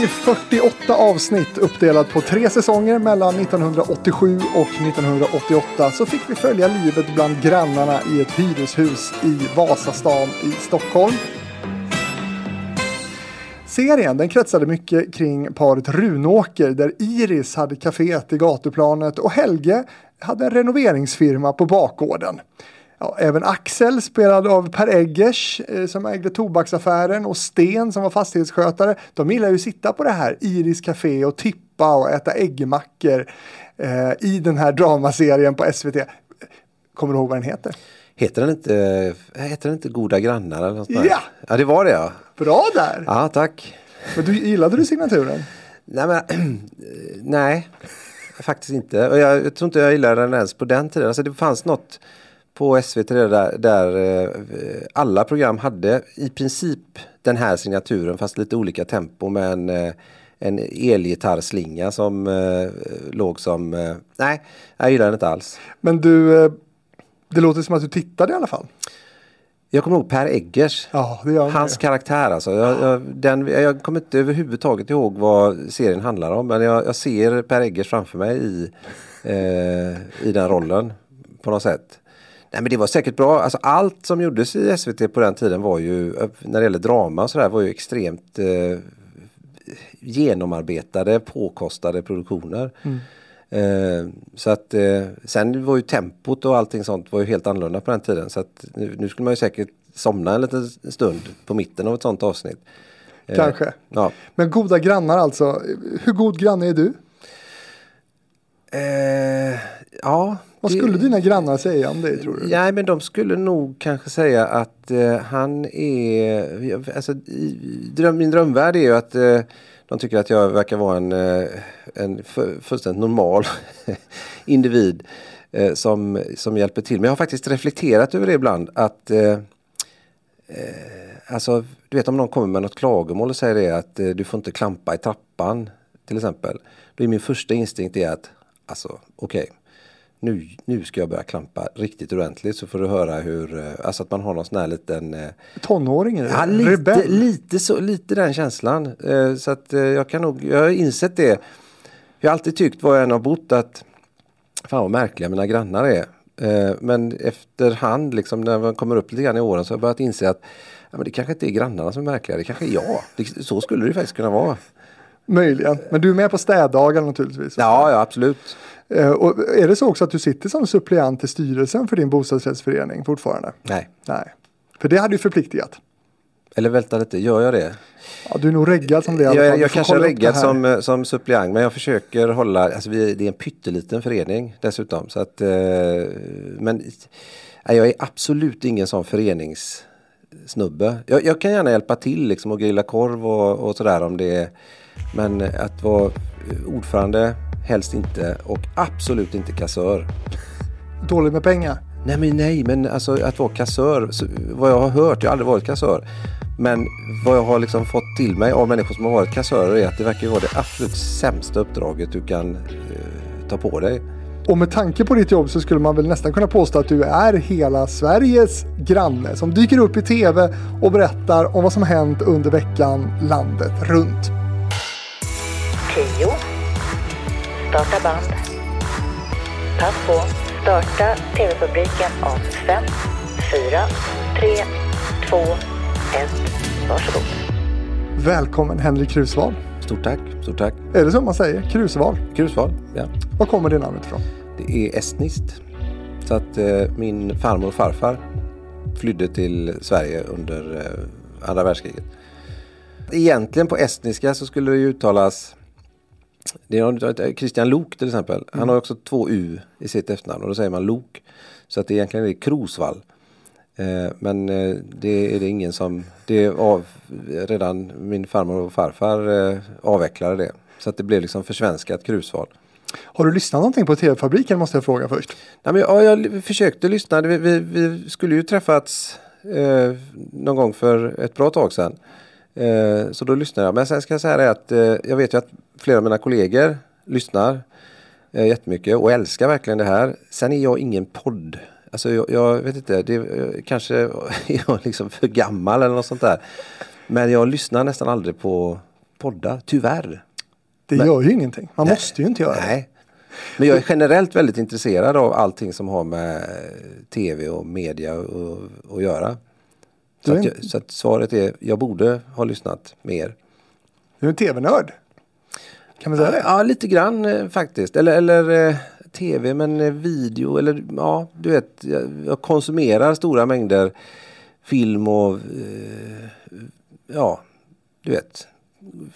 [0.00, 6.68] I 48 avsnitt uppdelat på tre säsonger mellan 1987 och 1988 så fick vi följa
[6.68, 11.12] livet bland grannarna i ett hyreshus i Vasastan i Stockholm.
[13.66, 19.84] Serien den kretsade mycket kring paret Runåker där Iris hade kaféet i gatuplanet och Helge
[20.18, 22.40] hade en renoveringsfirma på bakgården.
[23.02, 28.10] Ja, även Axel spelad av Per Eggers eh, som ägde tobaksaffären och Sten som var
[28.10, 28.94] fastighetsskötare.
[29.14, 33.30] De gillar ju att sitta på det här Iris Café och tippa och äta äggmackor
[33.76, 35.96] eh, i den här dramaserien på SVT.
[36.94, 37.76] Kommer du ihåg vad den heter?
[38.16, 40.58] Heter den inte, heter den inte Goda grannar?
[40.58, 41.20] Eller något Ja!
[41.48, 42.12] ja, det var det ja.
[42.36, 43.04] Bra där!
[43.06, 43.78] Ja, tack.
[44.16, 45.42] Men du, gillade du signaturen?
[45.84, 46.60] Nej, men,
[47.22, 47.68] nej
[48.42, 49.08] faktiskt inte.
[49.08, 51.08] Och jag, jag tror inte jag gillade den ens på den tiden.
[51.08, 52.00] Alltså, det fanns något
[52.60, 54.30] på SVT där, där eh,
[54.92, 59.92] alla program hade i princip den här signaturen fast lite olika tempo med en, eh,
[60.38, 62.70] en elgitarrslinga som eh,
[63.12, 63.74] låg som...
[63.74, 64.42] Eh, nej,
[64.76, 65.58] jag gillar den inte alls.
[65.80, 66.52] Men du, eh,
[67.28, 68.66] det låter som att du tittade i alla fall.
[69.70, 70.88] Jag kommer ihåg Per Eggers.
[70.90, 71.78] Ja, det Hans ju.
[71.78, 72.50] karaktär alltså.
[72.50, 76.46] Jag, jag, den, jag kommer inte överhuvudtaget ihåg vad serien handlar om.
[76.46, 78.70] Men jag, jag ser Per Eggers framför mig i,
[80.22, 80.92] i den rollen.
[81.42, 82.00] På något sätt.
[82.52, 83.40] Nej men det var säkert bra.
[83.40, 87.22] Alltså, allt som gjordes i SVT på den tiden var ju, när det gäller drama
[87.22, 88.78] och sådär, var ju extremt eh,
[90.00, 92.70] genomarbetade, påkostade produktioner.
[93.50, 97.80] Eh, så att eh, sen var ju tempot och allting sånt var ju helt annorlunda
[97.80, 98.30] på den tiden.
[98.30, 101.94] Så att nu, nu skulle man ju säkert somna en liten stund på mitten av
[101.94, 102.58] ett sånt avsnitt.
[103.26, 103.72] Eh, Kanske.
[103.88, 104.12] Ja.
[104.34, 105.62] Men goda grannar alltså.
[106.04, 106.92] Hur god granne är du?
[108.72, 109.58] Eh,
[110.02, 110.36] ja.
[110.60, 112.48] Vad det- skulle dina grannar säga om dig tror du?
[112.48, 117.58] Nej men de skulle nog kanske säga att eh, han är, alltså i,
[117.94, 119.40] dröm, min drömvärld är ju att eh,
[119.88, 121.48] de tycker att jag verkar vara en, eh,
[121.94, 123.44] en fu- fullständigt normal
[124.44, 125.02] individ
[125.52, 126.96] eh, som, som hjälper till.
[127.00, 129.38] Men jag har faktiskt reflekterat över det ibland att eh,
[131.26, 134.24] Alltså, du vet om någon kommer med något klagomål och säger det att eh, du
[134.24, 135.70] får inte klampa i trappan
[136.06, 136.58] till exempel.
[136.94, 138.30] Då är min första instinkt är att,
[138.66, 139.50] alltså okej,
[140.20, 144.02] nu, nu ska jag börja klampa riktigt ordentligt så får du höra hur, eh, alltså
[144.02, 145.28] att man har någon sån här liten eh,
[145.60, 146.18] Tonåring?
[146.18, 147.18] Ja, lite, Rebell?
[147.18, 148.86] lite, så, lite den känslan.
[149.04, 151.40] Eh, så att jag kan nog, jag har insett det.
[152.20, 153.84] Jag har alltid tyckt var jag än har bott att
[154.64, 156.06] fan vad märkliga mina grannar är.
[156.80, 160.00] Men efterhand liksom när man kommer upp lite grann i åren så har jag börjat
[160.00, 160.40] inse att
[160.90, 163.00] ja, men det kanske inte är grannarna som är märkliga, det kanske är jag.
[163.16, 164.56] Det, så skulle det faktiskt kunna vara.
[165.26, 165.78] Möjligen.
[165.90, 167.54] Men du är med på städdagar naturligtvis?
[167.56, 168.56] Ja, ja absolut.
[168.90, 172.10] Eh, Och är det så också att du sitter som suppleant i styrelsen för din
[172.10, 173.52] bostadsrättsförening fortfarande?
[173.62, 174.34] Nej, Nej.
[174.80, 175.76] För det hade ju förpliktigat.
[176.56, 177.74] eller vänta lite, gör jag det?
[178.30, 179.22] Ja, du är nog reggad som det.
[179.24, 182.90] Jag, jag får kanske är reggad som, eh, som suppleant men jag försöker hålla, alltså
[182.90, 185.08] vi, det är en pytteliten förening dessutom.
[185.08, 185.48] Så att, eh,
[186.58, 186.82] men
[187.68, 190.96] nej, jag är absolut ingen sån föreningssnubbe.
[191.06, 194.36] Jag, jag kan gärna hjälpa till liksom och grilla korv och, och sådär om det
[194.36, 194.48] är,
[195.16, 196.10] men att vara
[196.66, 197.34] ordförande
[197.64, 200.06] helst inte och absolut inte kassör.
[201.08, 201.78] Dåligt med pengar.
[202.04, 205.32] Nej men nej, men alltså att vara kassör, så, vad jag har hört, jag har
[205.32, 206.08] aldrig varit kassör.
[206.58, 206.86] Men
[207.24, 209.98] vad jag har liksom fått till mig av människor som har varit kassörer är att
[209.98, 214.02] det verkar vara det absolut sämsta uppdraget du kan eh, ta på dig.
[214.48, 217.02] Och med tanke på ditt jobb så skulle man väl nästan kunna påstå att du
[217.02, 222.22] är hela Sveriges granne som dyker upp i tv och berättar om vad som hänt
[222.22, 224.30] under veckan landet runt.
[226.18, 226.29] 10.
[227.70, 228.26] Starta band.
[229.78, 230.12] Pass på.
[230.62, 232.84] Starta tv-publiken om 5,
[233.70, 233.80] 4,
[234.40, 234.48] 3,
[235.28, 235.46] 2, 1.
[236.88, 237.22] Varsågod.
[238.18, 239.54] Välkommen Henrik Krusval.
[239.80, 240.74] Stort tack, stort tack.
[240.94, 241.62] Är det så man säger?
[241.62, 242.16] Krusval.
[242.36, 243.04] Krusval, ja.
[243.38, 244.20] Var kommer det namnet ifrån?
[244.58, 245.62] Det är estniskt.
[246.24, 248.18] Så att eh, min farmor och farfar
[249.00, 252.04] flydde till Sverige under eh, andra världskriget.
[253.12, 255.56] Egentligen på estniska så skulle det uttalas
[256.66, 258.44] det är Christian Lok till exempel.
[258.52, 261.22] Han har också två U i sitt efternamn och då säger man Lok.
[261.68, 263.02] Så att det egentligen är Krosvall.
[263.76, 266.86] Eh, men eh, det är det ingen som, det är av,
[267.48, 270.52] redan min farmor och farfar eh, avvecklade det.
[270.78, 272.46] Så att det blev liksom försvenskat Krusval.
[272.96, 275.36] Har du lyssnat någonting på TV-fabriken måste jag fråga först.
[275.62, 277.20] Nej, men, ja, jag försökte lyssna.
[277.20, 279.94] Vi, vi, vi skulle ju träffats eh,
[280.32, 281.96] någon gång för ett bra tag sedan.
[282.54, 283.74] Eh, så då lyssnade jag.
[283.74, 285.48] Men sen ska jag säga det att eh, jag vet ju att
[285.78, 287.60] flera av mina kollegor lyssnar
[288.32, 290.16] eh, jättemycket och älskar verkligen det här.
[290.30, 291.58] Sen är jag ingen podd.
[291.90, 293.96] Alltså jag, jag vet inte, det, eh, kanske
[294.46, 296.40] är jag liksom för gammal eller något sånt där.
[297.06, 298.78] Men jag lyssnar nästan aldrig på
[299.18, 300.24] podda, tyvärr.
[300.86, 301.68] Det Men- gör ju ingenting.
[301.74, 302.60] Man måste ju inte göra det.
[302.66, 302.88] Nej.
[303.58, 306.42] Men jag är generellt väldigt intresserad av allting som har med
[307.14, 308.14] tv och media
[308.94, 309.36] att göra.
[310.24, 313.34] Så, att jag, så att svaret är, jag borde ha lyssnat mer.
[314.20, 314.92] Du är en tv-nörd.
[315.98, 316.42] Kan man säga det?
[316.44, 317.96] Ja, lite grann eh, faktiskt.
[317.96, 318.76] Eller, eller eh,
[319.12, 320.56] tv, men eh, video.
[320.56, 321.84] Eller ja, du vet,
[322.26, 323.92] jag, konsumerar stora mängder
[324.62, 325.38] film och
[327.06, 327.40] ja,
[328.02, 328.46] du vet.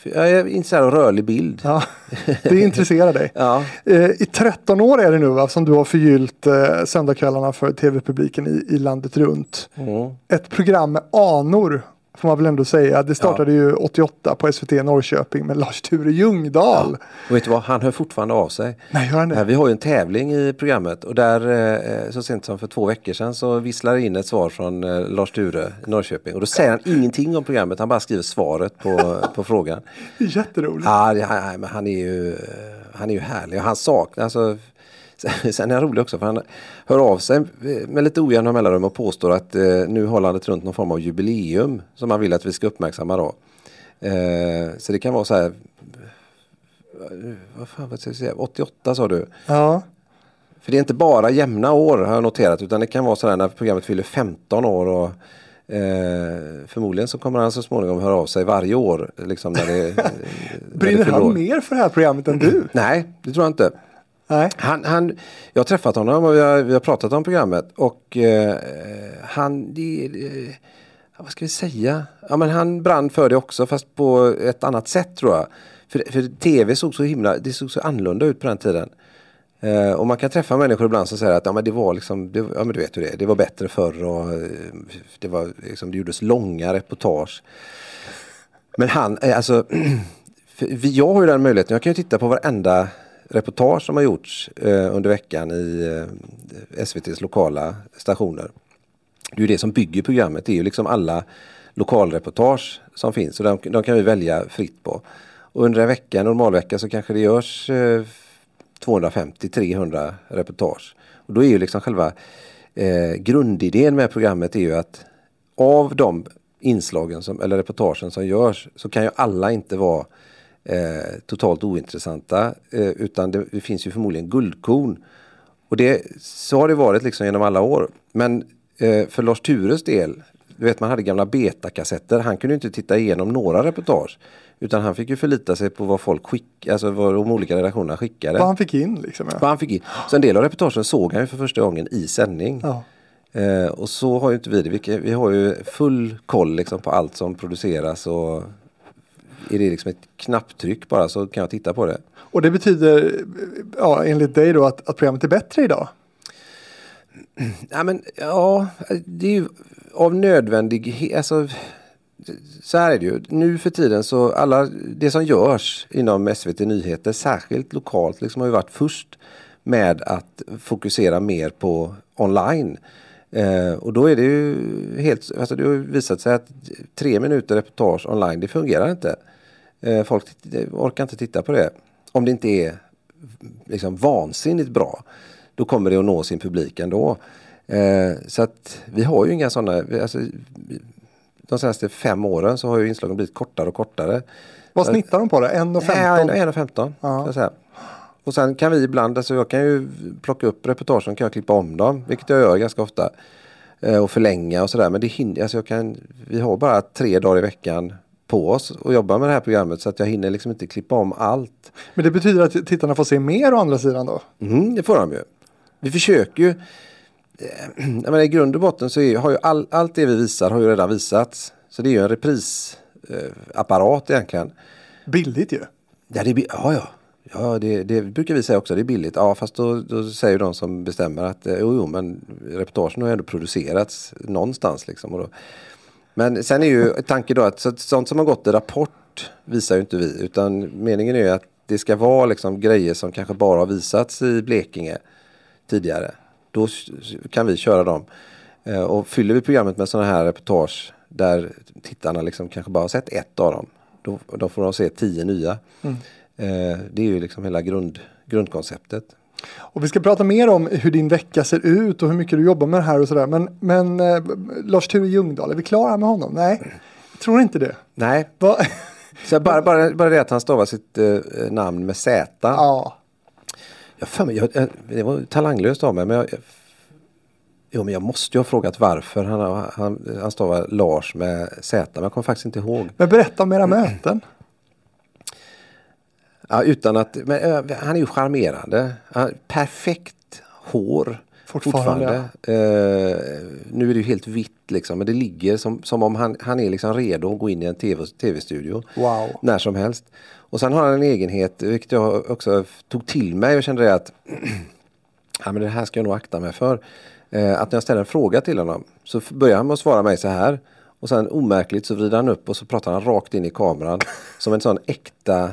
[0.02, 1.60] Jag är intresserad av rörlig bild.
[1.64, 1.82] Ja,
[2.42, 3.32] det intresserar dig.
[3.34, 3.64] Ja.
[3.84, 7.72] Eh, I 13 år är det nu va, som du har förgyllt eh, söndagskvällarna för
[7.72, 9.68] tv-publiken i, i landet runt.
[9.74, 10.10] Mm.
[10.28, 11.82] Ett program med anor
[12.18, 13.02] får man väl ändå säga.
[13.02, 16.96] Det startade ju 88 på SVT Norrköping med Lars-Ture Ljungdahl.
[17.28, 18.76] Och vet du vad, han hör fortfarande av sig.
[18.90, 19.44] Nej, gör han Ja, det?
[19.44, 21.40] vi har ju en tävling i programmet och där
[22.06, 25.08] eh, så sent som för två veckor sedan så visslar in ett svar från eh,
[25.08, 28.78] Lars Ture i Norrköping och då säger han ingenting om programmet, han bara skriver svaret
[28.78, 29.80] på, på frågan.
[30.18, 30.84] Jätteroligt.
[30.84, 32.38] Ja, han, men han är ju eh,
[32.92, 34.56] han är ju härlig och han saknar alltså
[35.52, 36.40] Sen är han rolig också för han
[36.86, 37.42] hör av sig
[37.88, 41.00] med lite ojämna mellanrum och påstår att eh, nu har landet runt någon form av
[41.00, 43.34] jubileum som han vill att vi ska uppmärksamma då.
[44.00, 45.52] Eh, så det kan vara så här
[47.58, 49.26] vad fan vad ska jag säga, 88 sa du.
[49.46, 49.82] Ja,
[50.60, 53.36] För det är inte bara jämna år har jag noterat utan det kan vara sådär
[53.36, 55.10] när programmet fyller 15 år och
[55.74, 59.10] eh, förmodligen så kommer han så småningom höra av sig varje år.
[59.16, 61.24] Liksom när det, när det brinner fyller år.
[61.24, 62.68] han mer för det här programmet än du?
[62.72, 63.70] Nej, det tror jag inte.
[64.36, 64.50] Nej.
[64.56, 65.18] Han, han,
[65.52, 68.56] jag har träffat honom och vi har, vi har pratat om programmet och eh,
[69.22, 70.54] han, det, eh,
[71.16, 72.06] vad ska vi säga?
[72.28, 75.46] Ja, men han brann för det också fast på ett annat sätt tror jag.
[75.88, 78.88] För, för tv såg så himla, det såg så annorlunda ut på den tiden.
[79.60, 82.32] Eh, och man kan träffa människor ibland som säger att ja, men det var liksom,
[82.32, 84.38] det, ja men du vet hur det är, det var bättre förr och eh,
[85.18, 87.42] det, var, liksom, det gjordes långa reportage.
[88.78, 89.64] Men han, eh, alltså,
[90.54, 92.88] för vi- jag har ju den möjligheten, jag kan ju titta på varenda
[93.28, 98.50] reportage som har gjorts eh, under veckan i eh, SVTs lokala stationer.
[99.30, 101.24] Det är ju det som bygger programmet, det är ju liksom alla
[101.74, 105.00] lokalreportage som finns och de, de kan vi välja fritt på.
[105.54, 108.02] Och under en vecka, en normalvecka så kanske det görs eh,
[108.84, 110.96] 250-300 reportage.
[111.26, 112.12] Och då är ju liksom själva
[112.74, 115.04] eh, grundidén med programmet är ju att
[115.56, 116.26] av de
[116.60, 120.06] inslagen som, eller reportagen som görs så kan ju alla inte vara
[120.64, 125.04] eh, totalt ointressanta eh, utan det, det finns ju förmodligen guldkorn.
[125.68, 127.88] Och det, så har det varit liksom genom alla år.
[128.12, 128.44] Men
[128.78, 130.22] eh, för Lars Tures del,
[130.56, 134.18] du vet man hade gamla betakassetter, han kunde inte titta igenom några reportage.
[134.60, 137.96] Utan han fick ju förlita sig på vad folk skickade, alltså vad de olika redaktionerna
[137.96, 138.38] skickade.
[138.38, 139.28] Vad han fick in liksom.
[139.30, 139.38] Ja.
[139.40, 139.80] Vad han fick in.
[140.10, 142.60] Så en del av reportagen såg han ju för första gången i sändning.
[142.62, 142.84] Ja.
[143.40, 144.70] Eh, och så har ju inte vi det.
[144.70, 148.42] Vi, vi har ju full koll liksom på allt som produceras och
[149.50, 152.00] är det liksom ett knapptryck bara så kan jag titta på det.
[152.16, 153.24] Och det betyder,
[153.76, 155.88] ja, enligt dig då, att, att programmet är bättre idag?
[157.70, 158.66] Ja, men, ja,
[159.04, 159.48] det är ju
[159.94, 161.16] av nödvändighet.
[161.16, 161.48] Alltså,
[162.62, 163.20] så här är det ju.
[163.28, 168.46] Nu för tiden så alla det som görs inom SVT Nyheter, särskilt lokalt, liksom har
[168.46, 169.18] ju varit först
[169.62, 172.78] med att fokusera mer på online.
[173.30, 174.56] Eh, och då är det ju
[174.98, 176.46] helt, alltså det har visat sig att
[176.94, 179.16] tre minuter reportage online, det fungerar inte.
[179.84, 180.24] Eh, folk
[180.72, 181.70] orkar inte titta på det.
[182.12, 182.78] Om det inte är
[183.64, 185.02] liksom vansinnigt bra.
[185.54, 187.16] Då kommer det att nå sin publik ändå.
[187.66, 190.18] Eh, så att vi har ju inga sådana, alltså,
[191.42, 194.22] de senaste fem åren så har ju inslagen blivit kortare och kortare.
[194.72, 195.48] Vad snittar de på det?
[195.48, 195.82] 1,15?
[195.86, 196.92] Ja, 1,15.
[197.00, 197.22] Ja.
[197.22, 197.50] så att säga.
[198.24, 199.88] Och sen kan vi ibland, alltså jag kan ju
[200.22, 203.10] plocka upp reportagen kan jag klippa om dem, vilket jag gör ganska ofta.
[203.80, 204.90] Eh, och förlänga och sådär.
[204.90, 205.96] Men det hinner, alltså jag kan,
[206.28, 207.92] vi har bara tre dagar i veckan
[208.34, 210.94] på oss och jobba med det här programmet så att jag hinner liksom inte klippa
[210.94, 211.72] om allt.
[211.94, 214.20] Men det betyder att tittarna får se mer å andra sidan då?
[214.40, 215.22] Mm, det får de ju.
[215.80, 216.48] Vi försöker ju.
[216.48, 216.54] eh,
[217.76, 220.50] Jag menar, I grund och botten så är, har ju all, allt det vi visar
[220.50, 221.52] har ju redan visats.
[221.70, 224.52] Så det är ju en reprisapparat egentligen.
[225.06, 225.60] Billigt ju.
[226.08, 226.88] Ja, det ja, ja.
[227.32, 229.16] ja det, det brukar vi säga också, det är billigt.
[229.16, 233.08] Ja, fast då, då säger de som bestämmer att eh, jo, jo, men reportagen har
[233.08, 234.88] ju ändå producerats någonstans.
[234.88, 235.28] Liksom, och då.
[236.14, 239.74] Men sen är ju tanken då att så, sånt som har gått i Rapport visar
[239.74, 240.22] ju inte vi.
[240.24, 244.22] Utan meningen är ju att det ska vara liksom grejer som kanske bara har visats
[244.22, 244.98] i Blekinge
[245.66, 246.10] tidigare.
[246.50, 246.68] Då
[247.30, 248.04] kan vi köra dem.
[248.64, 251.52] Eh, och fyller vi programmet med sådana här reportage där
[251.82, 253.66] tittarna liksom kanske bara har sett ett av dem.
[254.02, 255.58] Då, då får de se tio nya.
[256.36, 259.04] Eh, det är ju liksom hela grund, grundkonceptet.
[259.56, 262.44] Och vi ska prata mer om hur din vecka ser ut och hur mycket du
[262.44, 263.26] jobbar med det här och sådär.
[263.26, 264.22] Men, men eh,
[264.64, 266.32] Lars-Ture Ljungdahl, är vi klara med honom?
[266.34, 266.72] Nej,
[267.12, 267.76] jag tror inte det.
[267.94, 268.56] Nej, Va?
[269.24, 271.18] Så bara, bara, bara det att han stavar sitt eh,
[271.50, 272.26] namn med Z.
[272.40, 272.96] Ja.
[273.98, 276.40] Jag för mig, jag, jag, det var talanglöst av mig men jag, jag,
[277.70, 281.90] jo, men jag måste ju ha frågat varför han, han, han stavar Lars med Z.
[281.94, 282.88] Men jag kommer faktiskt inte ihåg.
[282.96, 284.20] Men berätta om era möten.
[286.48, 288.92] Ja, utan att, men, eh, han är ju charmerande.
[289.12, 291.20] Han, perfekt hår.
[291.46, 293.16] Fortfarande, Eh,
[293.70, 294.98] nu är det ju helt vitt liksom.
[294.98, 297.66] Men det ligger som, som om han, han är liksom redo att gå in i
[297.66, 298.82] en TV, tv-studio.
[298.96, 299.30] Wow.
[299.42, 300.04] När som helst.
[300.54, 304.12] Och sen har han en egenhet, vilket jag också tog till mig och kände att
[305.44, 306.80] ja, men det här ska jag nog akta mig för.
[307.30, 310.02] Eh, att när jag ställer en fråga till honom så börjar han med att svara
[310.02, 310.60] mig så här.
[311.00, 314.00] Och sen omärkligt så vrider han upp och så pratar han rakt in i kameran.
[314.38, 315.50] som en sån äkta,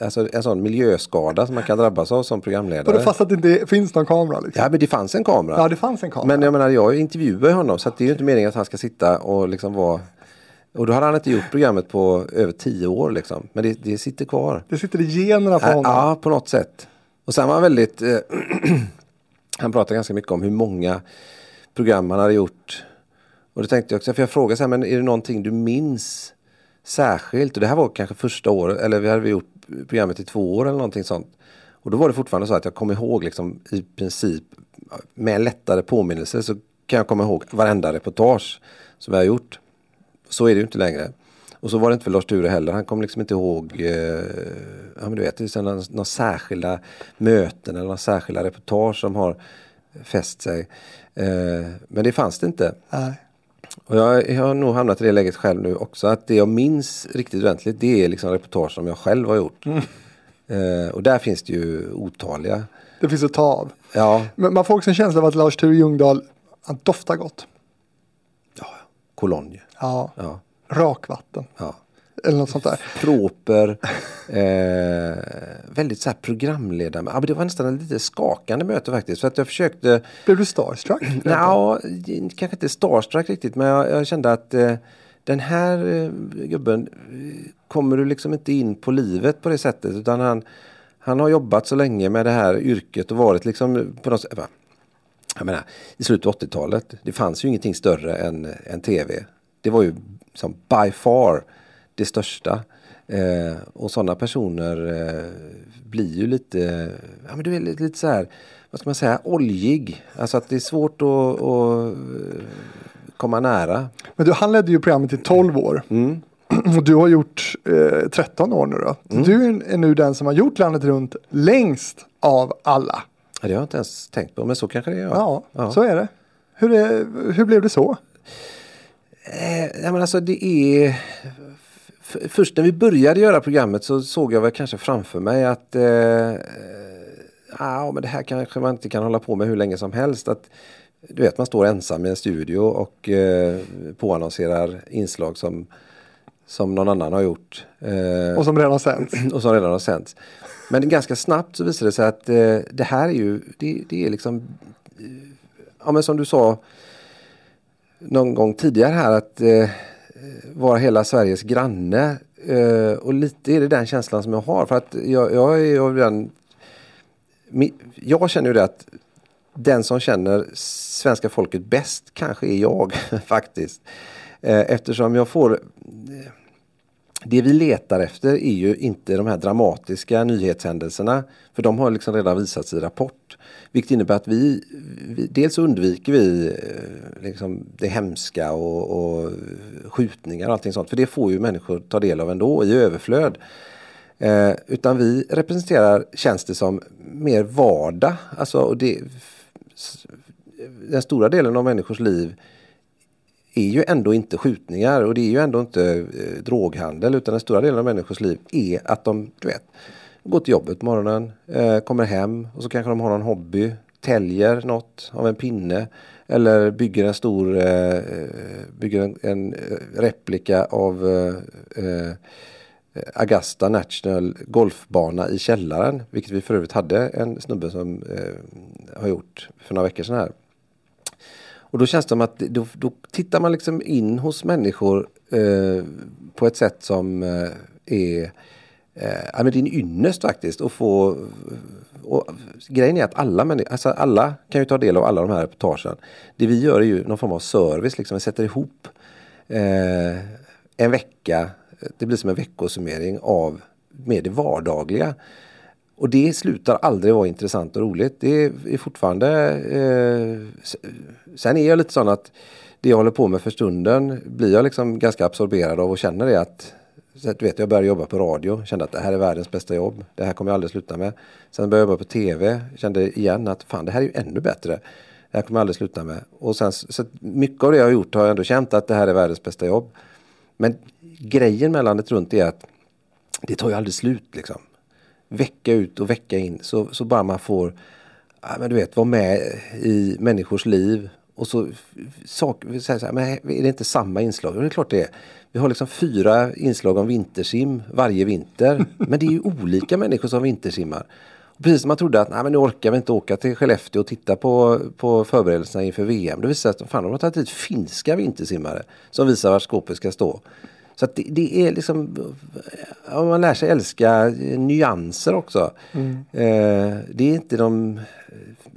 [0.00, 2.96] alltså en sån miljöskada som man kan drabbas av som Och programledare.
[2.98, 4.62] det fast att det inte finns någon kamera liksom.
[4.62, 5.56] Ja men det fanns en kamera.
[5.56, 6.26] Ja, det fanns en kamera.
[6.26, 8.64] Men jag menar jag intervjuar ju honom så det är ju inte meningen att han
[8.64, 10.00] ska sitta och liksom vara
[10.74, 13.48] och då hade han inte gjort programmet på över tio år liksom.
[13.52, 14.64] Men det, det sitter kvar.
[14.68, 15.82] Det sitter i generna på honom.
[15.84, 16.88] Ja, på något sätt.
[17.24, 18.16] Och sen var han väldigt, eh,
[19.58, 21.00] han pratade ganska mycket om hur många
[21.74, 22.84] program han hade gjort.
[23.54, 25.50] Och det tänkte jag också, för jag frågade så här, men är det någonting du
[25.50, 26.32] minns
[26.88, 27.56] särskilt?
[27.56, 29.44] Och det här var kanske första året, eller vi hade gjort
[29.88, 31.26] programmet i två år eller någonting sånt.
[31.72, 34.44] Och då var det fortfarande så att jag kom ihåg liksom i princip
[35.14, 36.54] med en lättare påminnelse så
[36.86, 38.60] kan jag komma ihåg varenda reportage
[38.98, 39.60] som jag har gjort.
[40.28, 41.12] Så är det ju inte längre.
[41.60, 42.72] Och så var det inte för Lars Ture heller.
[42.72, 43.90] Han kom liksom inte ihåg eh,
[44.94, 46.80] ja, men du vet, det är några, några särskilda
[47.16, 49.36] möten eller några särskilda reportage som har
[50.04, 50.68] fäst sig.
[51.14, 52.74] Eh, men det fanns det inte.
[52.90, 53.14] Nej.
[53.84, 56.06] Och jag, jag har nog hamnat i det läget själv nu också.
[56.06, 59.66] Att det jag minns riktigt ordentligt det är liksom reportage som jag själv har gjort.
[59.66, 62.62] Eh, och där finns det ju otaliga.
[63.00, 63.72] Det finns att ta av.
[63.94, 66.22] Ja, Men man får också en känsla av att Lars Ture Ljungdahl,
[66.62, 67.46] han doftar gott.
[69.14, 69.60] Cologne.
[69.80, 70.12] Ja.
[70.14, 71.44] Ja, Rakvatten.
[71.56, 71.74] ja.
[72.24, 72.80] Eller något sånt där.
[73.00, 73.78] proper,
[74.28, 75.18] eh,
[75.74, 77.04] väldigt så här programledare.
[77.06, 79.20] Ja, men det var nästan ett lite skakande möte faktiskt.
[79.20, 81.02] För att jag försökte, Blev du starstruck?
[81.24, 81.78] ja,
[82.36, 84.74] kanske inte starstruck riktigt, men jag, jag kände att eh,
[85.24, 86.10] den här eh,
[86.46, 89.94] gubben eh, kommer du liksom inte in på livet på det sättet.
[89.94, 90.42] Utan han,
[90.98, 94.38] han har jobbat så länge med det här yrket och varit liksom på något sätt,
[95.36, 95.62] jag menar,
[95.96, 99.24] i slutet av 80-talet, det fanns ju ingenting större än, än tv.
[99.60, 99.94] Det var ju
[100.34, 101.44] som by far
[101.98, 102.60] det största.
[103.06, 105.24] Eh, och sådana personer eh,
[105.84, 106.90] blir ju lite,
[107.28, 108.28] ja men du är lite, lite så här,
[108.70, 110.04] vad ska man säga, oljig.
[110.16, 112.42] Alltså att det är svårt att, att eh,
[113.16, 113.88] komma nära.
[114.16, 115.82] Men du, han ledde ju programmet i 12 år.
[115.88, 116.20] Mm.
[116.76, 118.96] Och du har gjort eh, 13 år nu då.
[119.24, 123.02] Du är nu den som har gjort landet runt längst av alla.
[123.40, 125.06] Ja, det har jag inte ens tänkt på, men så kanske det är.
[125.06, 125.72] Ja, ja.
[125.72, 126.08] så är det.
[126.54, 127.96] Hur, är, hur blev det så?
[129.24, 131.00] Eh, ja, men alltså det är...
[132.28, 135.82] Först när vi började göra programmet så såg jag väl kanske framför mig att eh,
[136.30, 136.38] eh,
[137.58, 140.28] ja, men det här kanske man inte kan hålla på med hur länge som helst.
[140.28, 140.50] Att,
[141.08, 143.60] du vet, man står ensam i en studio och eh,
[143.98, 145.66] påannonserar inslag som,
[146.46, 147.66] som någon annan har gjort.
[147.80, 149.14] Eh, Och som redan sänds.
[149.32, 150.16] och som redan har sänts.
[150.70, 154.06] Men ganska snabbt så visade det sig att eh, det här är ju, det, det
[154.06, 154.36] är liksom,
[154.98, 155.04] eh,
[155.84, 156.58] ja men som du sa
[157.98, 159.70] någon gång tidigare här att eh,
[160.22, 162.18] Eh, vara hela Sveriges granne.
[162.46, 165.80] Eh, och lite är det den känslan som jag har för att jag, jag är
[165.80, 166.30] av den,
[167.94, 168.86] jag känner ju det att
[169.54, 172.92] den som känner svenska folket bäst kanske är jag
[173.26, 173.82] faktiskt.
[174.40, 176.32] Eh, eftersom jag får eh,
[177.24, 181.24] det vi letar efter är ju inte de här dramatiska nyhetshändelserna.
[181.54, 183.37] För de har liksom redan visats i Rapport.
[183.72, 184.64] Vilket innebär att vi,
[185.08, 189.32] vi dels undviker vi eh, liksom det hemska och, och
[189.84, 190.90] skjutningar och allting sånt.
[190.90, 193.38] För det får ju människor ta del av ändå i överflöd.
[194.18, 196.80] Eh, utan vi representerar, känns det som,
[197.12, 198.14] mer vardag.
[198.36, 199.00] Alltså, och det,
[200.90, 202.34] den stora delen av människors liv
[203.54, 207.40] är ju ändå inte skjutningar och det är ju ändå inte eh, droghandel utan den
[207.40, 209.64] stora delen av människors liv är att de, du vet,
[210.30, 213.72] går till jobbet på morgonen, eh, kommer hem och så kanske de har någon hobby,
[214.00, 215.86] täljer något av en pinne
[216.26, 218.00] eller bygger en stor, eh,
[218.78, 221.34] bygger en, en eh, replika av eh,
[221.84, 222.12] eh,
[223.14, 226.02] Augusta National golfbana i källaren.
[226.10, 230.16] Vilket vi för övrigt hade en snubbe som eh, har gjort för några veckor sedan
[230.16, 230.32] här.
[231.70, 235.84] Och då känns det som att då, då tittar man liksom in hos människor eh,
[236.34, 237.48] på ett sätt som eh,
[237.86, 238.32] är
[239.00, 241.16] Eh, ja, men det är en ynnest faktiskt att få
[242.08, 242.30] och
[242.68, 245.96] grejen är att alla, alltså alla kan ju ta del av alla de här reportagen.
[246.36, 248.14] Det vi gör är ju någon form av service, liksom.
[248.14, 248.88] vi sätter ihop
[249.48, 250.18] eh,
[250.76, 251.50] en vecka
[251.98, 255.14] Det blir som en veckosummering av med det vardagliga.
[255.96, 258.16] Och det slutar aldrig vara intressant och roligt.
[258.20, 259.28] Det är fortfarande...
[259.52, 260.64] Eh,
[261.36, 262.32] sen är jag lite sån att
[262.80, 266.26] det jag håller på med för stunden blir jag liksom ganska absorberad av och känner
[266.26, 266.74] det att
[267.18, 269.74] så du vet, jag började jobba på radio, kände att det här är världens bästa
[269.74, 270.04] jobb.
[270.14, 271.12] Det här kommer jag aldrig sluta med.
[271.50, 274.40] Sen började jag jobba på TV, kände igen att fan det här är ju ännu
[274.40, 274.72] bättre.
[275.30, 276.24] Det här kommer jag aldrig sluta med.
[276.38, 278.94] Och sen, så mycket av det jag har gjort har jag ändå känt att det
[278.94, 279.90] här är världens bästa jobb.
[280.56, 280.76] Men
[281.18, 282.66] grejen med landet runt är att
[283.42, 284.60] det tar ju aldrig slut liksom.
[285.28, 287.72] Vecka ut och vecka in så, så bara man får
[288.40, 289.40] ja, men du vet, vara med
[289.82, 291.68] i människors liv och så,
[292.24, 294.56] sak, så här, men är det inte samma inslag?
[294.56, 295.08] Ja, det är klart det är.
[295.58, 298.84] Vi har liksom fyra inslag om vintersim varje vinter.
[298.96, 301.06] Men det är ju olika människor som vintersimmar.
[301.42, 304.00] Och precis som man trodde att nej, men nu orkar vi inte åka till Skellefteå
[304.00, 306.40] och titta på, på förberedelserna inför VM.
[306.40, 309.96] Det visar sig att fan, de har tagit hit finska vintersimmare som visar var skåpet
[309.96, 310.40] ska stå.
[310.96, 312.16] Så det, det är liksom,
[313.12, 314.24] man lär sig älska
[314.56, 315.70] nyanser också.
[315.92, 316.12] Mm.
[316.32, 318.00] Eh, det är inte de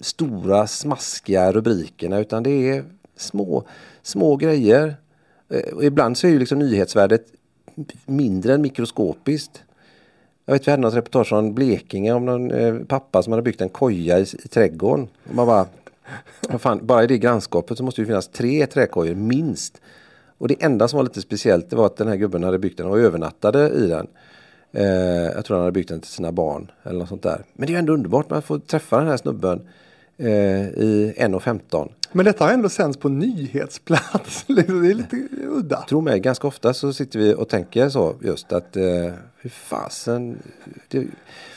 [0.01, 2.83] stora smaskiga rubrikerna utan det är
[3.15, 3.63] små,
[4.03, 4.95] små grejer.
[5.51, 7.25] Eh, och ibland så är ju liksom nyhetsvärdet
[8.05, 9.63] mindre än mikroskopiskt.
[10.46, 13.62] Jag vet vi hade något reportage från Blekinge om någon eh, pappa som hade byggt
[13.62, 15.08] en koja i, i trädgården.
[15.29, 15.65] Och man bara,
[16.60, 19.81] fan, bara i det grannskapet så måste det finnas tre träkojor minst.
[20.38, 22.77] Och det enda som var lite speciellt det var att den här gubben hade byggt
[22.77, 24.08] den och övernattade i den.
[24.72, 24.86] Eh,
[25.36, 27.43] jag tror han hade byggt den till sina barn eller något sånt där.
[27.53, 29.67] Men det är ändå underbart man får träffa den här snubben
[30.17, 31.89] eh, i 1.15.
[32.11, 34.43] Men detta har ändå sänds på nyhetsplats.
[34.47, 35.85] det är lite udda.
[35.89, 38.83] Tro mig, ganska ofta så sitter vi och tänker så just att eh,
[39.37, 40.37] hur fasen.
[40.87, 41.07] Det,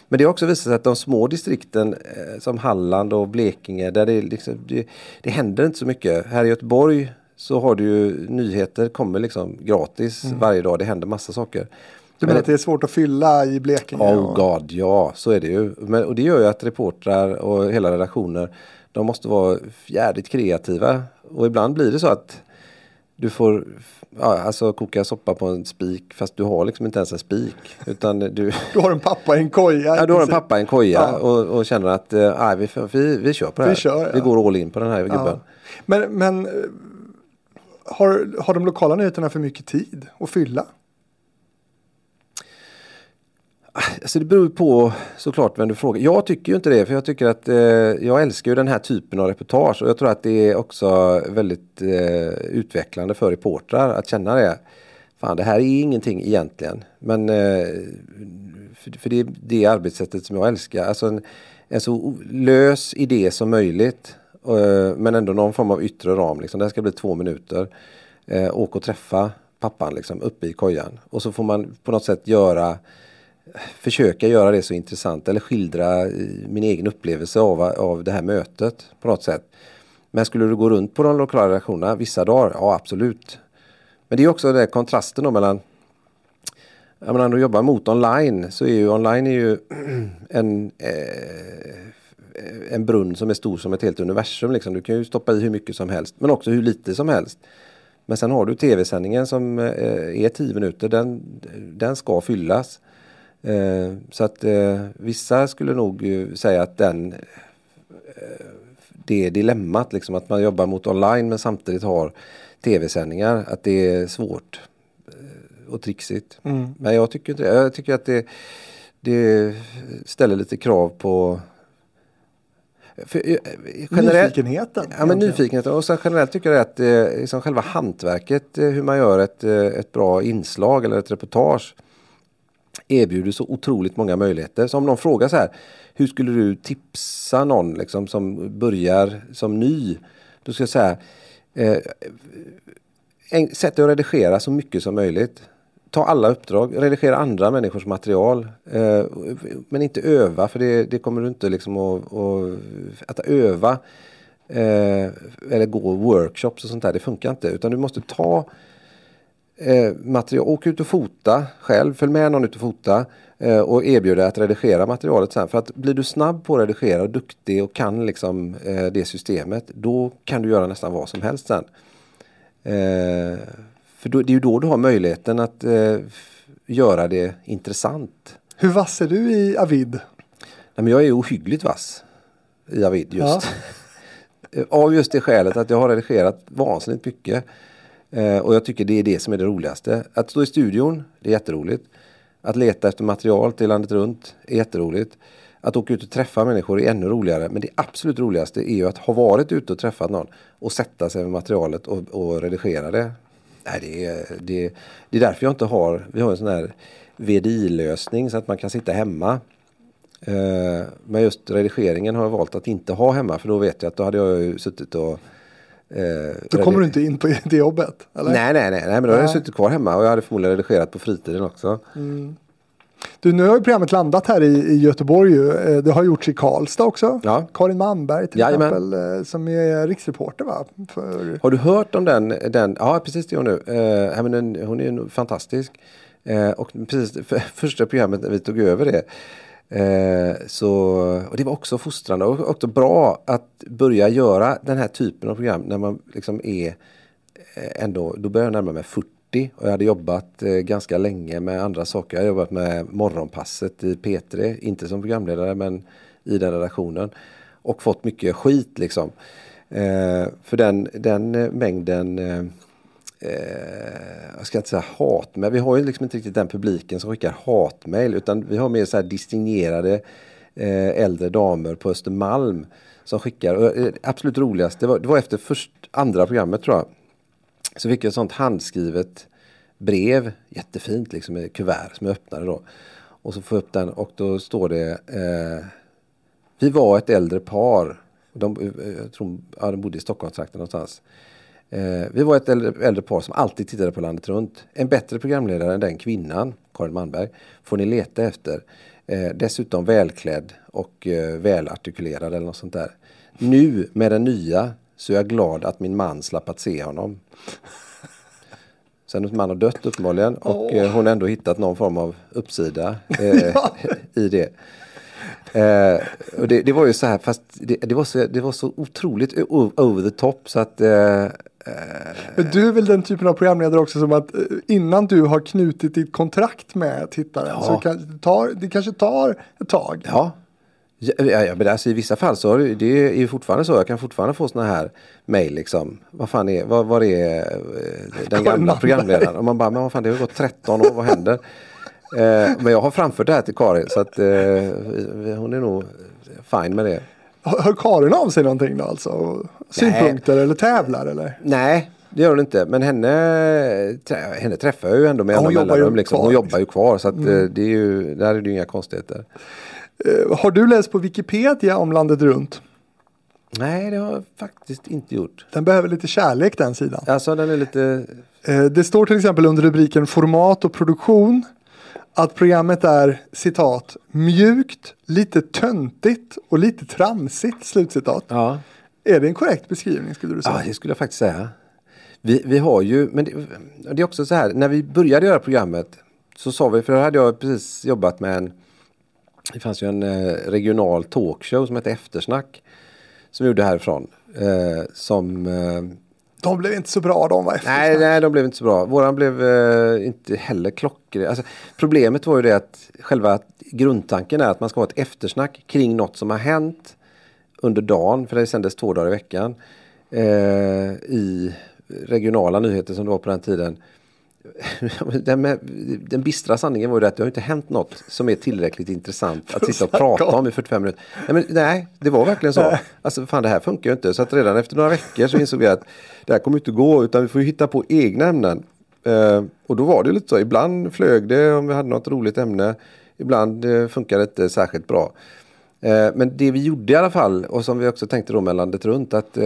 [0.09, 3.91] men det har också visat sig att de små distrikten eh, som Halland och Blekinge
[3.91, 4.87] där det, liksom, det,
[5.21, 6.27] det händer inte så mycket.
[6.27, 10.39] Här i Göteborg så har du ju nyheter kommer liksom gratis mm.
[10.39, 10.79] varje dag.
[10.79, 11.69] Det händer massa saker.
[12.19, 14.03] Du menar att det är svårt att fylla i Blekinge?
[14.03, 14.37] Oh och...
[14.37, 15.75] god, ja så är det ju.
[15.79, 18.49] Men, och det gör ju att reportrar och hela redaktioner
[18.95, 21.03] de måste vara jävligt kreativa.
[21.35, 22.43] Och ibland blir det så att
[23.17, 23.65] du får
[24.19, 27.57] ja, alltså koka soppa på en spik fast du har liksom inte ens en spik.
[27.87, 29.97] Utan du, du har en pappa i en koja.
[29.97, 31.19] Ja, du har en pappa i en koja ja.
[31.19, 33.75] och, och, känner att äh, vi, vi, vi kör på det här.
[33.75, 34.11] Vi, kör, ja.
[34.15, 35.41] vi går all in på den här gubben.
[35.87, 36.49] Men, men
[37.85, 40.67] har, har de lokala nyheterna för mycket tid att fylla?
[44.03, 46.01] Alltså det beror på såklart vem du frågar.
[46.01, 47.57] Jag tycker ju inte det för jag tycker att eh,
[48.07, 51.21] jag älskar ju den här typen av reportage och jag tror att det är också
[51.29, 54.59] väldigt eh, utvecklande för reportrar att känna det.
[55.21, 57.67] Fan det här är ingenting egentligen men eh,
[58.75, 60.85] för, för det är det arbetssättet som jag älskar.
[60.85, 61.23] Alltså en,
[61.69, 64.17] en så lös idé som möjligt
[64.49, 66.41] Eh, men ändå någon form av yttre ram.
[66.41, 66.59] Liksom.
[66.59, 67.69] Det här ska bli två minuter.
[68.27, 71.01] Eh, åk och träffa pappan liksom, uppe i kojan.
[71.11, 72.79] Och så får man på något sätt göra
[73.79, 76.11] försöka göra det så intressant eller skildra eh,
[76.49, 79.43] min egen upplevelse av, av det här mötet på något sätt.
[80.11, 82.51] Men skulle du gå runt på de lokala redaktionerna vissa dagar?
[82.55, 83.39] Ja absolut.
[84.09, 85.61] Men det är också den kontrasten mellan
[86.99, 89.59] jag menar, när du jobbar mot online så är ju online är ju
[90.31, 91.85] en eh,
[92.71, 94.53] en brunn som är stor som ett helt universum.
[94.53, 94.75] Liksom.
[94.75, 97.39] Du kan ju stoppa i hur mycket som helst men också hur lite som helst.
[98.07, 100.89] Men sen har du tv-sändningen som eh, är 10 minuter.
[100.89, 101.23] Den,
[101.73, 102.81] den ska fyllas.
[103.45, 107.15] Eh, så att eh, vissa skulle nog säga att den
[109.07, 112.13] det dilemmat liksom att man jobbar mot online men samtidigt har
[112.61, 113.45] tv-sändningar.
[113.49, 114.61] Att det är svårt
[115.69, 116.39] och trixigt.
[116.43, 116.75] Mm.
[116.79, 117.55] Men jag tycker inte det.
[117.55, 118.27] Jag tycker att det,
[119.01, 119.55] det
[120.05, 121.41] ställer lite krav på
[122.97, 123.37] för, eh,
[123.91, 124.87] generellt, nyfikenheten.
[124.99, 125.73] Ja, men nyfikenheten.
[125.73, 129.45] Och sen generellt tycker jag att eh, liksom själva hantverket, eh, hur man gör ett,
[129.45, 131.75] eh, ett bra inslag eller ett reportage
[132.89, 134.67] erbjuder så otroligt många möjligheter.
[134.67, 135.49] Så om någon frågar så här,
[135.95, 139.99] hur skulle du tipsa någon liksom, som börjar som ny?
[140.43, 140.97] Då ska jag säga,
[141.55, 141.79] eh,
[143.53, 145.43] sätt dig och redigera så mycket som möjligt
[145.95, 148.49] ta alla uppdrag, redigera andra människors material.
[148.73, 149.05] Eh,
[149.69, 153.79] men inte öva för det, det kommer du inte liksom att, att, att öva
[154.49, 155.09] eh,
[155.51, 156.93] eller gå workshops och sånt där.
[156.93, 158.45] Det funkar inte utan du måste ta
[159.57, 163.07] eh, material, åk ut och fota själv, följ med någon ut och fota
[163.39, 165.49] eh, och erbjuda att redigera materialet sen.
[165.49, 169.05] För att blir du snabb på att redigera och duktig och kan liksom eh, det
[169.05, 171.65] systemet då kan du göra nästan vad som helst sen.
[172.63, 173.39] Eh,
[173.97, 175.97] för då, det är ju då du har möjligheten att eh,
[176.67, 178.39] göra det intressant.
[178.57, 179.93] Hur vass är du i Avid?
[180.75, 182.05] Nej, men jag är ohyggligt vass
[182.73, 183.47] i Avid just.
[184.51, 184.65] Ja.
[184.71, 187.45] Av just det skälet att jag har redigerat vansinnigt mycket.
[188.15, 190.05] Eh, och jag tycker det är det som är det roligaste.
[190.15, 191.85] Att stå i studion, det är jätteroligt.
[192.43, 195.19] Att leta efter material till landet runt är jätteroligt.
[195.61, 197.49] Att åka ut och träffa människor är ännu roligare.
[197.49, 200.27] Men det absolut roligaste är ju att ha varit ute och träffat någon
[200.59, 203.11] och sätta sig med materialet och, och redigera det.
[203.65, 204.71] Nej, det, är, det,
[205.11, 206.75] det är därför jag inte har, vi har en sån här
[207.17, 209.41] VDI-lösning så att man kan sitta hemma.
[210.21, 213.91] Eh, men just redigeringen har jag valt att inte ha hemma för då vet jag
[213.91, 215.21] att då hade jag ju suttit och
[215.97, 217.95] Eh, då kommer du inte in på det jobbet?
[218.19, 218.31] Eller?
[218.31, 220.57] Nej, nej, nej, nej, men då hade jag suttit kvar hemma och jag hade förmodligen
[220.57, 221.79] redigerat på fritiden också.
[221.97, 222.37] Mm.
[223.21, 225.51] Du, nu har ju programmet landat här i, i Göteborg ju.
[225.53, 227.21] Eh, det har gjorts i Karlstad också.
[227.23, 227.49] Ja.
[227.55, 228.69] Karin Malmberg till Jajamän.
[228.69, 230.65] exempel eh, som är riksreporter va?
[230.89, 231.39] För...
[231.43, 232.35] Har du hört om den?
[232.51, 233.63] den ja, precis det är hon nu.
[234.17, 235.73] Eh, men hon är fantastisk.
[236.25, 239.03] Eh, och precis för, första programmet när vi tog över det
[239.69, 240.71] Eh, så,
[241.31, 245.35] och det var också fostrande och också bra att börja göra den här typen av
[245.35, 246.67] program när man liksom är
[247.55, 251.41] eh, ändå, då börjar jag närma mig 40 och jag hade jobbat eh, ganska länge
[251.41, 252.17] med andra saker.
[252.17, 255.83] Jag har jobbat med Morgonpasset i P3, inte som programledare men
[256.25, 257.11] i den redaktionen.
[257.63, 259.11] Och fått mycket skit liksom.
[259.69, 262.45] Eh, för den, den eh, mängden eh,
[263.25, 265.53] eh, jag ska inte säga hatmejl.
[265.53, 268.85] Vi har ju liksom inte riktigt den publiken som skickar hatmejl utan vi har mer
[268.85, 270.01] så här distingerade
[270.55, 272.67] eh, äldre damer på Östermalm
[273.05, 273.55] som skickar.
[273.55, 276.87] Och, eh, absolut roligast, det var, det var efter först, andra programmet tror jag.
[277.77, 279.27] Så fick jag ett sånt handskrivet
[279.79, 282.63] brev, jättefint liksom med kuvert som jag öppnade då.
[282.97, 285.67] Och så får jag upp den och då står det eh,
[286.59, 288.01] Vi var ett äldre par.
[288.33, 291.03] De, eh, jag tror, ja, de bodde i Stockholmstrakten någonstans.
[291.75, 294.65] Eh, vi var ett äldre, äldre par som alltid tittade på landet runt.
[294.73, 297.29] En bättre programledare än den kvinnan, Karin Malmberg,
[297.63, 298.63] får ni leta efter.
[299.07, 302.91] Eh, dessutom välklädd och eh, välartikulerad eller något sånt där.
[303.39, 307.21] Nu med den nya så är jag glad att min man slapp att se honom.
[309.07, 310.87] Sen man har dött uppenbarligen och oh.
[310.87, 313.57] hon har ändå hittat någon form av uppsida eh,
[314.15, 314.53] i det.
[315.53, 316.01] Eh,
[316.39, 318.73] och det, det, var ju så här, fast det, det, var, så, det var så
[318.77, 319.35] otroligt
[319.77, 321.27] over the top så att eh,
[322.37, 325.41] men du är väl den typen av programledare också som att eh, innan du har
[325.41, 327.63] knutit ditt kontrakt med tittaren ja.
[327.63, 329.31] så kan, det, tar, det kanske tar
[329.61, 330.03] ett tag.
[330.07, 330.33] Ja,
[330.99, 333.73] Ja, ja, men alltså, I vissa fall så är det är fortfarande så.
[333.73, 334.91] Jag kan fortfarande få sådana här
[335.25, 335.99] mejl liksom.
[336.11, 339.37] Vad fan är, vad, vad är eh, den gamla programledaren?
[339.37, 341.39] Och man bara, men vad fan det har gått 13 år, vad händer?
[342.17, 344.25] eh, men jag har framfört det här till Karin så att eh,
[345.37, 345.85] hon är nog
[346.43, 347.01] fine med det.
[347.43, 349.43] Hör Karin av sig någonting då alltså?
[349.71, 350.45] Synpunkter Nej.
[350.45, 351.39] eller tävlar eller?
[351.43, 352.67] Nej, det gör hon inte.
[352.67, 353.09] Men henne,
[354.41, 356.21] henne träffar jag ju ändå med ja, hon, jobbar ju liksom.
[356.21, 356.99] hon jobbar ju kvar.
[356.99, 357.43] Så att, mm.
[357.43, 359.25] Eh, det är ju, där är det ju inga konstigheter.
[360.07, 362.63] Uh, har du läst på Wikipedia om landet runt?
[363.59, 365.47] Nej, det har jag faktiskt inte gjort.
[365.53, 367.05] Den behöver lite kärlek den sidan.
[367.07, 368.07] Alltså den är lite...
[368.49, 371.43] Uh, det står till exempel under rubriken format och produktion
[372.15, 377.65] att programmet är citat mjukt, lite töntigt och lite tramsigt.
[377.65, 378.25] Slutcitat.
[378.29, 378.59] Ja.
[379.05, 380.57] Är det en korrekt beskrivning skulle du säga?
[380.59, 381.49] Ja, det skulle jag faktiskt säga.
[382.21, 383.33] Vi, vi har ju, men det,
[383.95, 385.99] det, är också så här, när vi började göra programmet
[386.37, 388.53] så sa vi, för då hade jag precis jobbat med en,
[389.53, 392.63] det fanns ju en eh, regional talkshow som hette Eftersnack.
[393.31, 394.07] Som vi gjorde härifrån.
[394.35, 395.83] Eh, som eh,
[396.45, 398.85] de blev inte så bra de var Nej, nej, de blev inte så bra.
[398.85, 401.29] Våran blev eh, inte heller klockren.
[401.29, 401.45] Alltså,
[401.77, 405.97] problemet var ju det att själva grundtanken är att man ska ha ett eftersnack kring
[405.97, 406.97] något som har hänt
[407.57, 409.55] under dagen, för det sändes två dagar i veckan,
[410.11, 411.55] eh, i
[412.07, 413.77] regionala nyheter som det var på den tiden.
[415.23, 415.59] den, med,
[416.11, 419.55] den bistra sanningen var ju att det har inte hänt något som är tillräckligt intressant
[419.55, 421.03] att sitta och prata om i 45 minuter.
[421.29, 422.79] Nej, men, nej det var verkligen så.
[423.03, 424.15] Alltså fan det här funkar ju inte.
[424.15, 425.85] Så att redan efter några veckor så insåg jag att
[426.25, 428.63] det här kommer inte gå utan vi får hitta på egna ämnen.
[429.07, 430.39] Uh, och då var det lite så.
[430.39, 432.75] Ibland flög det om vi hade något roligt ämne.
[433.17, 435.13] Ibland uh, funkade det inte särskilt bra.
[435.85, 438.57] Uh, men det vi gjorde i alla fall och som vi också tänkte då med
[438.57, 439.39] landet runt att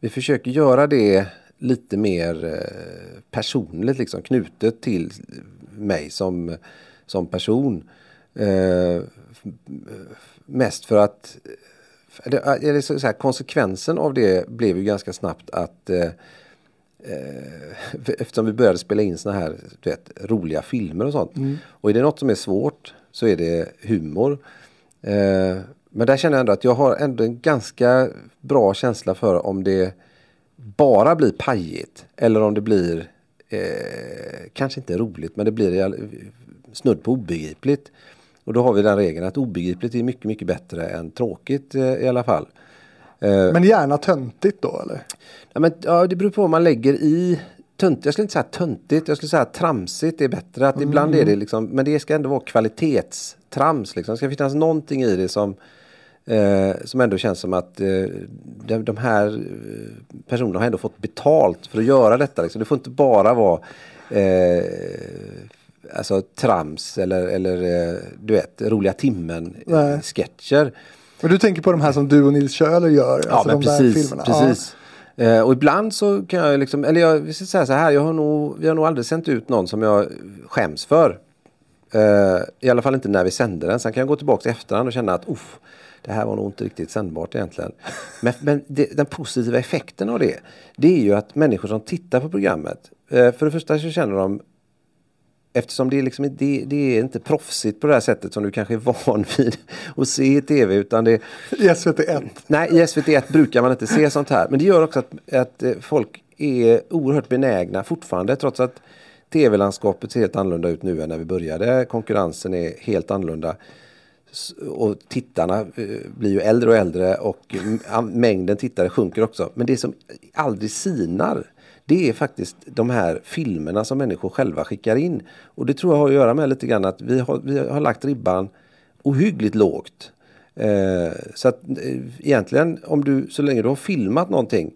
[0.00, 1.26] vi försöker göra det
[1.60, 5.12] lite mer eh, personligt liksom knutet till
[5.76, 6.56] mig som,
[7.06, 7.88] som person.
[8.34, 9.02] Eh,
[10.46, 11.36] mest för att
[12.24, 16.04] eller så, här, konsekvensen av det blev ju ganska snabbt att eh,
[16.98, 17.72] eh
[18.18, 21.36] eftersom vi började spela in såna här vet, roliga filmer och sånt.
[21.36, 21.58] Mm.
[21.66, 24.38] Och är det något som är svårt så är det humor.
[25.02, 25.58] Eh,
[25.90, 28.08] men där känner jag ändå att jag har ändå en ganska
[28.40, 29.94] bra känsla för om det
[30.64, 33.10] bara blir pajigt eller om det blir
[33.48, 33.60] eh,
[34.52, 35.94] kanske inte roligt men det blir
[36.72, 37.92] snudd på obegripligt.
[38.44, 41.94] Och då har vi den regeln att obegripligt är mycket, mycket bättre än tråkigt eh,
[41.94, 42.48] i alla fall.
[43.20, 45.02] Eh, Men gärna töntigt då eller?
[45.52, 47.40] Ja, men, ja, det beror på vad man lägger i
[47.76, 48.04] tönt.
[48.04, 50.68] Jag skulle inte säga töntigt, jag skulle säga tramsigt är bättre.
[50.68, 53.96] Att Ibland är det liksom, men det ska ändå vara kvalitetstrams.
[53.96, 54.12] Liksom.
[54.12, 55.54] Det ska finnas någonting i det som,
[56.30, 57.86] eh, som ändå känns som att eh,
[58.66, 62.42] de, de här eh, personerna har ändå fått betalt för att göra detta.
[62.42, 62.58] Liksom.
[62.58, 63.60] Det får inte bara vara
[64.10, 64.64] eh,
[65.94, 70.00] alltså trams eller, eller eh, du vet, roliga timmen Nej.
[70.02, 70.72] sketcher.
[71.20, 73.22] Men du tänker på de här som du och Nils Köhler gör?
[73.26, 74.08] Ja, alltså men de där precis.
[74.08, 74.24] filmerna.
[74.24, 74.76] precis.
[75.16, 78.12] Eh, och ibland så kan jag liksom, eller jag ska säga så här, jag har
[78.12, 80.06] nog, vi har nog aldrig sänt ut någon som jag
[80.48, 81.18] skäms för.
[81.92, 83.80] Eh, I alla fall inte när vi sände den.
[83.80, 85.58] Sen kan jag gå tillbaka i efterhand och känna att uff,
[86.02, 87.72] det här var nog inte riktigt sändbart egentligen.
[88.20, 90.40] Men, men det, den positiva effekten av det,
[90.76, 94.14] det är ju att människor som tittar på programmet, eh, för det första så känner
[94.14, 94.40] de
[95.52, 98.50] Eftersom det är, liksom, det, det är inte proffsigt på det här sättet som du
[98.50, 99.56] kanske är van vid
[99.96, 100.74] att se i tv.
[100.74, 101.22] Utan det.
[101.50, 102.28] I SVT1.
[102.46, 104.48] Nej, i SVT1 brukar man inte se sånt här.
[104.50, 108.82] Men det gör också att, att eh, folk är oerhört benägna fortfarande trots att
[109.32, 111.84] tv-landskapet ser helt annorlunda ut nu än när vi började.
[111.84, 113.56] Konkurrensen är helt annorlunda.
[114.68, 117.56] Och tittarna eh, blir ju äldre och äldre och
[118.02, 119.52] mängden tittare sjunker också.
[119.54, 119.92] Men det som
[120.34, 121.46] aldrig sinar
[121.90, 125.22] det är faktiskt de här filmerna som människor själva skickar in.
[125.54, 127.80] Och det tror jag har att göra med lite grann att vi har, vi har
[127.80, 128.48] lagt ribban
[129.02, 130.12] ohyggligt lågt.
[130.54, 134.72] Eh, så att eh, egentligen om du, så länge du har filmat någonting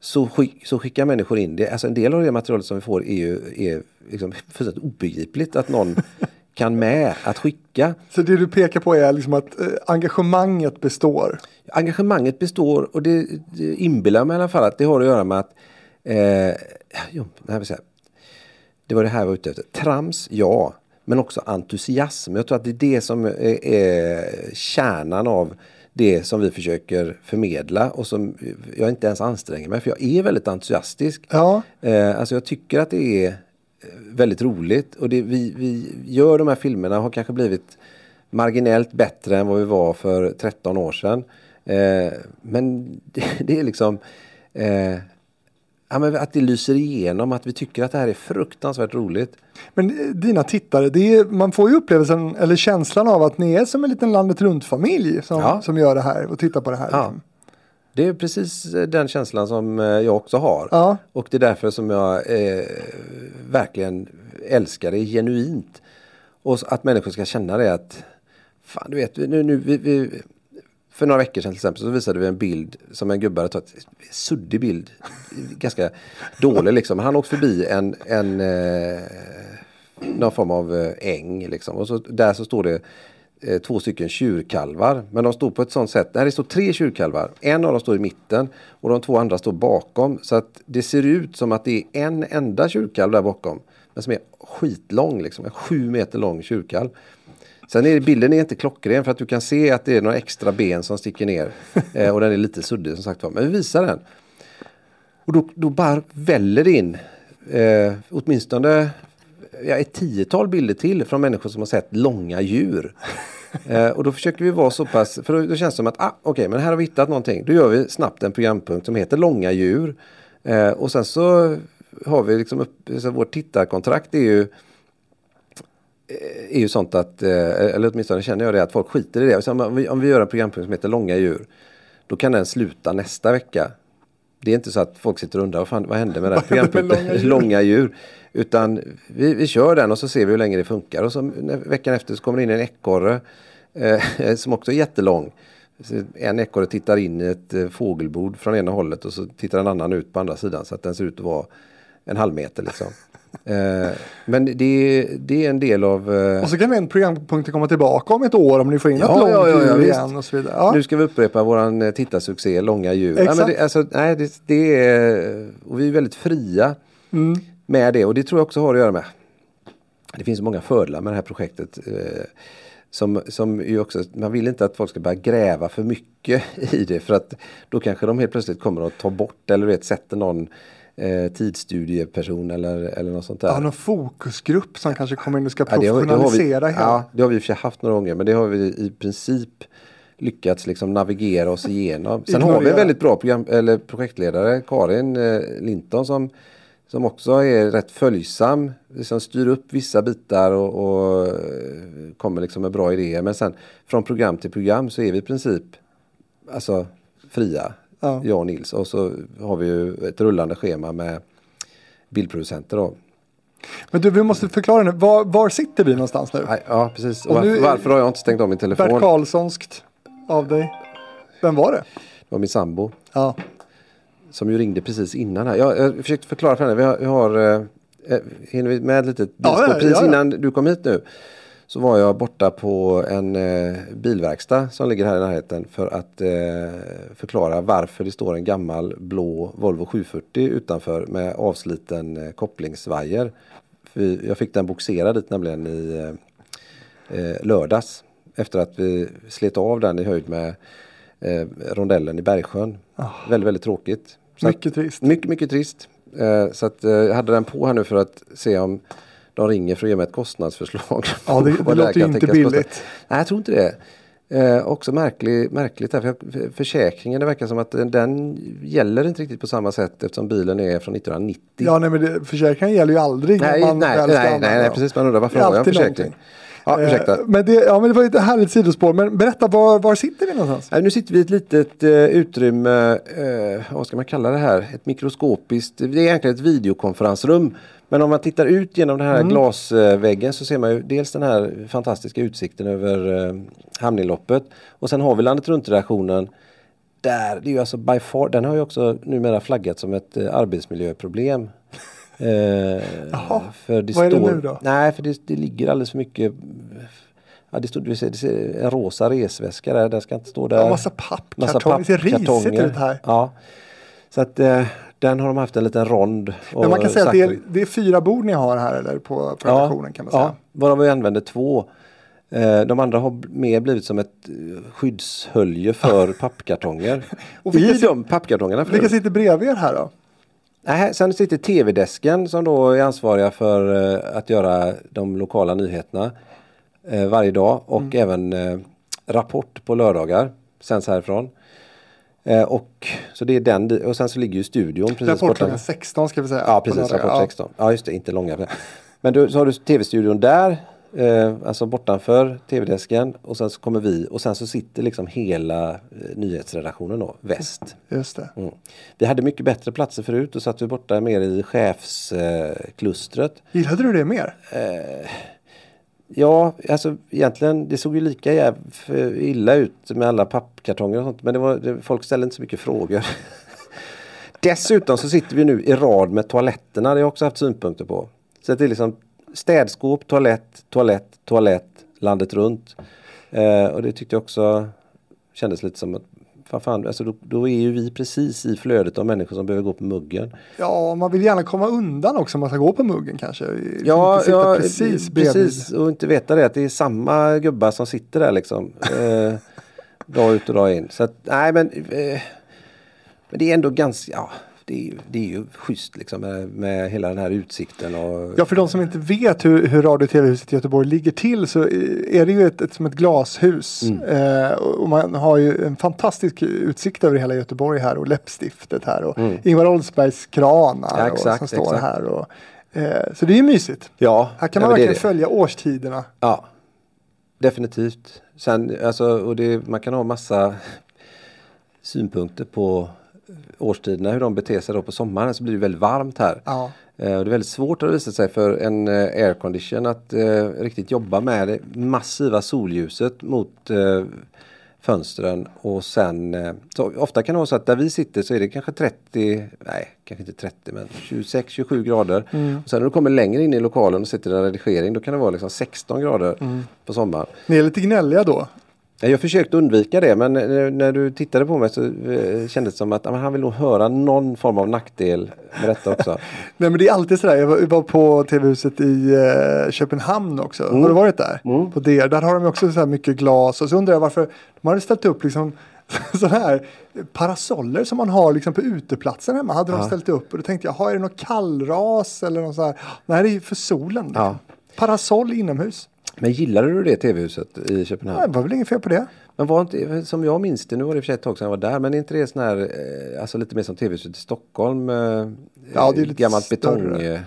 [0.00, 1.68] så, skick, så skickar människor in det.
[1.68, 4.32] Alltså en del av det materialet som vi får är ju är liksom
[4.76, 5.96] obegripligt att någon
[6.54, 7.94] kan med att skicka.
[8.10, 11.38] Så det du pekar på är liksom att eh, engagemanget består.
[11.72, 15.24] Engagemanget består och det, det inbillar mig i alla fall att det har att göra
[15.24, 15.50] med att
[16.04, 16.54] eh,
[17.10, 17.80] jo, det, här vill säga,
[18.86, 19.64] det var det här jag var ute efter.
[19.72, 20.74] Trams, ja.
[21.04, 22.36] Men också entusiasm.
[22.36, 25.54] Jag tror att det är det som är, är kärnan av
[25.92, 28.36] det som vi försöker förmedla och som
[28.76, 31.22] jag inte ens anstränger mig för jag är väldigt entusiastisk.
[31.30, 31.62] Ja.
[31.80, 33.36] Eh, alltså jag tycker att det är
[34.12, 37.78] väldigt roligt och det vi, vi gör de här filmerna har kanske blivit
[38.30, 41.24] marginellt bättre än vad vi var för 13 år sedan.
[41.64, 43.98] Eh, men det, det är liksom
[44.52, 44.94] eh,
[45.88, 49.32] ja, men att det lyser igenom att vi tycker att det här är fruktansvärt roligt.
[49.74, 53.54] Men eh, dina tittare, det är, man får ju upplevelsen eller känslan av att ni
[53.54, 55.62] är som en liten landet runt-familj som, Ja.
[55.62, 56.88] som gör det här och tittar på det här.
[56.92, 57.12] Ja.
[57.96, 60.68] Det är precis eh, den känslan som eh, jag också har.
[60.70, 60.96] Ja.
[61.12, 62.64] Och det är därför som jag eh,
[63.50, 64.08] verkligen
[64.48, 65.82] älskar det genuint.
[66.42, 68.04] Och att människor ska känna det att
[68.64, 70.10] Fan du vet, nu, nu, vi, vi,
[70.90, 73.52] för några veckor sedan till exempel så visade vi en bild som en gubbe hade
[73.52, 73.86] tagit.
[74.10, 74.90] Suddig bild.
[75.58, 75.90] Ganska
[76.40, 76.98] dålig liksom.
[76.98, 79.02] Han åkte förbi en, en eh,
[80.00, 81.76] någon form av eh, äng liksom.
[81.76, 82.80] Och så, där så står det
[83.40, 85.04] eh, två stycken tjurkalvar.
[85.10, 86.10] Men de står på ett sånt sätt.
[86.14, 87.30] Nej, det står tre tjurkalvar.
[87.40, 90.18] En av dem står i mitten och de två andra står bakom.
[90.22, 93.60] Så att det ser ut som att det är en enda tjurkalv där bakom.
[93.94, 95.44] Men som är skitlång liksom.
[95.44, 96.88] En sju meter lång tjurkalv.
[97.72, 100.16] Sen är bilden är inte klockren för att du kan se att det är några
[100.16, 101.52] extra ben som sticker ner.
[101.94, 103.30] Eh, och den är lite suddig som sagt var.
[103.30, 104.00] Men vi visar den.
[105.24, 106.96] Och då, då bara väller det in
[107.50, 108.90] eh, åtminstone
[109.64, 112.94] ja, ett tiotal bilder till från människor som har sett långa djur.
[113.66, 116.00] Eh, och då försöker vi vara så pass, för då, då känns det som att
[116.00, 117.44] ah, okej, men här har vi hittat någonting.
[117.44, 119.94] Då gör vi snabbt en programpunkt som heter långa djur.
[120.42, 121.56] Eh, och sen så
[122.06, 124.46] har vi liksom upp, så vårt tittarkontrakt är ju
[126.50, 129.42] är ju sånt att, eh, eller åtminstone känner jag det, att folk skiter i det.
[129.42, 131.46] Så om, vi, om vi gör en programpunkt som heter Långa djur,
[132.06, 133.70] då kan den sluta nästa vecka.
[134.40, 136.42] Det är inte så att folk sitter och undrar vad, fan, vad hände med den
[136.48, 137.96] programpunkten långa långa, djur?
[138.36, 141.02] Utan vi, vi kör den och så ser vi hur länge det funkar.
[141.02, 141.30] Och så
[141.66, 143.20] veckan efter så kommer det in en ekorre
[143.74, 145.32] eh, som också är jättelång.
[146.14, 149.66] En ekorre tittar in i ett eh, fågelbord från ena hållet och så tittar en
[149.66, 151.46] annan ut på andra sidan så att den ser ut att vara
[152.04, 152.86] en halv meter liksom.
[153.44, 153.88] Eh,
[154.26, 156.14] men det, det är en del av...
[156.14, 158.98] Eh, Och så kan den programpunkten komma tillbaka om ett år om ni får in
[158.98, 160.54] Ja, ett långt ja, ja, djur igen och så vidare.
[160.56, 160.72] Ja.
[160.74, 163.14] Nu ska vi upprepa våran eh, tittarsuccé Långa djur.
[163.14, 163.48] Nej, men Exakt.
[163.48, 166.74] det, alltså, nej, det, det är, och vi är väldigt fria
[167.12, 167.40] Mm.
[167.66, 169.04] Med det och det tror jag också har att göra med.
[170.16, 171.78] Det finns många fördelar med det här projektet.
[171.86, 171.94] Eh,
[172.90, 176.42] som, som ju också, man vill inte att folk ska börja gräva för mycket
[176.74, 177.34] i det för att
[177.68, 180.48] då kanske de helt plötsligt kommer att ta bort eller vet, sätter någon
[180.96, 183.48] eh, tidsstudieperson eller, eller något sånt där.
[183.48, 186.22] Ja, någon fokusgrupp som kanske kommer in och ska Ja, det har- det har vi-
[186.22, 186.80] professionalisera hela.
[186.80, 188.58] Ja, det har vi i och för sig haft några gånger men det har vi
[188.58, 189.64] i princip
[190.18, 192.24] lyckats liksom navigera oss igenom.
[192.24, 196.30] Sen har vi en väldigt bra program, eller projektledare, Karin eh, Linton som,
[196.88, 198.72] som också är rätt följsam.
[198.94, 201.34] Liksom styr upp vissa bitar och, och eh,
[202.16, 203.22] kommer liksom med bra idéer.
[203.22, 203.54] Men sen
[203.86, 205.62] från program till program så är vi i princip
[206.52, 206.86] alltså
[207.30, 208.20] fria, Ja.
[208.24, 208.72] jag och Nils.
[208.72, 211.20] Och så har vi ju ett rullande schema med
[212.08, 212.94] bildproducenter då.
[213.90, 214.90] Men du, vi måste förklara nu.
[214.90, 216.46] Var, var sitter vi någonstans nu?
[216.68, 217.26] Ja, precis.
[217.26, 218.88] Och varför, varför har jag inte stängt av min telefon?
[218.88, 219.84] Bert Karlssonskt
[220.28, 220.72] av dig.
[221.42, 221.84] Vem var det?
[221.94, 222.90] Det var min sambo.
[223.12, 223.34] Ja.
[224.34, 225.56] Som ju ringde precis innan här.
[225.56, 226.76] Jag, jag försökte förklara för henne.
[226.76, 227.62] Vi har, vi har eh,
[228.06, 231.00] eh, hinner vi med ett litet Ja, ja, Precis ja, innan du kom hit nu.
[231.66, 236.20] Så var jag borta på en eh, bilverkstad som ligger här i närheten för att
[236.20, 236.28] eh,
[237.14, 243.32] förklara varför det står en gammal blå Volvo 740 utanför med avsliten eh, kopplingsvajer.
[244.22, 246.14] Jag fick den boxerad dit nämligen i
[247.10, 248.04] eh, eh, lördags.
[248.36, 250.54] Efter att vi slet av den i höjd med
[251.20, 252.78] eh, rondellen i Bergsjön.
[253.28, 254.18] Väldigt, väldigt tråkigt.
[254.36, 255.02] Så att- Mycket trist.
[255.02, 255.88] mycket, mycket trist.
[256.18, 258.80] Eh, så att, eh, jag hade den på här nu för att se om
[259.34, 261.04] de ringer för att ge mig ett kostnadsförslag.
[261.26, 262.82] Ja, det, det vad låter ju inte billigt.
[263.08, 263.74] Nej, jag tror inte det.
[264.28, 269.22] Eh, också märklig, märkligt här, för jag- försäkringen, det verkar som att den, gäller inte
[269.22, 271.40] riktigt på samma sätt eftersom bilen är från 1990.
[271.56, 274.94] Ja, nej, men det, försäkringen gäller ju aldrig nej, nej, nej, nej, nej, precis.
[274.94, 275.88] Man undrar varför Det har jag en försäkring?
[276.06, 276.14] någonting.
[276.66, 277.12] Ja, ursäkta.
[277.14, 278.92] Eh, Men det, ja, men det var ett härligt sidospår.
[278.92, 280.82] Men berätta, var, var sitter vi någonstans?
[280.82, 284.66] Nu sitter vi i ett litet eh, utrymme, eh, vad ska man kalla det här?
[284.74, 287.54] Ett mikroskopiskt, det är egentligen ett videokonferensrum.
[287.88, 289.28] Men om man tittar ut genom den här Mm.
[289.28, 293.34] glasväggen så ser man ju dels den här fantastiska utsikten över eh,
[293.80, 294.42] hamninloppet.
[294.78, 296.28] Och sen har vi landet runt-redaktionen.
[297.00, 300.16] Där, det är ju alltså by far, den har ju också numera flaggat som ett
[300.16, 301.48] eh, arbetsmiljöproblem.
[302.18, 304.58] Eh, Jaha, för det vad är det står, nu då?
[304.62, 306.32] Nej, för det, det ligger alldeles för mycket
[307.50, 310.48] Ja, det står det ser, det ser, en rosa resväska där, den ska inte stå
[310.48, 310.56] där.
[310.56, 311.78] Ja, massa pappkartonger.
[311.78, 312.98] Det ser risigt ut här.
[313.04, 313.30] Ja.
[314.10, 314.66] Så att eh,
[314.98, 316.34] den har de haft en liten rond.
[316.54, 318.74] och Men man kan säga att det är, det är fyra bord ni har här
[318.74, 320.22] eller på, på redaktionen kan man säga.
[320.22, 321.64] Ja, varav vi använder två.
[322.30, 327.04] Eh, de andra har mer blivit som ett eh, skyddshölje för pappkartonger.
[327.42, 328.64] Och I de pappkartongerna.
[328.64, 329.90] Vilka sitter bredvid er här då?
[330.66, 336.10] Nej, sen sitter tv-desken som då är ansvariga för eh, att göra de lokala nyheterna
[336.88, 338.02] eh, varje dag och Mm.
[338.02, 338.58] även eh,
[339.06, 341.30] Rapport på lördagar sänds härifrån.
[342.46, 346.08] Och så det är den och sen så ligger ju studion precis Rapport klockan 16
[346.08, 346.44] ska vi säga.
[346.46, 346.92] Ja precis.
[346.92, 347.20] Rapport Ja.
[347.20, 347.48] 16.
[347.56, 348.36] Ja just det, inte långa.
[349.00, 350.56] Men du, så har du tv-studion där,
[350.96, 355.70] eh, alltså bortanför tv-desken och sen så kommer vi och sen så sitter liksom hela
[355.70, 355.78] eh,
[356.16, 357.76] nyhetsredaktionen då, väst.
[357.88, 358.28] Just det.
[358.36, 358.50] Mm.
[358.98, 363.32] Vi hade mycket bättre platser förut, då satt vi borta mer i chefsklustret.
[363.36, 363.60] Eh.
[363.60, 364.34] Gillade du det mer?
[366.08, 368.54] ja, alltså egentligen det såg ju lika
[369.16, 371.22] illa ut med alla pappkartonger och sånt.
[371.22, 373.06] Men det var, det, folk ställde inte så mycket frågor.
[374.40, 376.88] Dessutom så sitter vi nu i rad med toaletterna.
[376.88, 378.08] Det har jag också haft synpunkter på.
[378.46, 378.96] Så att det är liksom
[379.34, 381.68] städskåp, toalett, toalett, toalett
[381.98, 382.76] landet runt.
[383.30, 384.68] Eh, och det tyckte jag också
[385.32, 386.02] kändes lite som att
[386.50, 389.64] vad fan, alltså då, då är ju vi precis i flödet av människor som behöver
[389.64, 390.34] gå på muggen.
[390.56, 393.44] Ja, man vill gärna komma undan också om man ska gå på muggen kanske.
[393.84, 395.72] Ja, ja precis precis.
[395.72, 398.72] Och inte veta det att det är samma gubbar som sitter där liksom.
[398.80, 399.34] Eh,
[400.06, 400.88] dag ut och dag in.
[400.90, 401.70] Så att, nej men.
[401.70, 402.20] Eh,
[403.30, 404.30] men det är ändå ganska, ja.
[404.66, 408.32] Det är, ju- det är ju schysst liksom med, med hela den här utsikten och.
[408.36, 411.46] Ja, för de som inte vet hur, hur radio och tv-huset i Göteborg ligger till
[411.46, 411.62] så
[412.08, 413.82] är det ju ett, ett, som ett glashus.
[413.82, 414.02] Mm.
[414.02, 418.84] Eh, och och man har ju en fantastisk utsikt över hela Göteborg här och läppstiftet
[418.84, 421.06] här och Ingvar Oldsbergs kranar Mm.
[421.06, 421.82] Ja, och, exakt, som står exakt.
[421.82, 422.04] här.
[422.04, 422.26] Och,
[422.72, 423.90] eh, så det är ju mysigt.
[423.98, 425.00] Ja, Här kan ja, man det är verkligen det.
[425.00, 426.04] följa årstiderna.
[426.20, 426.44] Ja,
[427.38, 428.22] definitivt.
[428.36, 430.54] Sen, alltså, och det, man kan ha massa
[431.82, 432.88] synpunkter på
[433.58, 435.34] årstiderna, hur de beter sig då på sommaren.
[435.34, 436.42] Så blir det väldigt varmt här.
[436.44, 436.70] Ja.
[436.96, 440.12] Eh, och det är väldigt svårt har det visat sig för en eh, aircondition att
[440.12, 444.04] eh, riktigt jobba med det massiva solljuset mot eh,
[444.80, 448.34] fönstren och sen eh, så ofta kan det vara så att där vi sitter så
[448.34, 452.20] är det kanske 30, nej kanske inte 30 men 26-27 grader.
[452.64, 455.00] Och sen när du kommer längre in i lokalen och sitter i en redigering då
[455.00, 456.36] kan det vara liksom 16 grader
[456.84, 457.26] på sommaren.
[457.46, 458.48] Ni är lite gnälliga då.
[459.04, 462.74] Ja, Jag försökte undvika det men när, när du tittade på mig så eh, kändes
[462.74, 465.30] det som att han vill nog höra någon form av nackdel
[465.60, 466.10] med detta också.
[466.56, 470.40] Nej men det är alltid sådär, jag var, jag var på tv-huset i eh, Köpenhamn
[470.40, 470.68] också.
[470.68, 470.82] Mm.
[470.82, 471.40] Har du varit där?
[471.74, 472.06] På det.
[472.06, 474.28] Där har de också så mycket glas och så undrar jag varför
[474.60, 475.52] de hade ställt upp liksom
[476.20, 476.66] så här
[477.12, 479.52] parasoller som man har liksom på uteplatsen hemma.
[479.52, 479.86] Hade de Ja.
[479.86, 482.74] ställt upp och då tänkte jag, har är det något kallras eller något så här?
[483.06, 484.04] Nej det är ju för solen.
[484.06, 484.22] Liksom.
[484.24, 484.36] Ja.
[484.76, 485.88] Parasoll inomhus.
[486.20, 488.20] Men gillade du det tv-huset i Nej, Köpenhamn?
[488.32, 489.06] det var väl inget fel på det.
[489.36, 491.22] Men var inte, som jag minns det, nu var det i och för sig ett
[491.22, 493.62] tag sedan jag var där, men är inte det sån här, eh, alltså lite mer
[493.62, 494.88] som tv-huset i Stockholm?
[494.88, 495.28] Eh,
[495.74, 497.00] Ja, det är lite gammalt betong.
[497.00, 497.20] Eh,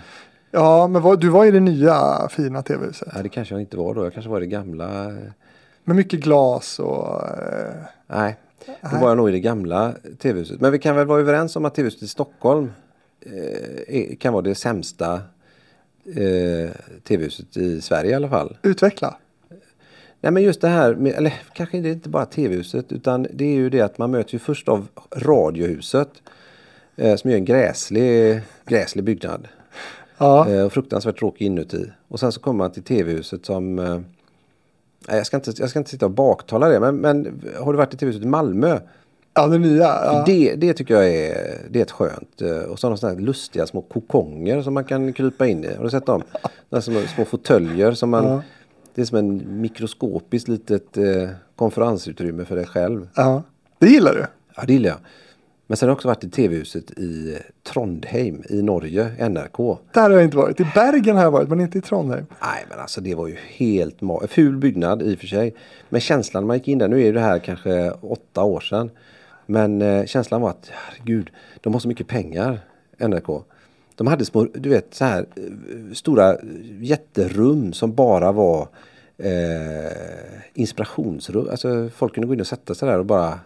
[0.52, 3.08] Ja men vad, du var i det nya fina tv-huset.
[3.14, 5.12] nej, det kanske jag inte var då, jag kanske var i det gamla.
[5.84, 7.22] Med mycket glas och...
[8.08, 8.38] Nej,
[8.92, 10.62] Då var jag nog i det gamla tv-huset.
[10.62, 12.72] Men vi kan väl vara överens om att tv-huset i Stockholm
[13.88, 15.22] eh, kan vara det sämsta
[16.16, 16.72] eh,
[17.04, 18.58] tv-huset i Sverige i alla fall.
[18.64, 19.18] Utveckla.
[20.22, 23.46] Nej men just det här, med, eller kanske det är inte bara tv-huset utan det
[23.46, 26.10] är ju det att man möts ju först av Radiohuset.
[26.98, 29.48] Eh, som är en gräslig, gräslig byggnad.
[30.18, 30.50] Ja.
[30.50, 31.92] Eh, och fruktansvärt tråkig inuti.
[32.08, 34.00] Och sen så kommer man till tv-huset som eh,
[35.08, 37.94] jag, ska inte, jag ska inte sitta och baktala det men, men har du varit
[37.94, 38.80] i tv-huset i Malmö?
[39.38, 39.84] Ja, det nya.
[39.84, 40.24] Ja.
[40.26, 42.42] Det, det tycker jag är, det är ett skönt.
[42.42, 45.76] eh, Och de sådana här lustiga små kokonger som man kan krypa in i.
[45.76, 46.24] Har du sett dem?
[46.70, 48.26] Sådana små, små fåtöljer som man...
[48.26, 48.42] Ja.
[48.96, 53.08] Det är som en mikroskopiskt litet eh, konferensutrymme för dig själv.
[53.16, 53.44] Ja.
[53.80, 54.26] Det gillar du?
[54.56, 54.98] Ja, det gillar jag.
[55.70, 57.38] Men sen har jag också varit i tv-huset i
[57.74, 59.78] Trondheim i Norge, NRK.
[59.94, 60.60] Där har jag inte varit.
[60.60, 62.26] I Bergen har jag varit men inte i Trondheim.
[62.42, 65.56] Nej men alltså det var ju helt ma- Ful byggnad i och för sig.
[65.90, 68.90] Men känslan när man gick in där, nu är det här kanske åtta år sedan.
[69.48, 71.30] Men eh, känslan var att herregud,
[71.62, 72.60] de har så mycket pengar,
[72.98, 73.44] NRK.
[73.96, 76.40] De hade små, du vet så här eh, stora eh,
[76.82, 78.68] jätterum som bara var
[79.18, 79.92] eh,
[80.54, 81.48] inspirationsrum.
[81.50, 83.40] Alltså folk kunde gå in och sätta sig där och bara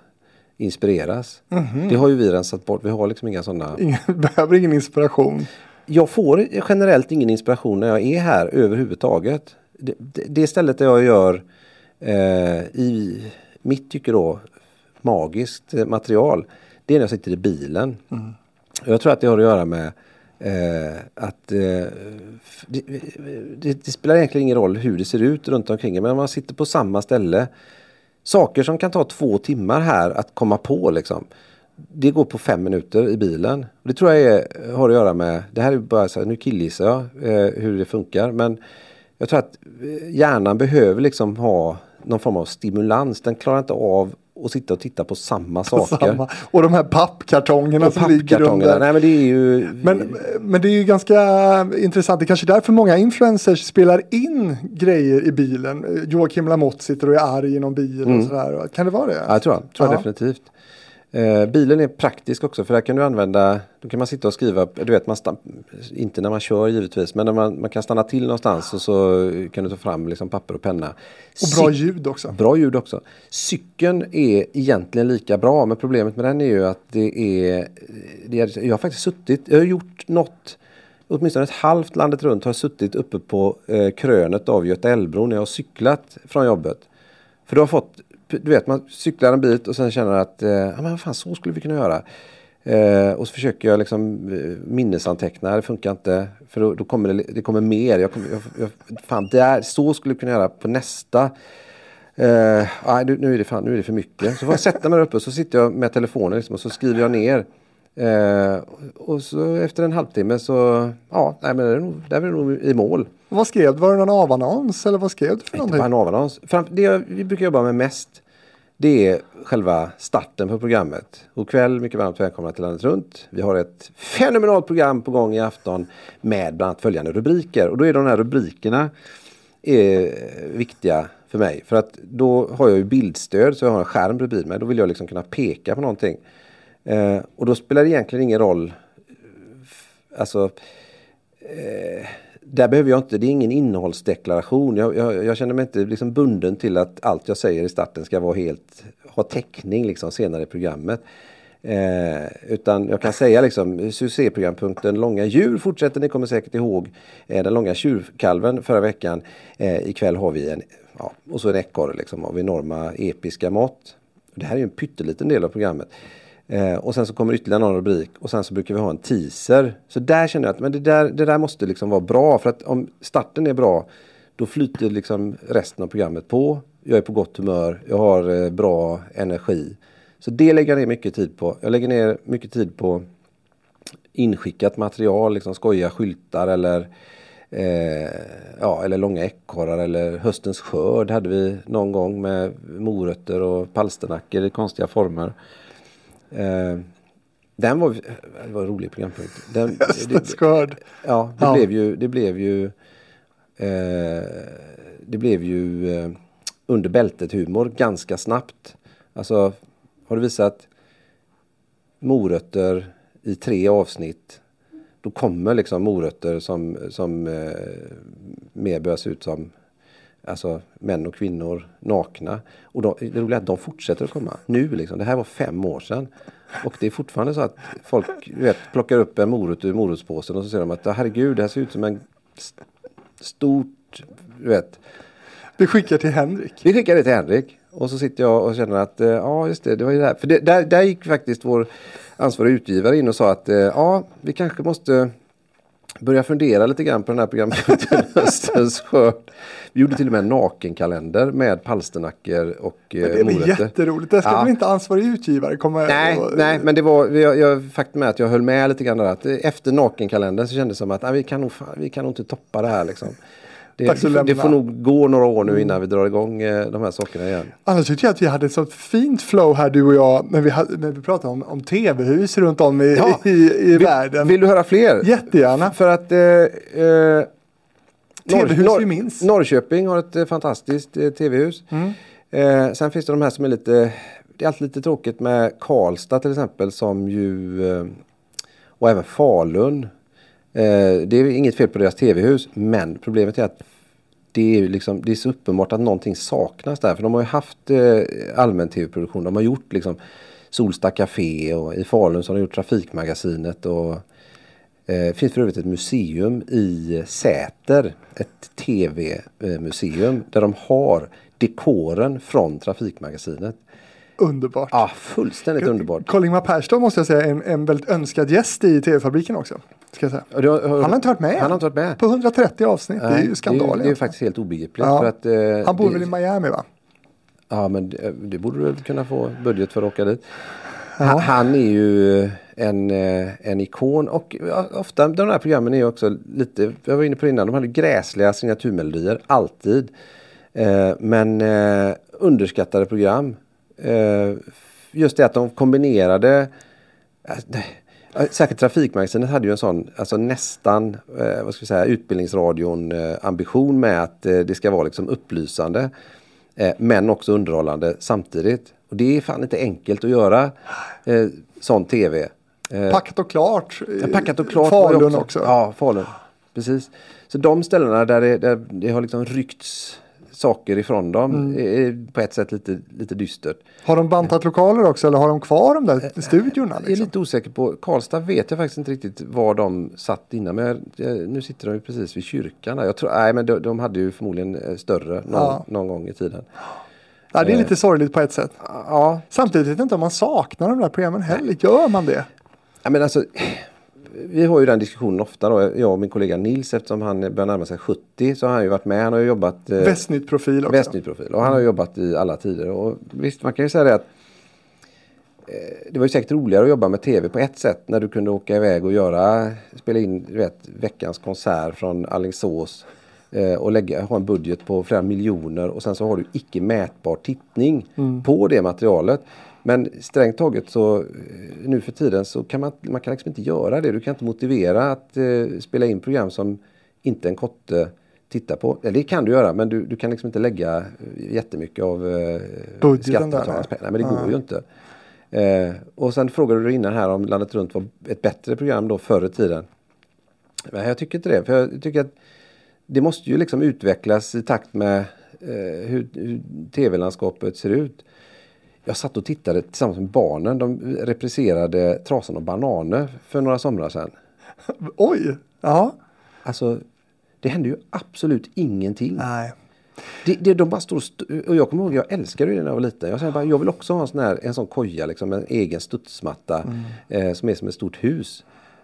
[0.57, 1.41] inspireras.
[1.89, 2.85] Det har ju vi rensat bort.
[2.85, 3.77] Vi har liksom inga sådana.
[4.07, 5.45] Behöver ingen inspiration.
[5.85, 9.55] Jag får generellt ingen inspiration när jag är här överhuvudtaget.
[9.79, 11.43] Det, det, det stället där jag gör
[11.99, 13.21] eh, i
[13.61, 14.39] mitt tycke då
[15.03, 16.45] magiskt material.
[16.85, 17.97] Det är när jag sitter i bilen.
[18.09, 18.33] Mm.
[18.85, 19.91] Jag tror att det har att göra med
[20.39, 21.87] eh, att eh,
[22.67, 22.81] det,
[23.57, 26.17] det, det spelar egentligen ingen roll hur det ser ut runt omkring en, men om
[26.17, 27.47] man sitter på samma ställe.
[28.23, 31.25] Saker som kan ta två timmar här att komma på liksom.
[31.75, 33.65] Det går på fem minuter i bilen.
[33.81, 36.27] Och det tror jag är, har att göra med, det här är bara så här,
[36.27, 38.31] nu killgissar jag eh, hur det funkar.
[38.31, 38.57] Men
[39.17, 43.21] jag tror att eh, hjärnan behöver liksom ha någon form av stimulans.
[43.21, 44.15] Den klarar inte av
[44.45, 45.97] att sitta och titta på samma saker.
[45.97, 46.29] Samma.
[46.51, 48.79] Och de här pappkartongerna Och som ligger under.
[48.79, 49.69] Nej men det är ju...
[49.73, 51.21] Men, men det är ju ganska
[51.77, 52.19] intressant.
[52.19, 56.05] Det är kanske är därför många influencers spelar in grejer i bilen.
[56.07, 58.67] Joakim Lamotte sitter och är arg i någon bil och sådär.
[58.67, 59.13] Kan det vara det?
[59.13, 59.25] Mm.
[59.27, 59.73] Ja, jag tror, jag.
[59.73, 59.97] tror Ja.
[59.97, 60.41] definitivt.
[61.13, 64.33] Eh, bilen är praktisk också för där kan du använda, då kan man sitta och
[64.33, 65.37] skriva, du vet man stann,
[65.91, 69.31] inte när man kör givetvis, men när man, man kan stanna till någonstans och så
[69.51, 70.87] kan du ta fram liksom papper och penna.
[71.41, 72.31] Och bra ljud också.
[72.31, 73.01] Bra ljud också.
[73.29, 77.67] Cykeln är egentligen lika bra men problemet med den är ju att det är,
[78.27, 80.57] det är jag har faktiskt suttit, jag har gjort något
[81.13, 85.25] Åtminstone ett halvt landet runt har jag suttit uppe på eh, krönet av Göta älvbro
[85.25, 86.77] när jag har cyklat från jobbet.
[87.45, 87.99] För du har fått,
[88.37, 91.13] du vet man cyklar en bit och sen känner att, eh, ja men vad fan
[91.13, 92.03] så skulle vi kunna göra.
[92.63, 96.27] Eh, och så försöker jag liksom eh, minnesanteckna, det funkar inte.
[96.49, 97.99] För då, då kommer det, det kommer mer.
[97.99, 98.69] Jag kommer, jag, jag,
[99.07, 101.23] fan, där, så skulle vi kunna göra på nästa.
[102.15, 102.67] Eh,
[103.05, 104.37] nu, nu, är det fan, nu är det för mycket.
[104.37, 106.59] Så får jag sätta mig där uppe och så sitter jag med telefonen liksom, och
[106.59, 107.45] så skriver jag ner.
[107.95, 108.57] Eh,
[108.95, 112.31] och så efter en halvtimme så, ja, nej, men det är nog, där är det
[112.31, 113.07] nog i mål.
[113.29, 113.79] Vad skrev du?
[113.79, 115.77] Var det någon avannons eller vad skrev du för Inte någonting?
[115.77, 116.39] bara en avannons.
[116.43, 118.21] Fram, det jag, vi brukar jobba med mest
[118.81, 121.23] det är själva starten på programmet.
[121.35, 123.27] God kväll, mycket varmt välkomna till Landet runt.
[123.29, 125.85] Vi har ett fenomenalt program på gång i afton
[126.21, 127.67] med bland annat följande rubriker.
[127.67, 128.89] Och då är de här rubrikerna
[129.61, 130.13] är
[130.57, 131.63] viktiga för mig.
[131.65, 134.59] För att då har jag ju bildstöd så jag har en skärm bredvid mig.
[134.59, 136.17] Då vill jag liksom kunna peka på någonting.
[136.83, 138.73] Eh, och då spelar det egentligen ingen roll.
[139.07, 140.49] Eh, alltså
[141.39, 142.07] eh,
[142.41, 144.77] där behöver jag inte, det är ingen innehållsdeklaration.
[144.77, 148.05] Jag, jag, jag känner mig inte liksom bunden till att allt jag säger i starten
[148.05, 151.01] ska vara helt, ha täckning liksom senare i programmet.
[151.63, 155.99] Eh, utan jag kan säga liksom succéprogrampunkten Långa djur fortsätter.
[155.99, 156.89] Ni kommer säkert ihåg
[157.27, 159.21] eh, den långa tjurkalven förra veckan.
[159.57, 160.61] Eh, ikväll har vi en,
[160.97, 163.95] ja, och så en ekorre liksom av enorma episka mått.
[164.35, 165.87] Det här är ju en pytteliten del av programmet.
[166.51, 168.97] Eh, och sen så kommer ytterligare någon rubrik och sen så brukar vi ha en
[168.97, 169.79] teaser.
[169.87, 172.49] Så där känner jag att men det, där, det där måste liksom vara bra för
[172.49, 173.85] att om starten är bra
[174.35, 176.59] då flyter liksom resten av programmet på.
[176.83, 179.77] Jag är på gott humör, jag har eh, bra energi.
[180.19, 181.57] Så det lägger jag ner mycket tid på.
[181.61, 183.03] Jag lägger ner mycket tid på
[184.13, 186.89] inskickat material, liksom skojiga skyltar eller
[187.49, 188.09] eh,
[188.59, 194.45] ja, eller långa ekorrar eller höstens skörd hade vi någon gång med morötter och palsternackor
[194.45, 195.33] i konstiga former.
[196.31, 196.79] Eh,
[197.55, 197.93] den var,
[198.45, 199.53] det var en rolig programpunkt.
[199.53, 199.77] Den,
[200.37, 200.75] skörd.
[201.05, 201.53] Ja, det Ja.
[201.53, 202.65] blev ju, det blev ju,
[203.57, 204.23] eh,
[205.07, 206.11] det blev ju eh,
[206.65, 208.75] under bältet humor ganska snabbt.
[209.13, 209.53] Alltså,
[210.07, 210.67] har du visat
[211.99, 214.41] morötter i tre avsnitt,
[215.01, 217.51] då kommer liksom morötter som, som eh,
[218.53, 219.51] mer börjar se ut som
[220.23, 222.39] Alltså män och kvinnor nakna.
[222.63, 224.37] Och de, det roliga är att de fortsätter att komma.
[224.45, 224.97] Nu liksom.
[224.97, 226.07] Det här var fem år sedan.
[226.65, 230.43] Och det är fortfarande så att folk vet, plockar upp en morot ur morotspåsen och
[230.43, 231.99] så säger de att herregud det här ser ut som en
[232.37, 232.61] st
[233.19, 234.03] stort,
[234.41, 234.79] du vet.
[235.57, 236.53] Vi skickar till Henrik.
[236.63, 237.57] Vi skickar det till Henrik.
[237.71, 240.05] Och så sitter jag och känner att eh, ja just det, det var ju det
[240.05, 240.15] här.
[240.15, 241.67] För det, där, där gick faktiskt vår
[242.17, 245.09] ansvariga utgivare in och sa att eh, ja vi kanske måste
[245.99, 249.31] börja fundera lite grann på den här programpunkten Höstens skörd.
[249.73, 253.63] Vi gjorde till och med en nakenkalender med palsternackor och eh, Det är morötter.
[253.63, 254.11] jätteroligt.
[254.11, 254.39] Det ska Ja.
[254.41, 258.07] väl inte ansvarig utgivare komma Nej, och, nej, men det var, jag, jag, faktum är
[258.07, 261.01] att jag höll med lite grann där att efter nakenkalendern så kändes det som att
[261.01, 263.07] nej, vi, kan nog, vi kan nog inte toppa det här liksom.
[263.85, 266.67] Det, att det, det får nog gå några år nu innan vi drar igång eh,
[266.67, 267.45] de här sakerna igen.
[267.63, 270.41] Annars tyckte jag att vi hade ett sånt fint flow här du och jag när
[270.41, 273.19] vi, när vi pratade om, om tv-hus runt om i, Ja.
[273.29, 274.27] i, i Vill, världen.
[274.27, 275.03] vill du höra fler?
[275.03, 275.71] Jättegärna.
[275.71, 277.25] För att eh, eh,
[278.29, 279.21] TV-hus vi minns.
[279.21, 281.63] Norrköping har ett eh, fantastiskt eh, tv-hus.
[281.69, 281.91] Mm.
[282.31, 283.91] Eh, sen finns det de här som är lite,
[284.37, 287.85] det är alltid lite tråkigt med Karlstad till exempel som ju, eh,
[288.67, 289.83] och även Falun.
[290.53, 290.61] Eh,
[291.07, 293.61] det är inget fel på deras tv-hus men problemet är att
[294.31, 296.95] det är, liksom, det är så uppenbart att någonting saknas där.
[296.95, 298.01] För de har ju haft eh,
[298.35, 299.23] allmän tv-produktion.
[299.23, 299.95] De har gjort liksom
[300.49, 303.65] Solsta Café och i Falun så har de gjort Trafikmagasinet.
[303.65, 303.93] Och,
[304.85, 307.93] eh, finns för övrigt ett museum i Säter.
[308.15, 313.55] Ett tv-museum där de har dekoren från Trafikmagasinet.
[314.17, 314.69] Underbart.
[314.71, 316.07] Ja, fullständigt underbart.
[316.07, 319.59] Karl-Ingmar Persdow måste jag säga är en, en väldigt önskad gäst i tv-fabriken också.
[319.91, 320.41] Ska jag säga.
[320.41, 321.39] Det har- Han har inte varit med.
[321.39, 321.97] Han har inte varit med.
[321.97, 322.99] På 130 avsnitt.
[323.01, 323.77] det är Nej, ju skandal.
[323.77, 324.85] Det är, det är faktiskt helt obegripligt.
[324.87, 324.99] Ja.
[324.99, 326.63] För att, eh, Han bor det- väl i Miami va?
[327.49, 330.23] Ja men det, det borde du kunna få budget för att åka dit.
[330.97, 335.77] Han, han är ju en, eh, en ikon och ja, ofta de här programmen är
[335.77, 339.89] ju också lite, jag var inne på det innan, de hade gräsliga signaturmelodier, alltid.
[340.53, 343.35] Eh, men eh, underskattade program.
[343.77, 344.33] Eh,
[344.91, 346.47] just det att de kombinerade
[348.31, 353.15] Säkert Trafikmagasinet hade ju en sån, alltså nästan, eh, vad ska vi säga, utbildningsradion eh,
[353.21, 355.89] ambition med att eh, det ska vara liksom upplysande.
[356.55, 358.73] Eh, men också underhållande samtidigt.
[358.89, 360.51] Och det är fan inte enkelt att göra
[361.03, 361.27] eh,
[361.61, 362.29] sån tv.
[362.69, 363.81] Eh, Packat och klart.
[364.01, 364.69] Ja, Packat och klart.
[364.69, 365.39] Falun också.
[365.39, 366.05] Ja, Falun.
[366.53, 366.89] Precis.
[367.27, 370.00] Så de ställena där det, där det har liksom ryckts
[370.41, 372.07] saker ifrån dem Mm.
[372.07, 373.57] på ett sätt lite, lite dystert.
[373.85, 376.75] Har de bantat lokaler också eller har de kvar de där studiorna?
[376.75, 377.03] Jag är Liksom?
[377.05, 380.55] lite osäker på, Karlstad vet jag faktiskt inte riktigt var de satt innan.
[380.55, 382.77] Men jag, jag, nu sitter de ju precis vid kyrkan.
[382.77, 382.83] Där.
[382.85, 385.65] Jag tror, nej men de, de hade ju förmodligen eh, större någon, Ja.
[385.67, 386.43] någon gång i tiden.
[387.33, 388.51] Ja, det är lite sorgligt på ett sätt.
[388.67, 391.55] Ja, Samtidigt vet jag inte om man saknar de där programmen heller.
[391.59, 392.25] Gör man det?
[392.83, 393.23] Ja, men alltså,
[394.13, 397.45] vi har ju den diskussionen ofta då, jag och min kollega Nils eftersom han börjar
[397.45, 399.03] närma sig 70 så har han ju varit med.
[399.03, 400.77] Han har ju jobbat eh, Västnytt-profil också.
[400.77, 402.69] Västnytt-profil och han har ju jobbat i alla tider.
[402.69, 404.05] Och visst, man kan ju säga det att
[405.47, 408.07] eh, det var ju säkert roligare att jobba med tv på ett sätt när du
[408.07, 412.85] kunde åka iväg och göra, spela in du vet, veckans konsert från Alingsås
[413.31, 416.61] eh, och lägga, ha en budget på flera miljoner och sen så har du icke
[416.61, 417.85] mätbar tittning
[418.25, 419.21] på det materialet.
[419.63, 421.05] Men strängt taget så eh,
[421.65, 423.91] nu för tiden så kan man, man kan liksom inte göra det.
[423.91, 426.59] Du kan inte motivera att eh, spela in program som
[427.01, 427.89] inte en kotte
[428.29, 428.77] tittar på.
[428.81, 432.07] Eller det kan du göra men du, du kan liksom inte lägga eh, jättemycket av
[432.09, 432.41] eh,
[432.79, 433.91] skattebetalarnas pengar.
[433.91, 434.63] Men det går ju inte.
[435.31, 438.97] Eh, och sen frågade du innan här om Landet runt var ett bättre program då
[438.97, 439.65] förr i tiden.
[440.71, 441.43] Men jag tycker inte det.
[441.45, 442.15] För jag tycker att
[442.85, 444.99] det måste ju liksom utvecklas i takt med
[445.39, 446.41] eh, hur, hur
[446.71, 448.05] tv-landskapet ser ut.
[448.83, 450.57] Jag satt och tittade tillsammans med barnen.
[450.57, 454.11] De repriserade Trasan och bananer för några somrar sedan.
[454.97, 455.37] Oj!
[455.61, 455.95] Ja.
[456.43, 456.79] Alltså,
[457.39, 459.15] det hände ju absolut ingenting.
[459.15, 459.53] Nej.
[460.25, 462.65] Det, det, de bara står och, st- och jag kommer ihåg, jag älskade det när
[462.67, 463.09] jag var liten.
[463.09, 465.45] Jag säger bara, jag vill också ha en sån här, en sån koja, liksom, en
[465.49, 466.63] egen studsmatta
[467.09, 468.43] eh, som är som ett stort hus.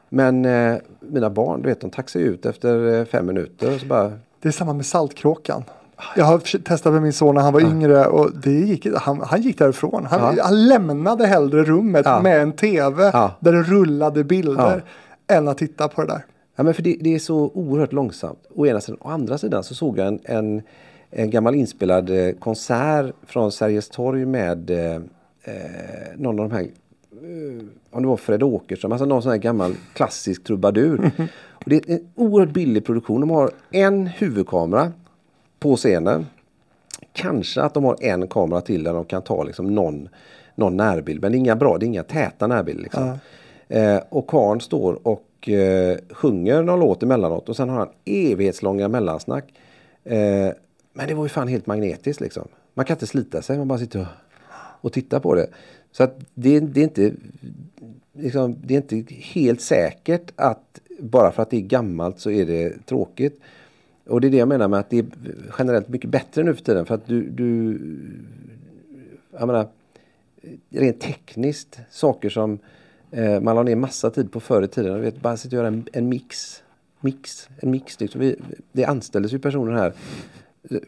[0.10, 3.86] Men eh, mina barn, du vet, de taxar ut efter eh, fem minuter och så
[3.88, 5.64] bara, Det är samma med Saltkråkan.
[6.16, 9.22] Jag har försökt testa med min son när han var yngre och det gick, han,
[9.22, 10.06] han gick därifrån.
[10.06, 10.44] Han, Ja.
[10.44, 12.22] han lämnade hellre rummet Ja.
[12.22, 13.32] med en tv Ja.
[13.40, 14.84] där det rullade bilder
[15.28, 16.26] än att titta på det där.
[16.56, 18.40] Ja, men för det, det är så oerhört långsamt.
[18.56, 18.98] Å ena sidan.
[19.02, 20.62] Å andra sidan så såg jag en, en,
[21.10, 25.02] en gammal inspelad eh, konsert från Sergels torg med eh, eh,
[26.18, 29.76] någon av de här, eh, om det var Fred Åkerström, alltså någon sån här gammal
[29.94, 31.12] klassisk trubadur.
[31.64, 33.22] Och det är en oerhört billig produktion.
[33.22, 34.92] De har en huvudkamera
[35.60, 36.26] på scenen.
[37.14, 40.10] Kanske att de har en kamera till där de kan ta liksom någon,
[40.56, 41.22] någon närbild.
[41.22, 42.84] Men det är inga bra, det är inga täta närbilder.
[42.84, 43.18] Liksom.
[43.68, 48.88] Eh, och Karn står och eh, sjunger någon låt emellanåt och sen har han evighetslånga
[48.88, 49.54] mellansnack.
[50.04, 50.52] Eh,
[50.94, 52.48] Men det var ju fan helt magnetiskt liksom.
[52.74, 54.08] Man kan inte slita sig, man bara sitter och,
[54.82, 55.48] och tittar på det.
[55.92, 57.12] Så att det, det är inte
[58.14, 62.46] liksom, det är inte helt säkert att bara för att det är gammalt så är
[62.46, 63.40] det tråkigt.
[64.10, 65.06] Och det är det jag menar med att det är
[65.60, 67.80] generellt mycket bättre nu för tiden för att du, du
[69.32, 69.68] jag menar,
[70.70, 72.60] rent tekniskt saker som
[73.12, 74.94] eh, man la ner massa tid på förr i tiden.
[74.94, 76.64] Du vet, bara sitta och göra en, en mix.
[77.00, 78.00] Mix, en mix.
[78.00, 78.22] Liksom.
[78.22, 78.36] Vi,
[78.72, 79.94] det anställdes ju personer här.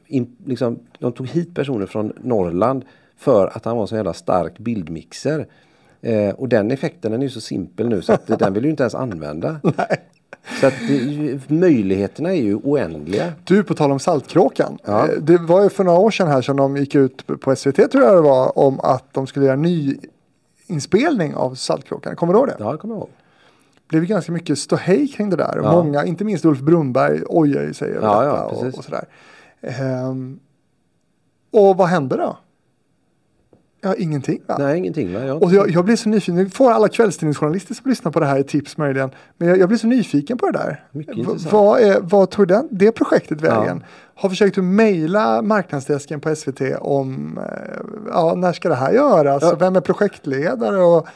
[0.08, 2.86] In, liksom, de tog hit personer från Norrland
[3.18, 5.48] för att han var en så jävla stark bildmixer.
[6.02, 8.70] Eh, och den effekten den är ju så simpel nu så att den vill du
[8.70, 9.62] inte ens använda.
[10.62, 13.34] Så att det, möjligheterna är ju oändliga.
[13.44, 14.78] Du, på tal om Saltkråkan.
[14.86, 15.08] Ja.
[15.08, 17.92] Eh, Det var ju för några år sedan här som de gick ut på SVT
[17.92, 19.98] tror jag det var om att de skulle göra ny
[20.68, 22.16] inspelning av Saltkråkan.
[22.16, 22.56] Kommer du ihåg det?
[22.60, 23.10] Ja, det kommer jag ihåg.
[23.90, 25.60] Det blev ganska mycket ståhej kring det där.
[25.64, 25.72] Ja.
[25.72, 29.06] Många, inte minst Ulf Brunberg, ojar sig över Ja, detta ja, och, och sådär.
[29.62, 30.40] Ehm,
[31.52, 32.38] och vad hände då?
[33.82, 34.56] Ja, ingenting va?
[34.60, 35.14] Nej, ingenting.
[35.14, 35.26] Va?
[35.26, 38.26] Jag, Och jag, jag blir så nyfiken, nu får alla kvällstidningsjournalister som lyssnar på det
[38.26, 39.10] här tips möjligen.
[39.38, 40.84] Men jag, jag blir så nyfiken på det där.
[40.92, 41.54] Mycket V- intressant.
[41.54, 43.60] vad, är, vad tog den, det projektet Ja.
[43.60, 43.84] vägen?
[44.16, 47.80] Har försökt att mejla marknadsdesken på SVT om eh,
[48.12, 49.44] ja, när ska det här göras?
[49.44, 49.56] Ja.
[49.60, 50.82] Vem är projektledare?
[50.84, 51.08] Och,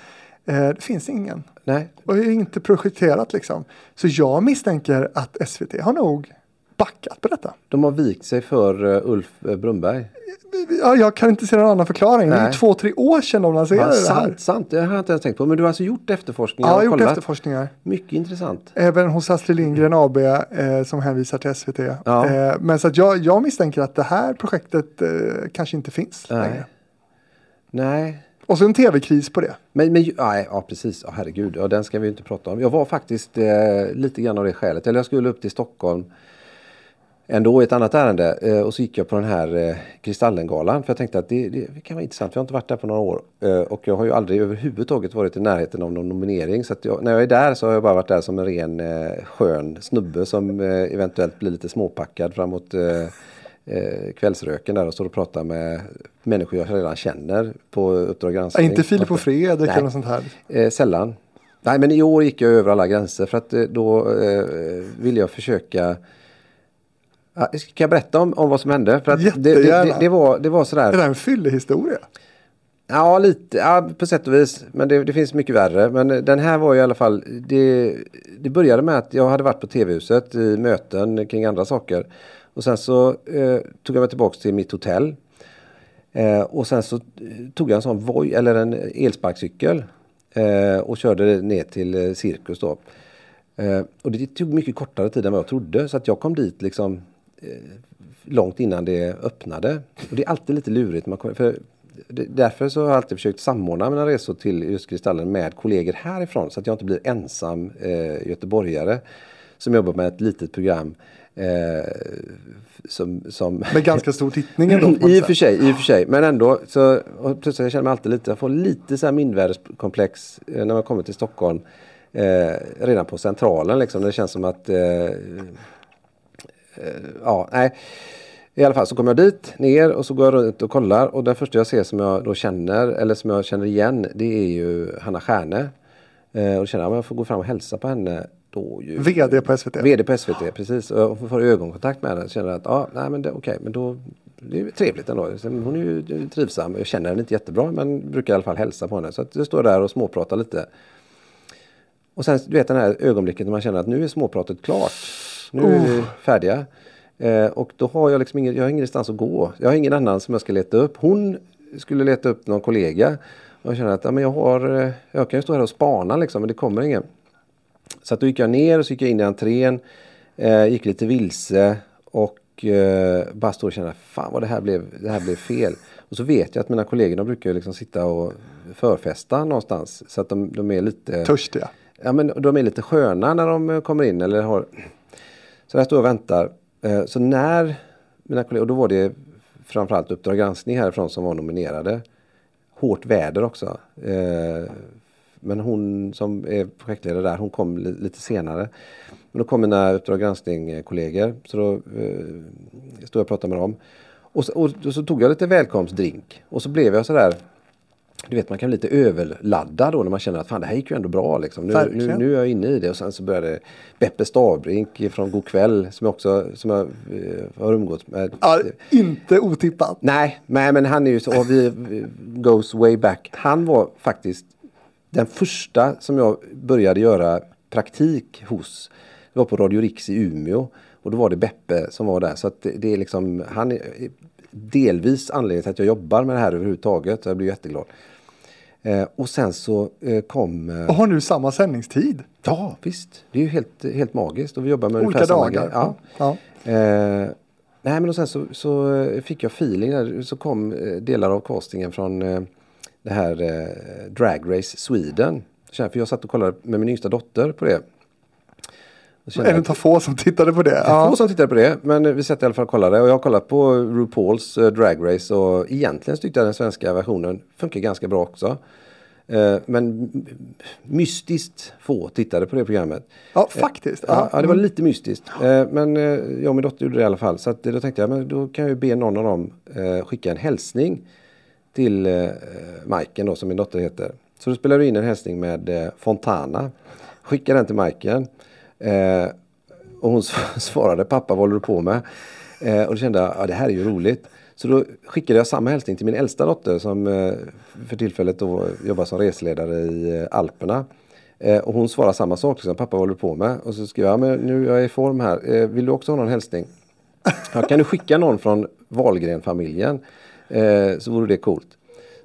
[0.45, 1.43] eh, det finns ingen.
[1.63, 3.63] Nej, Och det är inte projekterat liksom.
[3.95, 6.31] Så jag misstänker att SVT har nog
[6.77, 7.53] backat på detta.
[7.69, 10.05] de har vikt sig för uh, Ulf uh, Brunberg.
[10.81, 12.29] Ja, jag kan inte se någon annan förklaring.
[12.29, 12.53] Det är Nej.
[12.53, 14.35] två, tre år sedan de lanserade Ja, det här.
[14.37, 14.67] sant.
[14.69, 15.45] Det har jag inte ens tänkt på.
[15.45, 17.67] Men du har alltså gjort efterforskningar Ja, jag har gjort efterforskningar.
[17.83, 18.71] Mycket intressant.
[18.73, 20.33] Även hos Astrid Lindgren AB eh,
[20.85, 21.79] som hänvisar till SVT.
[22.05, 22.25] Ja.
[22.25, 25.09] Eh, men så att jag, jag misstänker att det här projektet eh,
[25.53, 26.39] kanske inte finns Nej.
[26.39, 26.65] längre.
[27.71, 29.55] Nej, Och så en tv-kris på det.
[29.71, 32.61] Men, men nej, ja precis, ja, herregud, ja, den ska vi inte prata om.
[32.61, 33.43] Jag var faktiskt eh,
[33.93, 36.05] lite grann av det skälet, eller jag skulle upp till Stockholm
[37.27, 40.83] ändå i ett annat ärende eh, och så gick jag på den här eh, Kristallengalan
[40.83, 42.87] för jag tänkte att det, det kan vara intressant, jag har inte varit där på
[42.87, 46.63] några år eh, och jag har ju aldrig överhuvudtaget varit i närheten av någon nominering
[46.63, 48.81] så jag, när jag är där så har jag bara varit där som en ren
[49.25, 52.75] skön snubbe som eventuellt blir lite småpackad framåt
[54.15, 55.81] kvällsröken där och står och pratar med
[56.23, 58.69] människor jag redan känner på Uppdrag Ja, granskning.
[58.69, 60.69] inte Filip och Fredrik eller något sånt här.
[60.69, 61.15] Sällan.
[61.61, 64.43] Nej men i år gick jag över alla gränser för att då eh,
[64.99, 65.95] ville jag försöka
[67.33, 69.01] Ja, Ska jag berätta om, om vad som hände?
[69.05, 70.93] För att det, det, det, det, var, det var sådär.
[70.93, 71.97] Är det en fyllehistoria?
[72.87, 73.57] Ja, lite.
[73.57, 74.65] Ja, på sätt och vis.
[74.71, 75.89] Men det, det finns mycket värre.
[75.89, 77.23] Men den här var i alla fall.
[77.47, 77.95] Det,
[78.39, 82.07] det började med att jag hade varit på TV-huset i möten kring andra saker.
[82.53, 85.15] Och sen så eh, tog jag mig tillbaka till mitt hotell.
[86.11, 87.01] Eh, och sen så eh,
[87.53, 89.83] tog jag en sån Voi, eller en elsparkcykel.
[90.31, 92.77] Eh, och körde ner till eh, Cirkus då.
[93.55, 95.89] Eh, och det tog mycket kortare tid än vad jag trodde.
[95.89, 97.01] Så att jag kom dit liksom
[98.23, 99.79] långt innan det öppnade.
[100.09, 101.07] Och det är alltid lite lurigt.
[101.07, 101.55] Man kommer, för
[102.27, 106.51] därför så har jag alltid försökt samordna mina resor till just Kristallen med kollegor härifrån.
[106.51, 108.99] Så att jag inte blir ensam eh, göteborgare
[109.57, 110.95] som jobbar med ett litet program.
[111.35, 111.91] Eh,
[112.89, 115.09] som, som Med ganska stor tittning ändå.
[115.09, 116.05] I och för sig, i och för sig.
[116.05, 119.13] Men ändå, så, och plötsligt jag känner mig alltid lite, jag får lite så här
[119.13, 121.61] mindervärdeskomplex eh, när man kommer till Stockholm.
[122.11, 124.01] Eh, redan på centralen liksom.
[124.01, 125.11] Det känns som att, eh, eh,
[127.23, 127.73] ja, nej.
[128.55, 131.07] I alla fall så kommer jag dit, ner och så går jag runt och kollar
[131.07, 134.43] och den första jag ser som jag då känner, eller som jag känner igen, det
[134.43, 135.69] är ju Hanna Stjärne.
[136.33, 138.27] Eh, och då känner jag att jag får gå fram och hälsa på henne.
[138.49, 139.75] Då ju, VD på SVT.
[139.75, 140.91] VD på SVT, precis.
[140.91, 142.29] Och får ögonkontakt med henne.
[142.29, 143.97] Känner att, ja, nej men det, okej, men då,
[144.39, 145.29] det är trevligt ändå.
[145.43, 146.75] Hon är ju trivsam.
[146.77, 149.11] Jag känner henne inte jättebra, men brukar i alla fall hälsa på henne.
[149.11, 150.65] Så att jag står där och småpratar lite.
[152.13, 154.91] Och sen, du vet den här ögonblicket när man känner att nu är småpratet klart.
[155.53, 156.65] Nu är vi färdiga.
[157.17, 159.53] Eh, och då har jag liksom ingen, jag har ingenstans att gå.
[159.57, 160.97] Jag har ingen annan som jag ska leta upp.
[160.97, 161.37] Hon
[161.77, 163.17] skulle leta upp någon kollega.
[163.61, 165.69] Och jag känner att ja, men jag, har, eh, jag kan ju stå här och
[165.69, 167.03] spana liksom, men det kommer ingen.
[168.03, 169.79] Så att då gick jag ner och så gick jag in i entrén.
[170.37, 174.85] Eh, gick lite vilse och eh, bara stod och kände fan vad det här blev,
[175.01, 175.73] det här blev fel.
[176.09, 178.33] Och så vet jag att mina kollegor de brukar liksom sitta och
[178.75, 180.03] förfesta någonstans.
[180.07, 181.25] Så att de, de är lite...
[181.25, 181.69] Törstiga.
[182.01, 184.65] Ja men de är lite sköna när de kommer in eller har...
[185.67, 186.51] Så där står jag och väntar.
[186.81, 187.75] Eh, så när
[188.23, 189.13] mina kollegor, och då var det
[189.65, 192.01] framförallt Uppdrag granskning härifrån som var nominerade.
[192.73, 193.77] Hårt väder också.
[194.03, 194.71] Eh,
[195.39, 198.69] men hon som är projektledare där, hon kom lite senare.
[199.31, 201.35] Men då kom mina Uppdrag granskning-kollegor.
[201.45, 202.25] Så då eh,
[203.03, 203.75] stod jag och pratade med dem.
[204.13, 204.53] Och så,
[204.85, 206.43] och så tog jag lite välkomstdrink.
[206.49, 207.33] Och så blev jag sådär
[208.29, 210.75] du vet man kan bli lite överladdad då när man känner att fan det här
[210.75, 211.67] gick ju ändå bra liksom.
[211.67, 213.59] Nu, nu, nu är jag inne i det och sen så började
[213.99, 218.31] Beppe Stavbrink från God kväll som jag också som jag, eh, har umgåtts med.
[218.41, 218.59] Ja,
[218.89, 219.97] inte otippat.
[220.01, 221.71] Nej, nej, men han är ju så, och vi
[222.17, 223.29] goes way back.
[223.33, 224.45] Han var faktiskt
[225.09, 228.91] den första som jag började göra praktik hos.
[229.33, 230.67] Det var på Radio Rix i Umeå.
[231.01, 232.35] Och då var det Beppe som var där.
[232.35, 233.81] Så det, det är liksom, han är
[234.51, 237.25] delvis anledningen till att jag jobbar med det här överhuvudtaget.
[237.25, 237.85] Jag blir jätteglad.
[238.83, 240.69] Eh, och sen så eh, kom...
[240.69, 242.23] Eh, Och har nu samma sändningstid.
[242.43, 243.23] Ja, visst.
[243.31, 244.57] Det är ju helt, helt magiskt.
[244.57, 245.69] Och vi jobbar med Olika dagar.
[245.73, 245.95] Ja.
[246.17, 246.37] Ja.
[246.71, 247.27] Eh,
[247.81, 250.21] nej men och sen så, så eh, fick jag feeling där.
[250.21, 252.19] Så kom eh, delar av castingen från
[253.03, 253.35] det här
[254.09, 255.43] Drag Race Sweden.
[255.73, 257.79] För jag satt och kollade med min yngsta dotter på det.
[259.45, 260.83] En av få som tittade på det.
[260.87, 261.09] Ja.
[261.09, 263.01] få som tittade på det, men eh, vi satt i alla fall och kollade.
[263.01, 266.93] Och jag har kollat på RuPaul's eh, Drag Race och egentligen tyckte jag den svenska
[266.93, 268.57] versionen funkar ganska bra också.
[269.27, 270.09] Eh, Men
[270.83, 273.07] mystiskt få tittade på det programmet.
[273.33, 274.03] ja, faktiskt.
[274.07, 274.63] Ja, ja, det var Mm.
[274.63, 275.23] lite mystiskt.
[275.43, 276.03] Eh, Men eh,
[276.43, 277.39] jag och min dotter gjorde det i alla fall.
[277.39, 279.51] Så att, eh, då tänkte jag, men då kan jag ju be någon av dem
[279.75, 281.01] eh, skicka en hälsning
[281.73, 282.27] till eh,
[282.85, 284.11] Majken då, som min dotter heter.
[284.39, 286.71] Så då spelade vi in en hälsning med eh, Fontana.
[287.21, 288.27] Skickade den till Majken.
[288.83, 289.29] Eh,
[290.01, 290.23] och hon
[290.57, 292.01] svarade, pappa vad håller du på med?
[292.59, 294.27] Eh, och då kände jag, ja det här är ju roligt.
[294.55, 297.33] Så då skickade jag samma hälsning till min äldsta dotter som eh,
[297.87, 300.85] för tillfället då jobbar som reseledare i eh, Alperna.
[301.39, 303.57] Eh, och hon svarade samma sak, liksom, pappa vad håller du på med?
[303.63, 305.91] Och så skrev jag, ja, men nu jag är i form här, eh, vill du
[305.91, 306.65] också ha någon hälsning?
[307.53, 309.99] Ja, kan du skicka någon från Wahlgren-familjen?
[310.47, 311.67] Eh, så vore det coolt.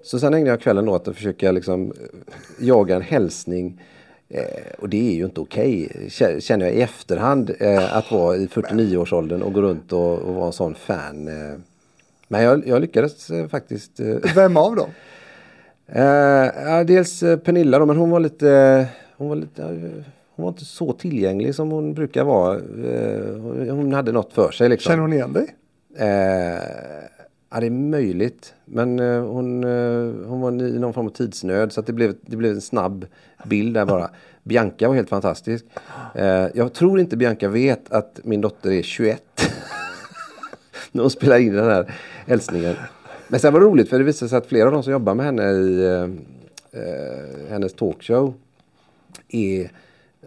[0.03, 3.83] Så sen ägnade jag kvällen åt att försöka liksom, eh, jaga en hälsning.
[4.31, 4.43] Eh,
[4.79, 8.47] och det är ju inte okej, kä- känner jag i efterhand, eh, att vara i
[8.47, 11.29] 49-årsåldern och gå runt och, och vara en sån fan.
[11.29, 11.59] Eh.
[12.29, 14.01] Men jag, jag lyckades faktiskt.
[14.35, 14.91] Vem av dem?
[15.87, 19.63] Eh, dels Pernilla då, men hon var lite, hon var lite,
[20.35, 22.59] hon var inte så tillgänglig som hon brukar vara.
[23.41, 24.91] Hon- hon hade något för sig liksom.
[24.91, 25.55] Känner hon igen dig?
[25.97, 26.63] Eh,
[27.51, 28.55] ja, det är möjligt.
[28.65, 32.15] Men eh, hon, eh, hon var i någon form av tidsnöd så att det, blev,
[32.21, 33.07] det blev en snabb
[33.45, 34.11] bild där bara.
[34.43, 35.65] Bianca var helt fantastisk.
[36.15, 39.23] Eh, jag tror inte Bianca vet att min dotter är 21.
[40.93, 41.95] När hon spelar in den här
[42.27, 42.77] hälsningen.
[43.29, 45.15] Men sen var det roligt för det visade sig att flera av de som jobbar
[45.15, 46.03] med henne i eh,
[46.83, 48.35] eh hennes talkshow
[49.29, 49.71] är,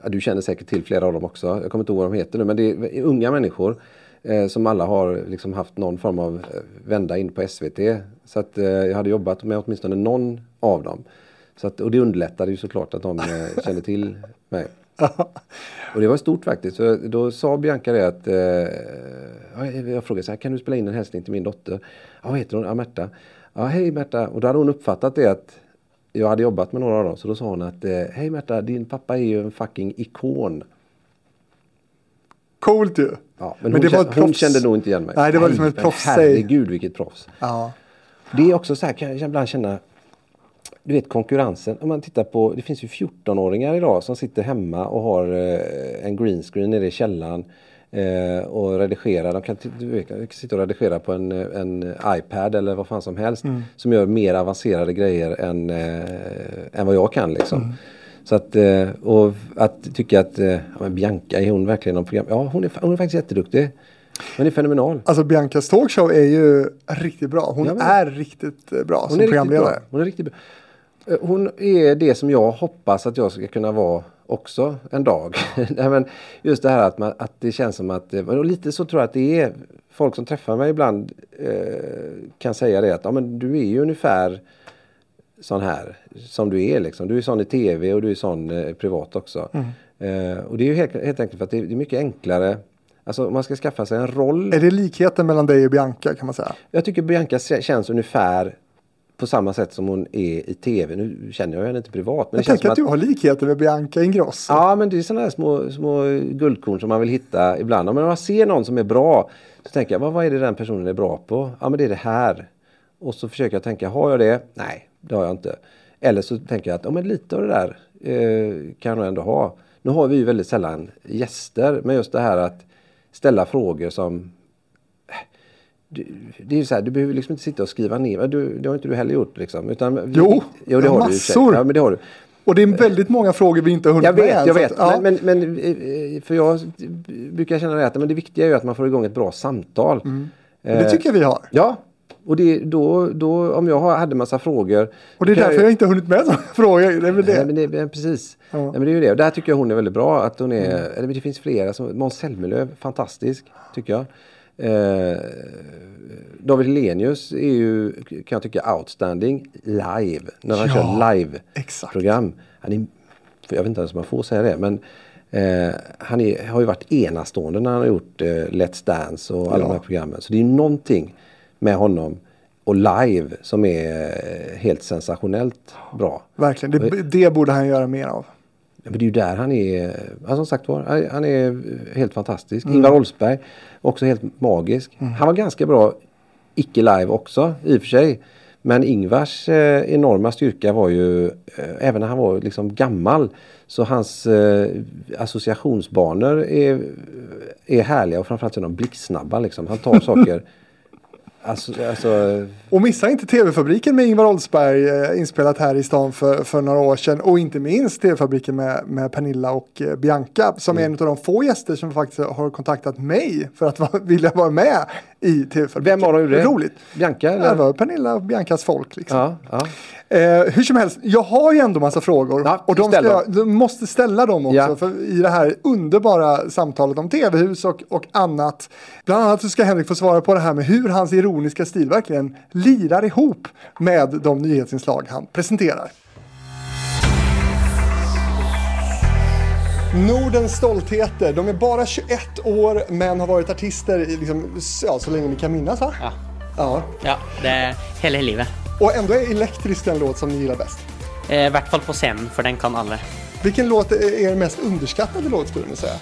[0.03, 2.17] ja, du känner säkert till flera av dem också, jag kommer inte ihåg vad de
[2.17, 3.81] heter nu, men det är unga människor
[4.23, 7.79] eh, som alla har liksom haft någon form av eh, vända in på SVT.
[8.25, 11.03] Så att eh, jag hade jobbat med åtminstone någon av dem.
[11.55, 14.17] Så att, och det underlättade ju såklart att de eh, kände till
[14.49, 14.67] mig.
[15.95, 16.77] Och det var stort faktiskt.
[16.77, 18.35] Så då sa Bianca det att, eh,
[19.55, 21.79] ja, jag frågade så här, kan du spela in en hälsning till min dotter?
[22.23, 22.65] Ja, vad heter hon?
[22.65, 23.09] Ja, Märta.
[23.53, 24.27] Ja, hej Märta.
[24.27, 25.59] Och då hade hon uppfattat det att
[26.13, 27.17] jag hade jobbat med några av dem.
[27.17, 30.63] Så då sa hon att, eh, hej Märta, din pappa är ju en fucking ikon.
[32.61, 33.11] Coolt ju.
[33.39, 35.15] Ja, men, Men det var kände, ett hon kände nog inte igen mig.
[35.17, 36.05] Nej, det var liksom ett proffs.
[36.05, 37.27] Herregud vilket proffs.
[37.39, 37.71] Ja.
[38.37, 39.77] Det är också så här, kan jag ibland känna,
[40.83, 41.77] du vet konkurrensen.
[41.81, 46.05] Om man tittar på, det finns ju 14-åringar idag som sitter hemma och har eh,
[46.05, 47.45] en green screen nere i källaren.
[47.91, 52.75] Eh, och redigerar, de kan, du kan sitta och redigera på en, en iPad eller
[52.75, 53.45] vad fan som helst.
[53.75, 57.73] Som gör mer avancerade grejer än, eh, än vad jag kan liksom.
[58.31, 62.25] Så att, eh, och att tycka att eh, ja, Bianca, är hon verkligen någon program?
[62.29, 63.69] Ja, hon är, hon är faktiskt jätteduktig.
[64.37, 65.01] Hon är fenomenal.
[65.05, 67.51] Alltså Biancas talkshow är ju riktigt bra.
[67.55, 69.63] Hon Ja, men- är riktigt eh, bra Hon som är riktigt programledare.
[69.73, 69.79] bra.
[69.89, 70.33] Hon är riktigt bra.
[71.21, 75.35] Hon är det som jag hoppas att jag ska kunna vara också en dag.
[75.55, 76.05] Nej, men
[76.41, 79.07] just det här att, man, att det känns som att, och lite så tror jag
[79.07, 79.53] att det är
[79.91, 81.73] folk som träffar mig ibland eh,
[82.37, 84.41] kan säga det att ja, men du är ju ungefär
[85.41, 87.07] sån här som du är liksom.
[87.07, 89.49] Du är sån i tv och du är sån eh, privat också.
[89.99, 92.57] Eh, och det är ju helt, helt enkelt för att det, det är mycket enklare.
[93.03, 94.53] Alltså man ska skaffa sig en roll.
[94.53, 96.55] Är det likheten mellan dig och Bianca kan man säga?
[96.71, 98.55] Jag tycker Bianca känns ungefär
[99.17, 100.95] på samma sätt som hon är i tv.
[100.95, 102.31] Nu känner jag henne inte privat.
[102.31, 104.53] Men Jag tänker som att du har likheter med Bianca Ingrosso.
[104.53, 107.85] Ja, men det är sådana här små, små guldkorn som man vill hitta ibland.
[107.85, 109.29] Men om man ser någon som är bra
[109.63, 111.51] så tänker jag, vad, vad är det den personen är bra på?
[111.59, 112.47] Ja, men det är det här.
[112.99, 114.41] Och så försöker jag tänka, har jag det?
[114.53, 115.55] Nej, det har jag inte.
[115.99, 119.21] Eller så tänker jag att, ja men lite av det där eh, kan jag ändå
[119.21, 119.55] ha.
[119.81, 122.65] Nu har vi ju väldigt sällan gäster, men just det här att
[123.11, 124.31] ställa frågor som
[125.93, 126.05] du,
[126.37, 128.27] det är så här, du behöver liksom inte sitta och skriva ner.
[128.27, 129.69] Du, det har inte du heller gjort liksom.
[129.69, 131.55] Utan, Jo, jo det har du massor.
[131.55, 131.97] Ja, men det har du.
[132.43, 134.47] Och det är väldigt många frågor vi inte har hunnit Jag vet, med.
[134.47, 134.71] jag vet.
[134.71, 134.99] att, ja.
[135.01, 135.57] Men, men, men
[136.15, 136.59] eh, för jag
[137.31, 139.31] brukar känna det att men det viktiga är ju att man får igång ett bra
[139.31, 139.97] samtal.
[139.97, 140.07] Och
[140.61, 141.39] det tycker jag vi har.
[141.51, 141.77] Ja,
[142.25, 144.89] och det, då, då, om jag hade massa frågor.
[145.17, 146.81] Och det är därför ju- jag inte har hunnit med sådana frågor.
[147.01, 147.45] Det är väl Nej, det.
[147.45, 148.37] men det, men precis.
[148.51, 148.57] Ja.
[148.57, 148.69] Mm.
[148.71, 149.11] Nej, men det är ju det.
[149.11, 150.23] Och där tycker jag hon är väldigt bra.
[150.23, 151.73] Att hon är, eller det finns flera.
[151.73, 153.45] Som, Måns Zelmerlöw, fantastisk
[153.75, 154.05] tycker jag.
[154.57, 155.17] Eh,
[156.39, 160.25] David Hellenius är ju, kan jag tycka, outstanding live.
[160.41, 162.33] När han Ja, kör live-program.
[162.59, 162.85] Han är,
[163.49, 164.57] jag vet inte ens om man får säga det.
[164.57, 164.79] Men
[165.31, 169.47] eh, han är, har ju varit enastående när han har gjort eh, Let's Dance och
[169.53, 169.67] alla Ja.
[169.67, 170.21] de här programmen.
[170.21, 171.15] Så det är någonting
[171.61, 172.17] med honom
[172.63, 176.21] och live som är eh, helt sensationellt bra.
[176.35, 176.71] Verkligen.
[176.89, 178.25] Det, det borde han göra mer av.
[178.83, 179.95] Men det är ju där han är,
[180.27, 181.61] ja, som sagt var, han- är
[181.95, 182.67] helt fantastisk.
[182.67, 183.37] Ingvar Oldsberg,
[183.81, 184.91] också helt magisk.
[185.17, 185.93] Han var ganska bra
[186.55, 188.19] icke live också i och för sig.
[188.61, 191.31] Men Ingvars eh, enorma styrka var ju, eh,
[191.79, 193.29] även när han var liksom gammal,
[193.67, 194.69] så hans eh,
[195.17, 196.81] associationsbanor är,
[197.65, 199.67] är härliga och framförallt är de blixtsnabba liksom.
[199.67, 200.43] Han tar saker,
[201.43, 206.43] alltså, alltså Och missa inte TV-fabriken med Ingvar Oldsberg eh, inspelat här i stan för,
[206.43, 207.21] för några år sedan.
[207.21, 210.81] Och inte minst TV-fabriken med, med Pernilla och eh, Bianca som Mm.
[210.81, 214.31] är en av de få gäster som faktiskt har kontaktat mig för att va- vilja
[214.35, 214.85] vara med
[215.19, 215.83] i TV-fabriken.
[215.83, 216.43] vem var det?
[216.43, 216.73] Roligt.
[216.95, 217.29] Bianca?
[217.31, 217.49] Eller?
[217.49, 218.95] det var Pernilla och Biancas folk.
[218.95, 219.17] Liksom.
[219.17, 219.67] Ja, ja.
[220.11, 222.41] Eh, hur som helst, jag har ju ändå massa frågor.
[222.45, 224.55] Ja, och de jag, du måste ställa dem också.
[224.55, 224.75] Ja.
[224.75, 228.69] För I det här underbara samtalet om tv-hus och, och annat.
[229.05, 231.89] Bland annat så ska Henrik få svara på det här med hur hans ironiska stil
[231.89, 233.47] verkligen lirar ihop
[233.79, 235.91] med de nyhetsinslag han presenterar.
[240.07, 241.33] Nordens stoltheter.
[241.33, 242.09] De är bara 21
[242.43, 245.93] år men har varit artister i liksom, ja, så länge ni kan minnas va?
[246.01, 246.11] Ja.
[246.57, 246.83] ja.
[247.03, 248.70] Ja, det är hela livet.
[248.81, 250.79] Och ändå är Elektriskt den låt som ni gillar bäst.
[251.29, 252.99] Eh, I hvert fall på scenen, för den kan alla.
[253.43, 255.93] Vilken låt är er mest underskattade låt skulle ni säga?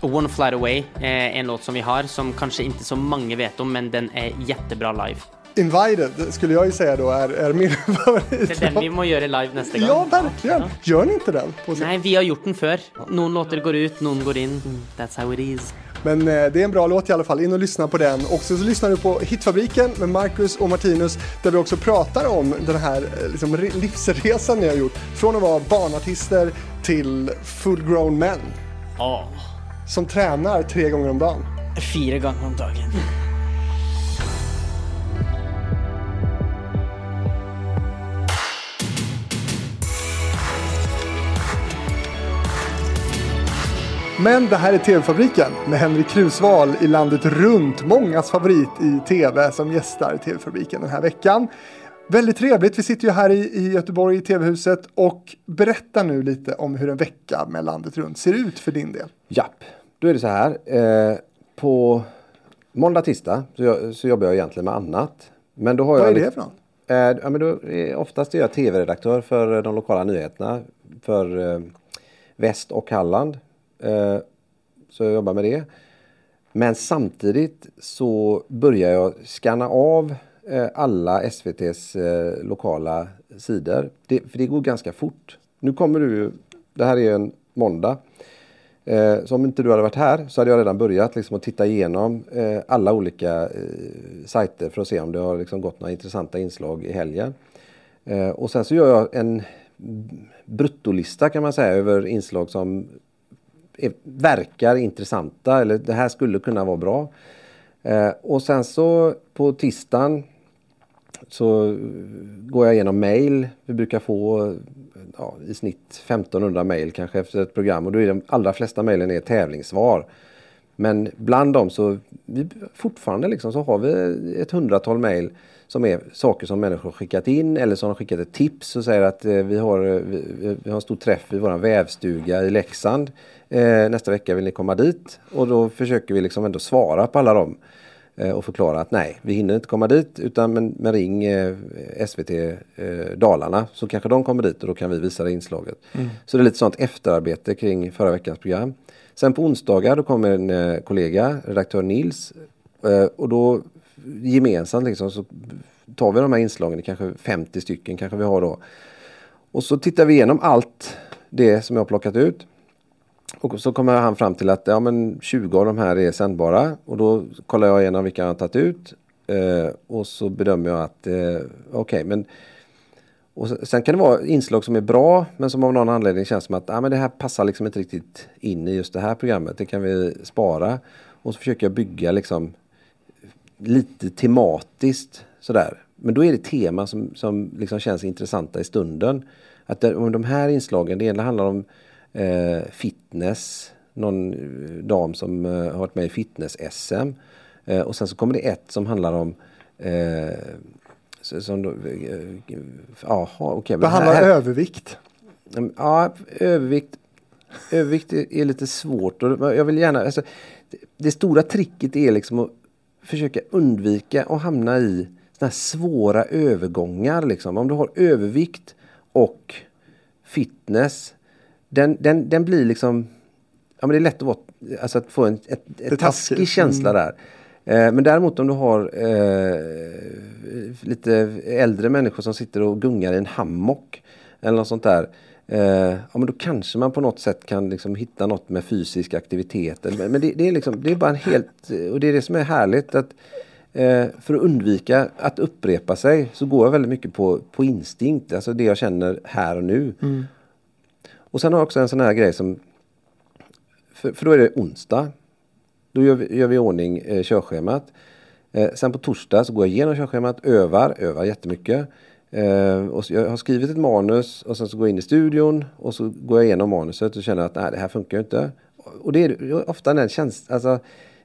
[0.00, 3.60] One Flight Away är en låt som vi har, som kanske inte så många vet
[3.60, 5.20] om, men den är jättebra live.
[5.56, 7.70] Invited skulle jag ju säga då är, är min
[8.04, 8.24] favorit.
[8.30, 9.88] Det är den vi må göra live nästa gång.
[9.88, 10.62] Ja, verkligen.
[10.82, 11.54] Gör ni inte den?
[11.66, 12.80] Nej, vi har gjort den förr.
[13.08, 14.62] Någon låtar går ut, någon går in.
[14.96, 15.74] That's how it is.
[16.02, 17.40] Men eh, det är en bra låt i alla fall.
[17.40, 18.20] In och lyssna på den.
[18.30, 22.54] Och så, lyssnar du på Hitfabriken med Marcus och Martinus där vi också pratar om
[22.66, 24.94] den här eh, liksom, re- livsresan ni har gjort.
[25.14, 26.50] Från att vara barnartister
[26.82, 28.38] till full-grown män
[28.98, 29.24] Åh,
[29.88, 31.44] som tränar tre gånger om dagen.
[31.94, 32.76] fyra gånger om dagen.
[44.24, 47.86] Men det här är TV-fabriken med Henrik Krusval i landet runt.
[47.86, 51.48] Mångas favorit i TV som gästar TV-fabriken den här veckan.
[52.08, 52.78] Väldigt trevligt.
[52.78, 56.88] Vi sitter ju här i, i Göteborg i TV-huset och berätta nu lite om hur
[56.88, 59.08] en vecka med landet runt ser ut för din del.
[59.28, 59.64] Japp,
[59.98, 60.58] då är det så här.
[60.64, 61.18] Eh,
[61.56, 62.02] på
[62.72, 65.30] måndag, tisdag så, jag, så jobbar jag egentligen med annat.
[65.54, 66.52] Men då har Vad jag är det för något?
[66.86, 70.60] Eh, ja, men då är, oftast är jag tv-redaktör för de lokala nyheterna
[71.02, 71.60] för eh,
[72.36, 73.38] Väst och Halland.
[73.78, 74.18] Eh,
[74.90, 75.64] så jag jobbar med det.
[76.52, 80.14] Men samtidigt så börjar jag skanna av
[80.48, 83.90] eh, alla SVTs eh, lokala sidor.
[84.06, 85.38] Det, för det går ganska fort.
[85.60, 86.30] Nu kommer du ju,
[86.74, 87.96] det här är en måndag.
[89.24, 91.66] Så om inte du hade varit här så hade jag redan börjat liksom, att titta
[91.66, 92.24] igenom
[92.68, 96.84] alla olika eh, sajter för att se om det har liksom, gått några intressanta inslag
[96.84, 97.34] i helgen.
[98.34, 99.42] Och sen så gör jag en
[100.44, 102.88] bruttolista kan man säga över inslag som
[103.78, 107.08] är, verkar intressanta eller det här skulle kunna vara bra.
[107.82, 110.24] Eh, och sen så på tisdagen
[111.28, 111.76] så
[112.38, 113.48] går jag igenom mail.
[113.64, 114.54] Vi brukar få
[115.18, 118.82] ja, i snitt 1500 mail kanske efter ett program och då är de allra flesta
[118.82, 120.06] mailen är tävlingssvar.
[120.76, 125.30] Men bland dem så vi, fortfarande liksom så har vi ett hundratal mail
[125.68, 129.02] som är saker som människor skickat in eller som har skickat ett tips och säger
[129.02, 132.50] att eh, vi, har, eh, vi, vi har en stor träff i vår vävstuga i
[132.50, 133.10] Leksand.
[133.48, 135.20] Eh, nästa vecka vill ni komma dit?
[135.32, 137.56] Och då försöker vi liksom ändå svara på alla dem
[138.16, 141.56] eh, och förklara att nej, vi hinner inte komma dit utan men, men ring eh,
[142.06, 142.56] SVT eh,
[143.16, 145.78] Dalarna så kanske de kommer dit och då kan vi visa det inslaget.
[146.26, 148.74] Så det är lite sånt efterarbete kring förra veckans program.
[149.14, 152.32] Sen på onsdagar då kommer en kollega, redaktör Nils
[153.16, 153.62] och då
[154.22, 155.24] gemensamt liksom så
[155.94, 158.58] tar vi de här inslagen, kanske 50 stycken kanske vi har då.
[159.52, 160.96] Och så tittar vi igenom allt
[161.30, 162.46] det som jag har plockat ut.
[163.40, 166.76] Och så kommer han fram till att ja, men 20 av de här är sändbara
[166.84, 168.94] och då kollar jag igenom vilka han har tagit ut.
[169.26, 171.40] Eh, och så bedömer jag att eh,
[171.72, 172.24] okej men
[173.34, 176.44] och sen kan det vara inslag som är bra men som av någon anledning känns
[176.44, 179.14] som att ah, men det här passar liksom inte riktigt in i just det här
[179.14, 179.58] programmet.
[179.58, 180.78] Det kan vi spara.
[181.22, 182.52] Och så försöker jag bygga liksom
[183.58, 185.82] lite tematiskt sådär.
[185.96, 189.22] Men då är det teman som, som liksom känns intressanta i stunden.
[189.66, 191.64] Att det, om de här inslagen, det ena handlar om
[192.12, 197.12] eh, fitness, någon eh, dam som eh, har varit med i fitness-SM.
[197.64, 199.34] Eh, och sen så kommer det ett som handlar om
[199.78, 200.38] eh,
[201.20, 202.58] som då, eh,
[203.10, 204.96] aha, okay, Behandlar här, övervikt.
[205.76, 206.98] Ja, övervikt.
[207.72, 209.22] Övervikt är, lite svårt.
[209.22, 210.22] Och jag vill gärna, alltså,
[210.70, 212.50] det, det stora tricket är liksom att
[213.08, 217.22] försöka undvika att hamna i såna svåra övergångar.
[217.22, 217.56] Liksom.
[217.56, 218.74] Om du har övervikt
[219.12, 219.54] och
[220.24, 221.14] fitness.
[221.68, 223.06] Den, den, den blir liksom...
[223.80, 224.36] Ja, men det är lätt att, vara,
[224.82, 227.02] alltså att få en ett, ett taskig känsla mm.
[227.02, 227.14] där.
[227.64, 229.60] Eh, men däremot om du har eh,
[230.80, 231.14] lite
[231.46, 234.02] äldre människor som sitter och gungar i en hammock
[234.40, 235.08] eller något sånt där.
[235.50, 235.60] Eh,
[236.12, 239.84] ja men då kanske man på något sätt kan liksom hitta något med fysisk aktivitet.
[239.98, 242.22] Men, men det, det, är liksom, det är bara en helt, och det är det
[242.22, 243.14] som är härligt att
[243.72, 248.32] eh, för att undvika att upprepa sig så går jag väldigt mycket på, på instinkt,
[248.32, 249.94] alltså det jag känner här och nu.
[250.02, 250.24] Mm.
[251.16, 252.60] Och sen har jag också en sån här grej som,
[253.92, 255.08] för, för då är det onsdag.
[255.92, 257.92] Då gör vi, gör vi i ordning eh, körschemat.
[258.52, 261.88] Eh, sen på torsdag så går jag igenom körschemat, övar, övar jättemycket.
[262.30, 265.64] Eh, och jag har skrivit ett manus och sen så går jag in i studion
[265.76, 268.50] och så går jag igenom manuset och känner att nej, det här funkar ju inte.
[268.76, 270.78] Och det är ofta den känslan, alltså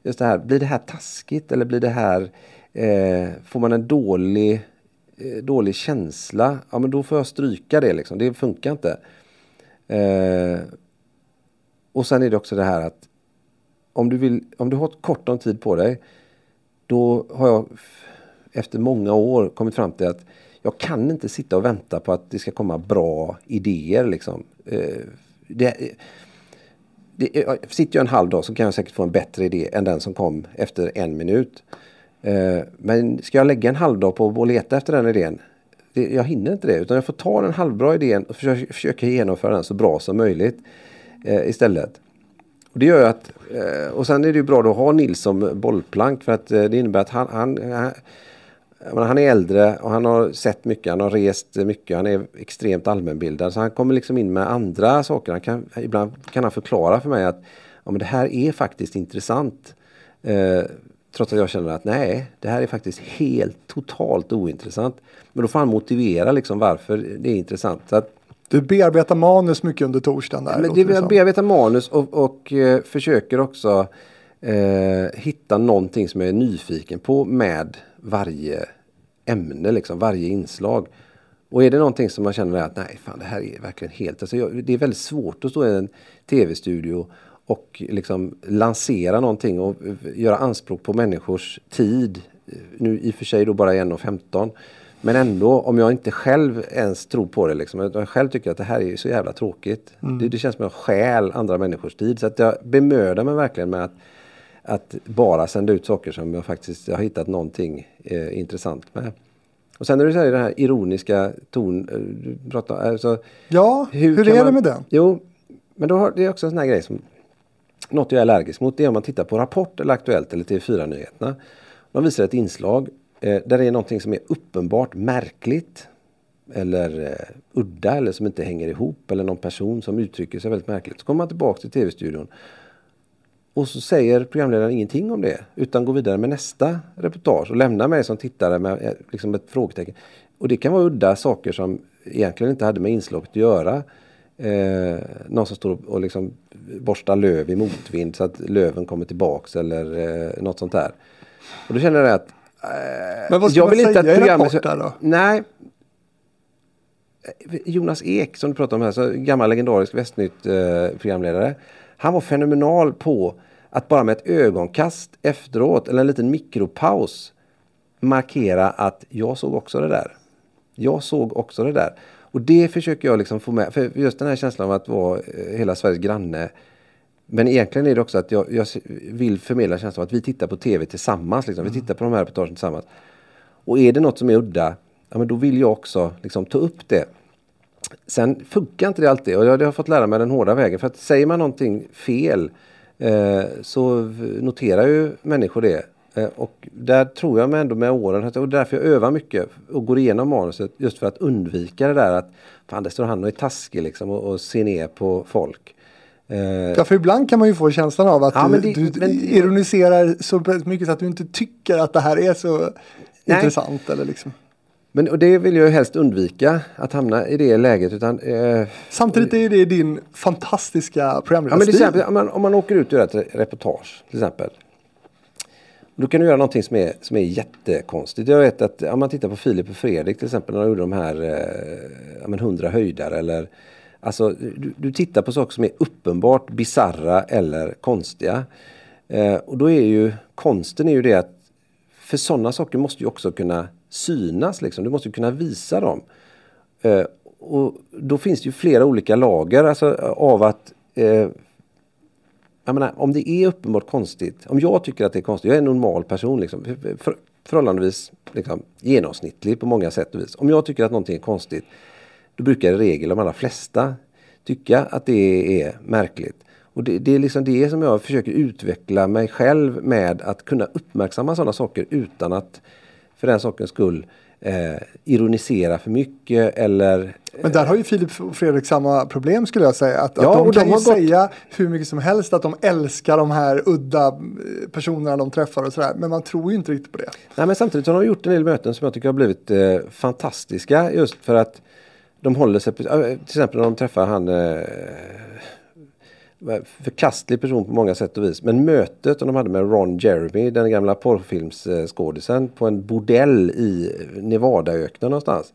[0.03, 2.31] just det här, blir det här taskigt eller blir det här,
[2.73, 4.61] eh, får man en dålig,
[5.17, 8.97] eh, dålig känsla, ja men då får jag stryka det liksom, det funkar inte.
[9.87, 10.59] Eh,
[11.91, 13.09] och sen är det också det här att
[13.93, 16.01] om du, vill, om du har kort om tid på dig,
[16.87, 17.67] då har jag
[18.51, 20.25] efter många år kommit fram till att
[20.63, 24.07] jag kan inte sitta och vänta på att det ska komma bra idéer.
[24.07, 24.43] Liksom.
[24.65, 24.79] Eh,
[25.47, 25.95] det,
[27.15, 29.83] det, sitter jag en halv dag så kan jag säkert få en bättre idé än
[29.83, 31.63] den som kom efter en minut.
[32.21, 35.39] Eh, men ska jag lägga en halv dag på att leta efter den idén?
[35.93, 39.53] Jag hinner inte det utan jag får ta den halvbra idén och försöka, försöka genomföra
[39.53, 40.57] den så bra som möjligt
[41.25, 41.99] eh, istället.
[42.73, 43.31] Och det gör ju att,
[43.93, 46.99] och sen är det ju bra att ha Nils som bollplank för att det innebär
[46.99, 47.59] att han, han,
[48.85, 52.27] han han är äldre och han har sett mycket, han har rest mycket, han är
[52.37, 53.53] extremt allmänbildad.
[53.53, 55.31] Så han kommer liksom in med andra saker.
[55.31, 57.43] Han kan, ibland kan han förklara för mig att
[57.83, 59.75] ja, men det här är faktiskt intressant.
[60.21, 60.63] Eh,
[61.15, 64.95] trots att jag känner att nej, det här är faktiskt helt totalt ointressant.
[65.33, 67.81] Men då får han motivera liksom varför det är intressant.
[67.89, 68.09] Så att,
[68.47, 70.59] du bearbetar manus mycket under torsdagen där?
[70.59, 73.87] Men det, jag bearbetar manus och, och eh, försöker också
[74.41, 78.65] eh, hitta någonting som jag är nyfiken på med varje
[79.25, 80.87] ämne, liksom, varje inslag.
[81.49, 84.23] Och är det någonting som man känner att nej, fan det här är verkligen helt...
[84.23, 85.89] Alltså, det är väldigt svårt att stå i en
[86.29, 87.07] tv-studio
[87.45, 89.75] och liksom lansera någonting och
[90.15, 92.21] göra anspråk på människors tid.
[92.77, 94.51] Nu i och för sig då bara 1.15.
[95.01, 98.57] Men ändå, om jag inte själv ens tror på det, liksom, jag själv tycker att
[98.57, 99.93] det här är så jävla tråkigt.
[100.03, 100.17] Mm.
[100.17, 102.19] Det, det, känns som att jag stjäl andra människors tid.
[102.19, 103.93] Så att jag bemödar mig verkligen med att
[104.63, 109.11] att bara sända ut saker som jag faktiskt har hittat någonting eh, intressant med.
[109.77, 111.97] Och sen när du säger den här ironiska ton, eh,
[112.43, 114.83] du pratar, alltså, Ja, hur, hur är man, det med den?
[114.89, 115.19] Jo,
[115.75, 117.01] men då har, det är också en sån här grej som
[117.89, 118.77] något jag är allergisk mot.
[118.77, 121.35] Det är om man tittar på Rapport eller Aktuellt eller TV4-nyheterna.
[121.91, 122.89] De visar ett inslag
[123.21, 125.87] eh, där det är någonting som är uppenbart märkligt
[126.53, 130.67] eller eh, udda eller som inte hänger ihop eller någon person som uttrycker sig väldigt
[130.67, 130.99] märkligt.
[130.99, 132.27] Så kommer man tillbaka till tv-studion
[133.53, 137.87] och så säger programledaren ingenting om det utan går vidare med nästa reportage och lämnar
[137.87, 139.95] mig som tittare med eh, liksom ett frågetecken.
[140.37, 143.83] Och det kan vara udda saker som egentligen inte hade med inslaget att göra.
[144.37, 144.97] Eh,
[145.27, 146.33] någon som står och liksom
[146.79, 150.91] borstar löv i motvind så att löven kommer tillbaks eller eh, något sånt där.
[151.67, 152.27] Och då känner jag att
[152.63, 152.69] eh,
[153.29, 154.93] Men vad ska jag man vill säga inte att programmet, i Rapport där då?
[154.99, 155.43] Nej.
[157.65, 161.55] Jonas Ek som du pratade om här, så gammal legendarisk Västnytt eh, programledare.
[162.03, 163.35] Han var fenomenal på
[163.69, 167.33] att bara med ett ögonkast efteråt eller en liten mikropaus
[167.99, 170.17] markera att jag såg också det där.
[170.75, 171.95] Jag såg också det där.
[172.05, 173.73] Och det försöker jag liksom få med.
[173.73, 176.49] För just den här känslan av att vara eh, hela Sveriges granne.
[177.25, 178.67] Men egentligen är det också att jag, jag
[179.11, 181.47] vill förmedla känslan av att vi tittar på tv tillsammans.
[181.47, 181.63] Liksom.
[181.63, 181.81] Vi mm.
[181.81, 182.85] tittar på de här reportagen tillsammans.
[183.65, 184.75] Och är det något som är udda,
[185.09, 187.05] ja, men då vill jag också liksom, ta upp det.
[188.07, 190.79] Sen funkar inte det alltid och jag har fått lära mig den hårda vägen.
[190.79, 192.51] För att säger man någonting fel
[192.97, 194.01] eh, så
[194.41, 195.85] noterar ju människor det.
[196.15, 199.85] Eh, och där tror jag mig ändå med åren, och därför jag övar mycket och
[199.85, 202.31] går igenom manuset just för att undvika det där att
[202.69, 205.75] fan det står han och är taskig liksom och, och ser ner på folk.
[206.27, 206.37] Eh,
[206.77, 209.09] Ja, för ibland kan man ju få känslan av att Ja, du, det- du men-
[209.11, 212.69] ironiserar så mycket så att du inte tycker att det här är så
[213.25, 213.89] intressant.
[213.89, 214.31] Eller liksom.
[214.95, 217.93] Men och det vill jag ju helst undvika att hamna i det läget.
[217.93, 221.75] Utan, eh, Samtidigt är det din fantastiska ja, men programledarstil.
[221.75, 224.49] exempel, om, man, om man åker ut och gör ett re- reportage till exempel.
[225.95, 228.29] Då kan du göra någonting som är, som är jättekonstigt.
[228.29, 230.81] Jag vet att om man tittar på Filip och Fredrik till exempel när de gjorde
[230.81, 233.47] de här eh, ja, men 100 höjdare eller
[233.99, 238.45] Alltså du, du tittar på saker som är uppenbart bizarra eller konstiga.
[239.07, 241.29] Eh, och då är ju konsten är ju det att
[241.99, 244.83] för sådana saker måste ju också kunna synas liksom.
[244.83, 246.01] Du måste kunna visa dem.
[246.81, 247.03] Eh,
[247.39, 251.29] och då finns det ju flera olika lager alltså, av att eh,
[252.65, 255.55] jag menar, om det är uppenbart konstigt, om jag tycker att det är konstigt, jag
[255.55, 257.15] är en normal person, liksom, för, för,
[257.45, 260.35] förhållandevis liksom, genomsnittlig på många sätt och vis.
[260.35, 261.65] Om jag tycker att någonting är konstigt,
[262.35, 263.95] då brukar i regel de allra flesta
[264.43, 266.43] tycka att det är märkligt.
[266.73, 270.65] Och det, det är liksom det som jag försöker utveckla mig själv med att kunna
[270.65, 272.61] uppmärksamma sådana saker utan att
[273.23, 274.05] för den sakens skull
[274.41, 274.53] eh,
[275.05, 279.75] ironisera för mycket eller Men där har ju Filip och Fredrik samma problem skulle jag
[279.75, 280.01] säga.
[280.01, 282.55] Att, Ja, att de kan de ju gått- säga hur mycket som helst att de
[282.61, 284.13] älskar de här udda eh,
[284.71, 285.93] personerna de träffar och sådär.
[285.97, 287.09] Men man tror ju inte riktigt på det.
[287.35, 289.57] Nej, men samtidigt har de gjort en del möten som jag tycker har blivit eh,
[289.91, 291.61] fantastiska just för att
[292.21, 294.61] de håller sig, eh, till exempel när de träffar han eh,
[296.83, 298.43] förkastlig person på många sätt och vis.
[298.43, 305.11] Men mötet de hade med Ron Jeremy, den gamla porrfilmsskådisen på en bordell i Nevadaöknen
[305.11, 305.53] någonstans.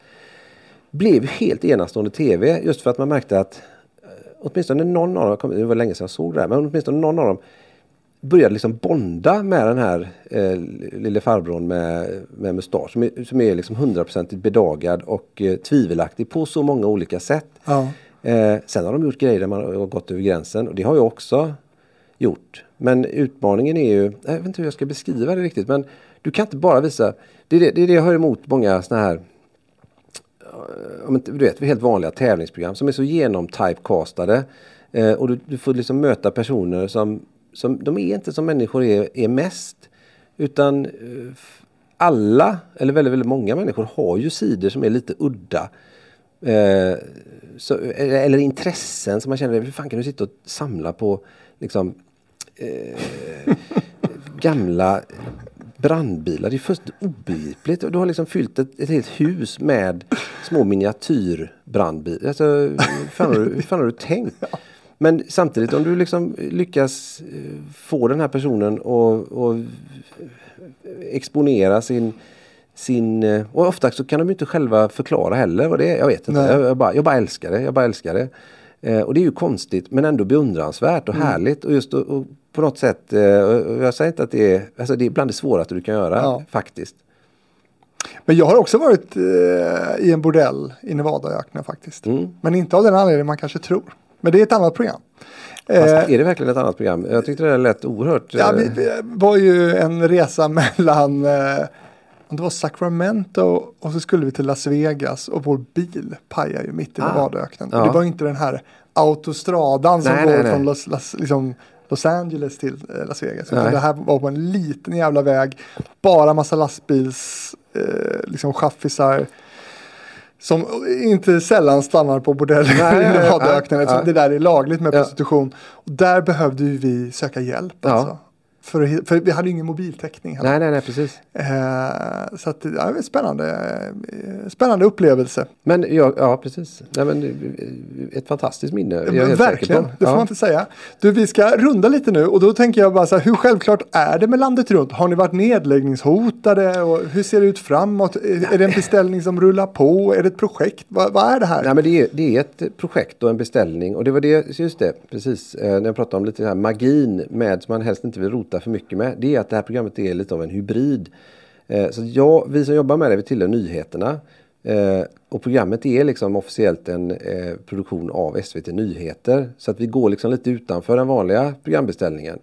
[0.90, 3.62] Blev helt enastående tv just för att man märkte att
[4.02, 4.08] eh,
[4.40, 7.18] åtminstone någon av dem, det var länge sedan jag såg det här, men åtminstone någon
[7.18, 7.38] av dem
[8.20, 10.56] började liksom bonda med den här eh,
[11.00, 16.30] lille farbrorn med, med mustasch som är, som är liksom hundraprocentigt bedagad och eh, tvivelaktig
[16.30, 17.48] på så många olika sätt.
[17.64, 17.88] Ja.
[18.28, 20.96] Eh, sen har de gjort grejer där man har gått över gränsen och det har
[20.96, 21.54] jag också
[22.18, 22.64] gjort.
[22.76, 25.84] Men utmaningen är ju, jag vet inte hur jag ska beskriva det riktigt men
[26.22, 27.14] du kan inte bara visa,
[27.48, 29.20] det är det, det, är det jag har emot många sådana här
[30.40, 34.44] eh, du vet, helt vanliga tävlingsprogram som är så genomtypecastade.
[34.92, 37.20] Eh, och du, du får liksom möta personer som,
[37.52, 39.76] som de är inte som människor är, är mest.
[40.36, 40.90] Utan eh,
[41.96, 45.70] alla, eller väldigt, väldigt många människor har ju sidor som är lite udda.
[46.40, 46.98] Eh,
[47.56, 51.20] så, eller, eller intressen som man känner, hur fan kan du sitta och samla på
[51.58, 51.94] liksom
[52.56, 52.98] eh,
[54.40, 55.02] gamla
[55.76, 56.50] brandbilar.
[56.50, 57.82] Det är först obegripligt.
[57.82, 60.04] Och Du har liksom fyllt ett, ett helt hus med
[60.44, 62.28] små miniatyrbrandbilar.
[62.28, 64.44] Alltså, hur, fan har du, hur fan har du tänkt?
[64.98, 69.56] Men samtidigt om du liksom lyckas eh, få den här personen att och
[71.00, 72.12] exponera sin
[72.78, 75.98] sin, eh, och ofta så kan de inte själva förklara heller vad det är.
[75.98, 76.40] Jag vet inte.
[76.40, 77.60] Jag, jag, bara, jag bara älskar det.
[77.62, 78.28] Jag bara älskar det.
[78.80, 81.64] Eh, och det är ju konstigt men ändå beundransvärt och härligt.
[81.64, 84.96] Och just och, och på något sätt, eh, jag säger inte att det är, alltså
[84.96, 86.42] det är bland det svåraste du kan göra Ja.
[86.50, 86.94] faktiskt.
[88.24, 92.06] Men jag har också varit eh, i en bordell i Nevadaöknen faktiskt.
[92.06, 92.28] Mm.
[92.40, 93.94] Men inte av den anledningen man kanske tror.
[94.20, 95.00] Men det är ett annat program.
[95.66, 97.06] Fast Eh, är det verkligen ett annat program?
[97.10, 98.34] Jag tyckte det lät oerhört...
[98.34, 100.48] Ja, eh, vi, vi var ju en resa
[100.78, 101.64] mellan eh,
[102.36, 106.72] det var Sacramento och så skulle vi till Las Vegas och vår bil pajade ju
[106.72, 107.08] mitt i Ah.
[107.08, 107.68] Nevadaöknen.
[107.72, 107.80] Ja.
[107.80, 108.62] Och det var inte den här
[108.92, 110.52] autostradan som Nej, går nej, nej.
[110.52, 111.54] från Los, Las, liksom,
[111.88, 113.46] Los Angeles till eh, Las Vegas.
[113.52, 115.58] Utan det här var på en liten jävla väg.
[116.02, 119.26] Bara massa lastbils eh, liksom chaffisar.
[120.40, 120.64] Som
[121.04, 124.02] inte sällan stannar på bordeller i Nevadaöknen nej.
[124.04, 124.98] det där är lagligt med Ja.
[124.98, 125.54] prostitution.
[125.58, 127.74] Och där behövde ju vi söka hjälp.
[127.80, 127.90] Ja.
[127.90, 128.18] Alltså.
[128.68, 130.36] För, att för vi hade ju ingen mobiltäckning.
[130.36, 130.50] heller.
[130.50, 131.18] Nej, nej, nej, precis.
[131.32, 133.50] Eh, så att, ja, spännande,
[134.08, 135.46] eh, spännande upplevelse.
[135.62, 136.82] Men ja, ja precis.
[136.96, 139.04] Nej, men, eh, ett fantastiskt minne.
[139.06, 140.12] säker Verkligen, det får Ja.
[140.12, 140.66] man inte säga.
[141.00, 143.82] Du, vi ska runda lite nu och då tänker jag bara så här, hur självklart
[143.92, 144.92] är det med landet runt?
[144.92, 148.16] Har ni varit nedläggningshotade och hur ser det ut framåt?
[148.16, 150.14] Är, är det en beställning som rullar på?
[150.14, 150.84] Är det ett projekt?
[150.88, 151.62] Vad, vad är det här?
[151.64, 154.58] Nej men det är, det är ett projekt och en beställning och det var det,
[154.58, 158.04] just det, precis, eh, när jag pratade om lite här magin med som man helst
[158.04, 159.14] inte vill rota för mycket med.
[159.18, 161.08] Det är att det här programmet är lite av en hybrid.
[161.66, 164.20] Eh, så jag, vi som jobbar med det, vi tillhör nyheterna.
[164.62, 169.50] Eh, och programmet är liksom officiellt en eh, produktion av SVT Nyheter.
[169.58, 172.38] Så att vi går liksom lite utanför den vanliga programbeställningen.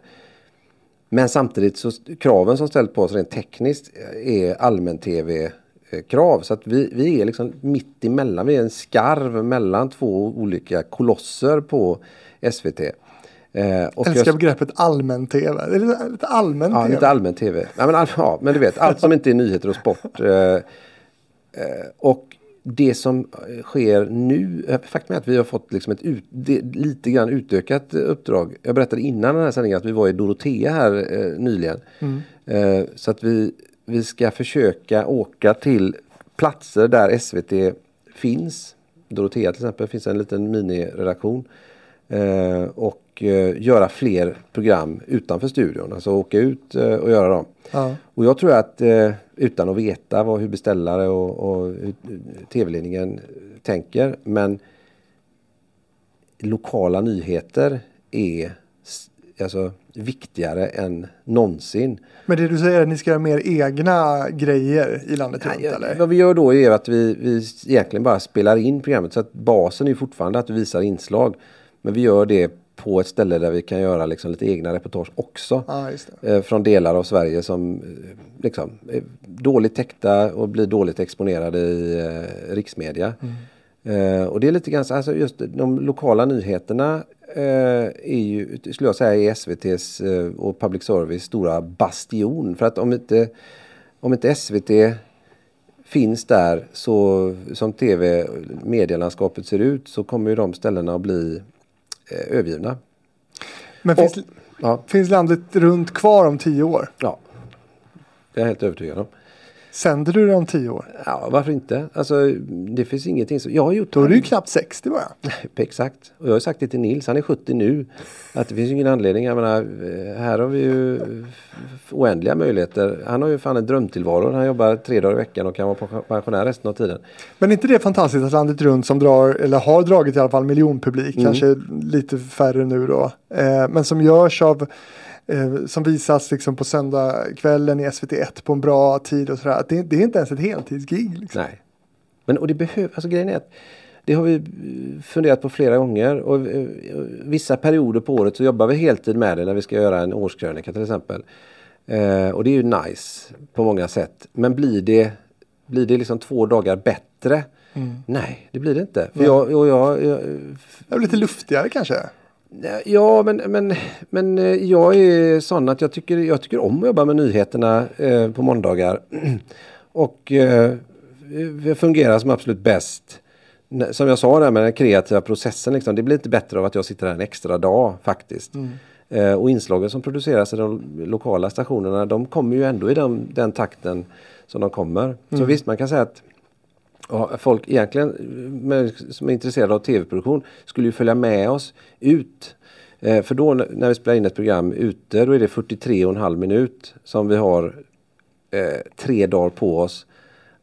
[1.10, 6.40] Men samtidigt så kraven som ställs på oss rent tekniskt eh, är allmän-tv-krav.
[6.40, 8.46] Eh, så att vi, vi är liksom mitt emellan.
[8.46, 11.98] Vi är en skarv mellan två olika kolosser på
[12.52, 12.82] SVT.
[13.56, 15.68] Eh, och Älskar jag- begreppet allmän-tv.
[15.80, 17.68] Lite, lite allmän Ja, lite allmän tv.
[17.78, 20.20] Ja men, all, ja, men du vet, allt som inte är nyheter och sport.
[20.20, 20.62] Eh, eh,
[21.98, 26.02] och det som eh, sker nu, eh, faktum är att vi har fått liksom ett
[26.02, 28.56] ut, det, lite grann utökat uppdrag.
[28.62, 31.80] Jag berättade innan den här sändningen att vi var i Dorotea här eh, nyligen.
[32.46, 33.52] Eh, så att vi,
[33.86, 35.96] vi ska försöka åka till
[36.36, 37.76] platser där SVT
[38.16, 38.76] finns.
[39.10, 41.44] Dorotea till exempel finns en liten miniredaktion.
[42.10, 45.94] Eh, och eh, göra fler program utanför studion.
[45.94, 47.46] Alltså åka ut eh, och göra dem.
[47.72, 47.96] Ja.
[48.14, 51.76] Och jag tror att eh, utan att veta vad, hur beställare och, och
[52.54, 53.20] tv-ledningen
[53.64, 54.16] tänker.
[54.24, 54.60] Men
[56.40, 57.80] lokala nyheter
[58.12, 58.52] är
[59.42, 62.00] alltså, viktigare än någonsin.
[62.26, 65.56] Men det du säger är att ni ska göra mer egna grejer i landet runt
[65.60, 65.96] Nej, eller?
[65.96, 69.14] Vad vi gör då är att vi, vi egentligen bara spelar in programmet.
[69.14, 71.36] Så att basen är fortfarande att vi visar inslag.
[71.82, 75.12] Men vi gör det på ett ställe där vi kan göra liksom lite egna reportage
[75.16, 75.64] också.
[76.22, 76.36] Det.
[76.36, 81.60] eh, från delar av Sverige som eh, liksom, är dåligt täckta och blir dåligt exponerade
[81.60, 83.14] i eh, riksmedia.
[83.84, 87.04] Eh, och det är lite grann, så- alltså just de lokala nyheterna
[87.36, 87.44] eh,
[88.04, 92.56] är ju, skulle jag säga, är SVTs eh, och public service stora bastion.
[92.56, 93.30] För att om inte,
[94.00, 94.70] om inte SVT
[95.86, 98.28] finns där så som tv
[98.64, 101.42] medielandskapet ser ut så kommer ju de ställena att bli
[102.10, 102.78] övergivna.
[103.82, 104.16] Men finns,
[104.62, 106.92] Ja, finns landet runt kvar om tio år?
[107.00, 107.20] ja.
[108.34, 109.08] Det är jag helt övertygad om.
[109.76, 110.86] Sänder du det om tio år?
[111.06, 111.86] Ja, varför inte?
[111.94, 112.28] Alltså,
[112.76, 113.52] det finns ingenting som...
[113.54, 113.92] Jag har gjort...
[113.94, 115.12] Då är du ju knappt 60 bara.
[115.56, 116.12] Exakt.
[116.18, 117.86] Och jag har sagt det till Nils, han är 70 nu.
[118.34, 119.26] Att det finns ingen anledning.
[119.26, 120.96] Jag menar, eh, här har vi ju
[121.76, 123.04] f- oändliga möjligheter.
[123.08, 124.32] Han har ju fan en drömtillvaro.
[124.32, 126.98] Han jobbar tre dagar i veckan och kan vara pen- pensionär resten av tiden.
[127.40, 130.30] Men är inte det fantastiskt att landet runt som drar, eller har dragit i alla
[130.30, 131.26] fall miljonpublik, Mm.
[131.26, 134.68] kanske lite färre nu då, eh, men som görs av
[135.28, 139.64] eh, som visas liksom på söndagskvällen i SVT1 på en bra tid och sådär.
[139.70, 141.18] Det, det är inte ens ett heltidsgig.
[141.20, 141.42] Liksom.
[141.42, 141.62] Nej.
[142.26, 143.52] Men och det behöver, alltså grejen är att
[144.06, 144.42] det har vi
[145.04, 146.68] funderat på flera gånger och eh,
[147.24, 150.14] vissa perioder på året så jobbar vi heltid med det när vi ska göra en
[150.14, 151.24] årskrönika till exempel.
[151.86, 154.28] Eh, och det är ju nice på många sätt.
[154.34, 155.12] Men blir det,
[155.66, 157.44] blir det liksom två dagar bättre?
[158.06, 159.10] Nej, det blir det inte.
[159.14, 160.20] För jag, och jag, jag,
[160.88, 161.96] Det är lite luftigare kanske.
[162.86, 163.74] Ja, men, men,
[164.10, 167.86] men eh, jag är sån att jag tycker, jag tycker om att jobba med nyheterna
[167.98, 169.02] eh, på måndagar.
[169.92, 170.74] Och eh,
[171.76, 173.22] fungerar som absolut bäst.
[173.92, 176.76] Som jag sa där med den kreativa processen, liksom, det blir inte bättre av att
[176.76, 178.52] jag sitter här en extra dag faktiskt.
[179.10, 183.30] Eh, och inslagen som produceras i de lokala stationerna, de kommer ju ändå i den,
[183.34, 184.06] den takten
[184.48, 185.18] som de kommer.
[185.30, 186.22] Så visst, man kan säga att
[187.10, 188.12] Ja, folk egentligen
[189.10, 192.56] som är intresserade av tv-produktion skulle ju följa med oss ut.
[193.00, 196.12] Eh, för då när vi spelar in ett program ute då är det 43 och
[196.12, 197.76] en halv minut som vi har
[198.52, 200.06] eh, tre dagar på oss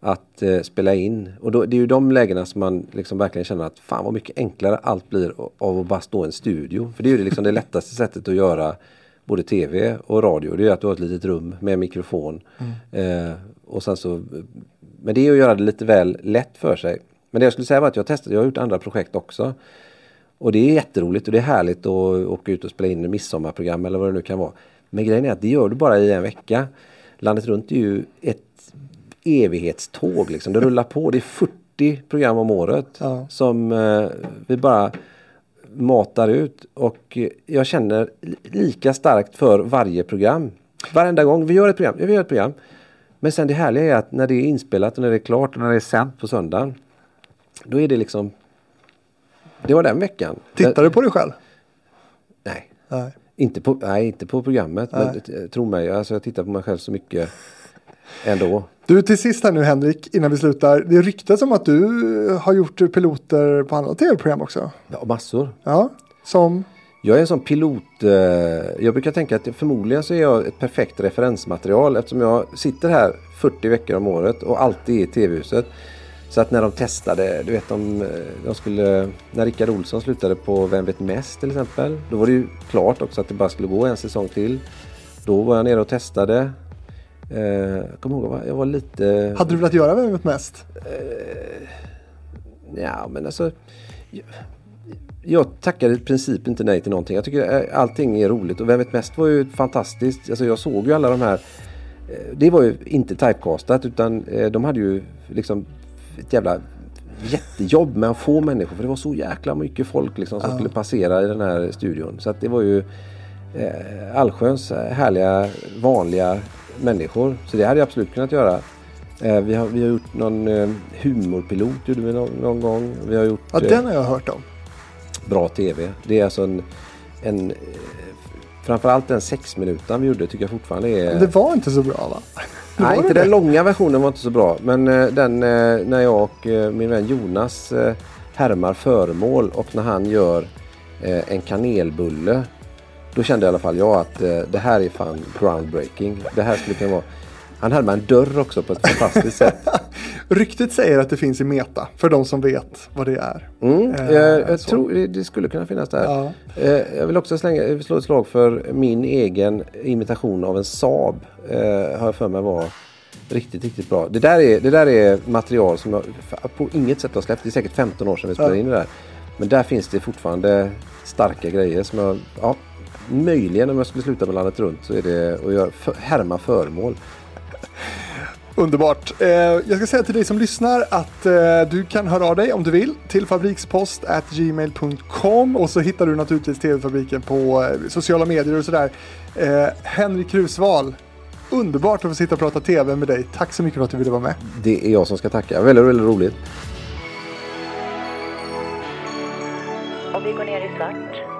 [0.00, 1.32] att eh, spela in.
[1.40, 4.14] Och då, det är ju de lägena som man liksom verkligen känner att fan vad
[4.14, 6.92] mycket enklare allt blir av att bara stå i en studio.
[6.96, 8.76] För det är ju liksom det lättaste sättet att göra
[9.24, 10.56] både tv och radio.
[10.56, 12.40] Det är att du har ett litet rum med mikrofon.
[12.92, 13.32] Eh,
[13.64, 14.22] och sen så,
[15.04, 16.98] men det är att göra det lite väl lätt för sig.
[17.30, 19.54] Men det jag skulle säga var att jag testade, jag har gjort andra projekt också.
[20.38, 23.86] Och det är jätteroligt och det är härligt att åka ut och spela in midsommarprogram
[23.86, 24.52] eller vad det nu kan vara.
[24.90, 26.66] Men grejen är att det gör du bara i en vecka.
[27.18, 28.72] Landet runt är ju ett
[29.24, 30.52] evighetståg liksom.
[30.52, 31.10] Det rullar på.
[31.10, 33.26] Det är 40 program om året Ja.
[33.30, 34.06] som eh,
[34.46, 34.90] vi bara
[35.74, 36.64] matar ut.
[36.74, 40.50] Och jag känner li- lika starkt för varje program.
[40.94, 41.94] Varenda gång vi gör ett program.
[41.98, 42.52] Vi gör ett program.
[43.22, 45.56] Men sen det härliga är att när det är inspelat och när det är klart
[45.56, 46.74] och när det är sänt på söndagen.
[47.64, 48.30] Då är det liksom
[49.66, 50.36] det var den veckan.
[50.54, 51.30] Tittar du på dig själv?
[52.44, 52.70] Nej.
[52.88, 53.10] Nej.
[53.36, 54.92] Inte på, nej, inte på programmet.
[54.92, 55.42] Men Nej.
[55.42, 57.30] eh, tro mig, alltså jag tittar på mig själv så mycket
[58.24, 58.64] ändå.
[58.86, 60.80] Du till sist här nu Henrik, innan vi slutar.
[60.80, 61.84] Det ryktas om att du
[62.42, 64.70] har gjort piloter på andra tv-program också.
[64.88, 65.48] Ja, massor.
[65.62, 65.88] Ja,
[66.24, 66.64] som
[67.04, 68.02] Jag är en sån pilot.
[68.02, 68.10] Eh,
[68.78, 73.12] jag brukar tänka att förmodligen så är jag ett perfekt referensmaterial eftersom jag sitter här
[73.40, 75.66] 40 veckor om året och alltid är i tv-huset.
[76.28, 78.08] Så att när de testade, du vet de, eh,
[78.44, 82.00] de skulle, när Rickard Olsson slutade på Vem vet mest till exempel.
[82.10, 84.60] Då var det ju klart också att det bara skulle gå en säsong till.
[85.24, 86.50] Då var jag nere och testade.
[87.30, 89.34] Eh, jag kommer ihåg, jag var lite...
[89.38, 90.64] hade du velat göra Vem vet mest?
[92.74, 93.50] Ja, men alltså.
[95.24, 97.16] Jag, tackar i princip inte nej till någonting.
[97.16, 100.30] Jag tycker eh, allting är roligt och Vem vet mest var ju fantastiskt.
[100.30, 101.40] Alltså jag såg ju alla de här.
[102.08, 105.64] eh, Det var ju inte typecastat utan eh, de hade ju liksom
[106.18, 106.60] ett jävla
[107.22, 108.76] jättejobb med att få människor.
[108.76, 112.16] För det var så jäkla mycket folk liksom som skulle passera i den här studion.
[112.20, 112.78] Så att det var ju
[113.58, 115.48] eh, allsköns härliga
[115.82, 116.38] vanliga
[116.80, 117.36] människor.
[117.46, 118.58] Så det hade jag absolut kunnat göra.
[119.20, 120.68] Eh, vi, har, vi har gjort någon eh,
[121.02, 122.94] humorpilot gjorde vi någon, någon gång.
[123.08, 124.42] Vi har gjort Ja, den har jag hört om.
[125.32, 125.88] Bra TV.
[126.02, 126.62] Det är alltså en,
[127.22, 127.56] en eh,
[128.64, 131.20] framförallt den sex minuter vi gjorde tycker jag fortfarande är...
[131.20, 132.18] Det var inte så bra va?
[132.76, 133.30] Nej, var inte det den det?
[133.30, 134.56] långa versionen var inte så bra.
[134.62, 137.72] Men eh, den eh, när jag och min vän Jonas
[138.34, 140.46] härmar föremål och när han gör
[141.28, 142.42] en kanelbulle.
[143.14, 144.18] Då kände i alla fall jag att
[144.52, 146.24] det här är fan groundbreaking.
[146.34, 147.02] Det här skulle kunna vara...
[147.62, 149.68] Han härmar en dörr också på ett fantastiskt sätt.
[150.28, 153.48] Ryktet säger att det finns i Meta, för de som vet vad det är.
[153.62, 154.68] Mm, Eh, jag, så.
[154.70, 156.04] tror det, skulle kunna finnas där.
[156.04, 156.32] Ja.
[156.56, 161.14] Eh, jag vill också slänga, slå ett slag för min egen imitation av en Saab.
[161.50, 161.58] Eh,
[161.98, 162.64] har jag för mig var
[163.28, 164.08] riktigt, riktigt bra.
[164.10, 166.02] Det där är, det där är material som jag
[166.56, 167.42] på inget sätt har släppt.
[167.42, 168.60] Det är säkert 15 år sedan vi spelade Ja.
[168.60, 168.86] in det där.
[169.36, 170.70] Men där finns det fortfarande
[171.04, 172.56] starka grejer som jag, ja,
[173.10, 176.38] möjligen om jag skulle sluta med landet runt så är det att göra, för, härma
[176.38, 176.94] föremål.
[178.54, 179.20] Underbart.
[179.20, 181.32] Eh, jag ska säga till dig som lyssnar att eh,
[181.70, 186.58] du kan höra av dig om du vill till fabrikspost@gmail.com och så hittar du naturligtvis
[186.58, 188.90] TV-fabriken på eh, sociala medier och sådär.
[189.82, 190.94] Henrik Krusval,
[191.50, 193.26] underbart att få sitta och prata TV med dig.
[193.36, 194.34] Tack så mycket för att du ville vara med.
[194.62, 195.62] Det är jag som ska tacka.
[195.62, 196.34] Väldigt, väldigt roligt.
[200.14, 201.31] Om vi går ner i svart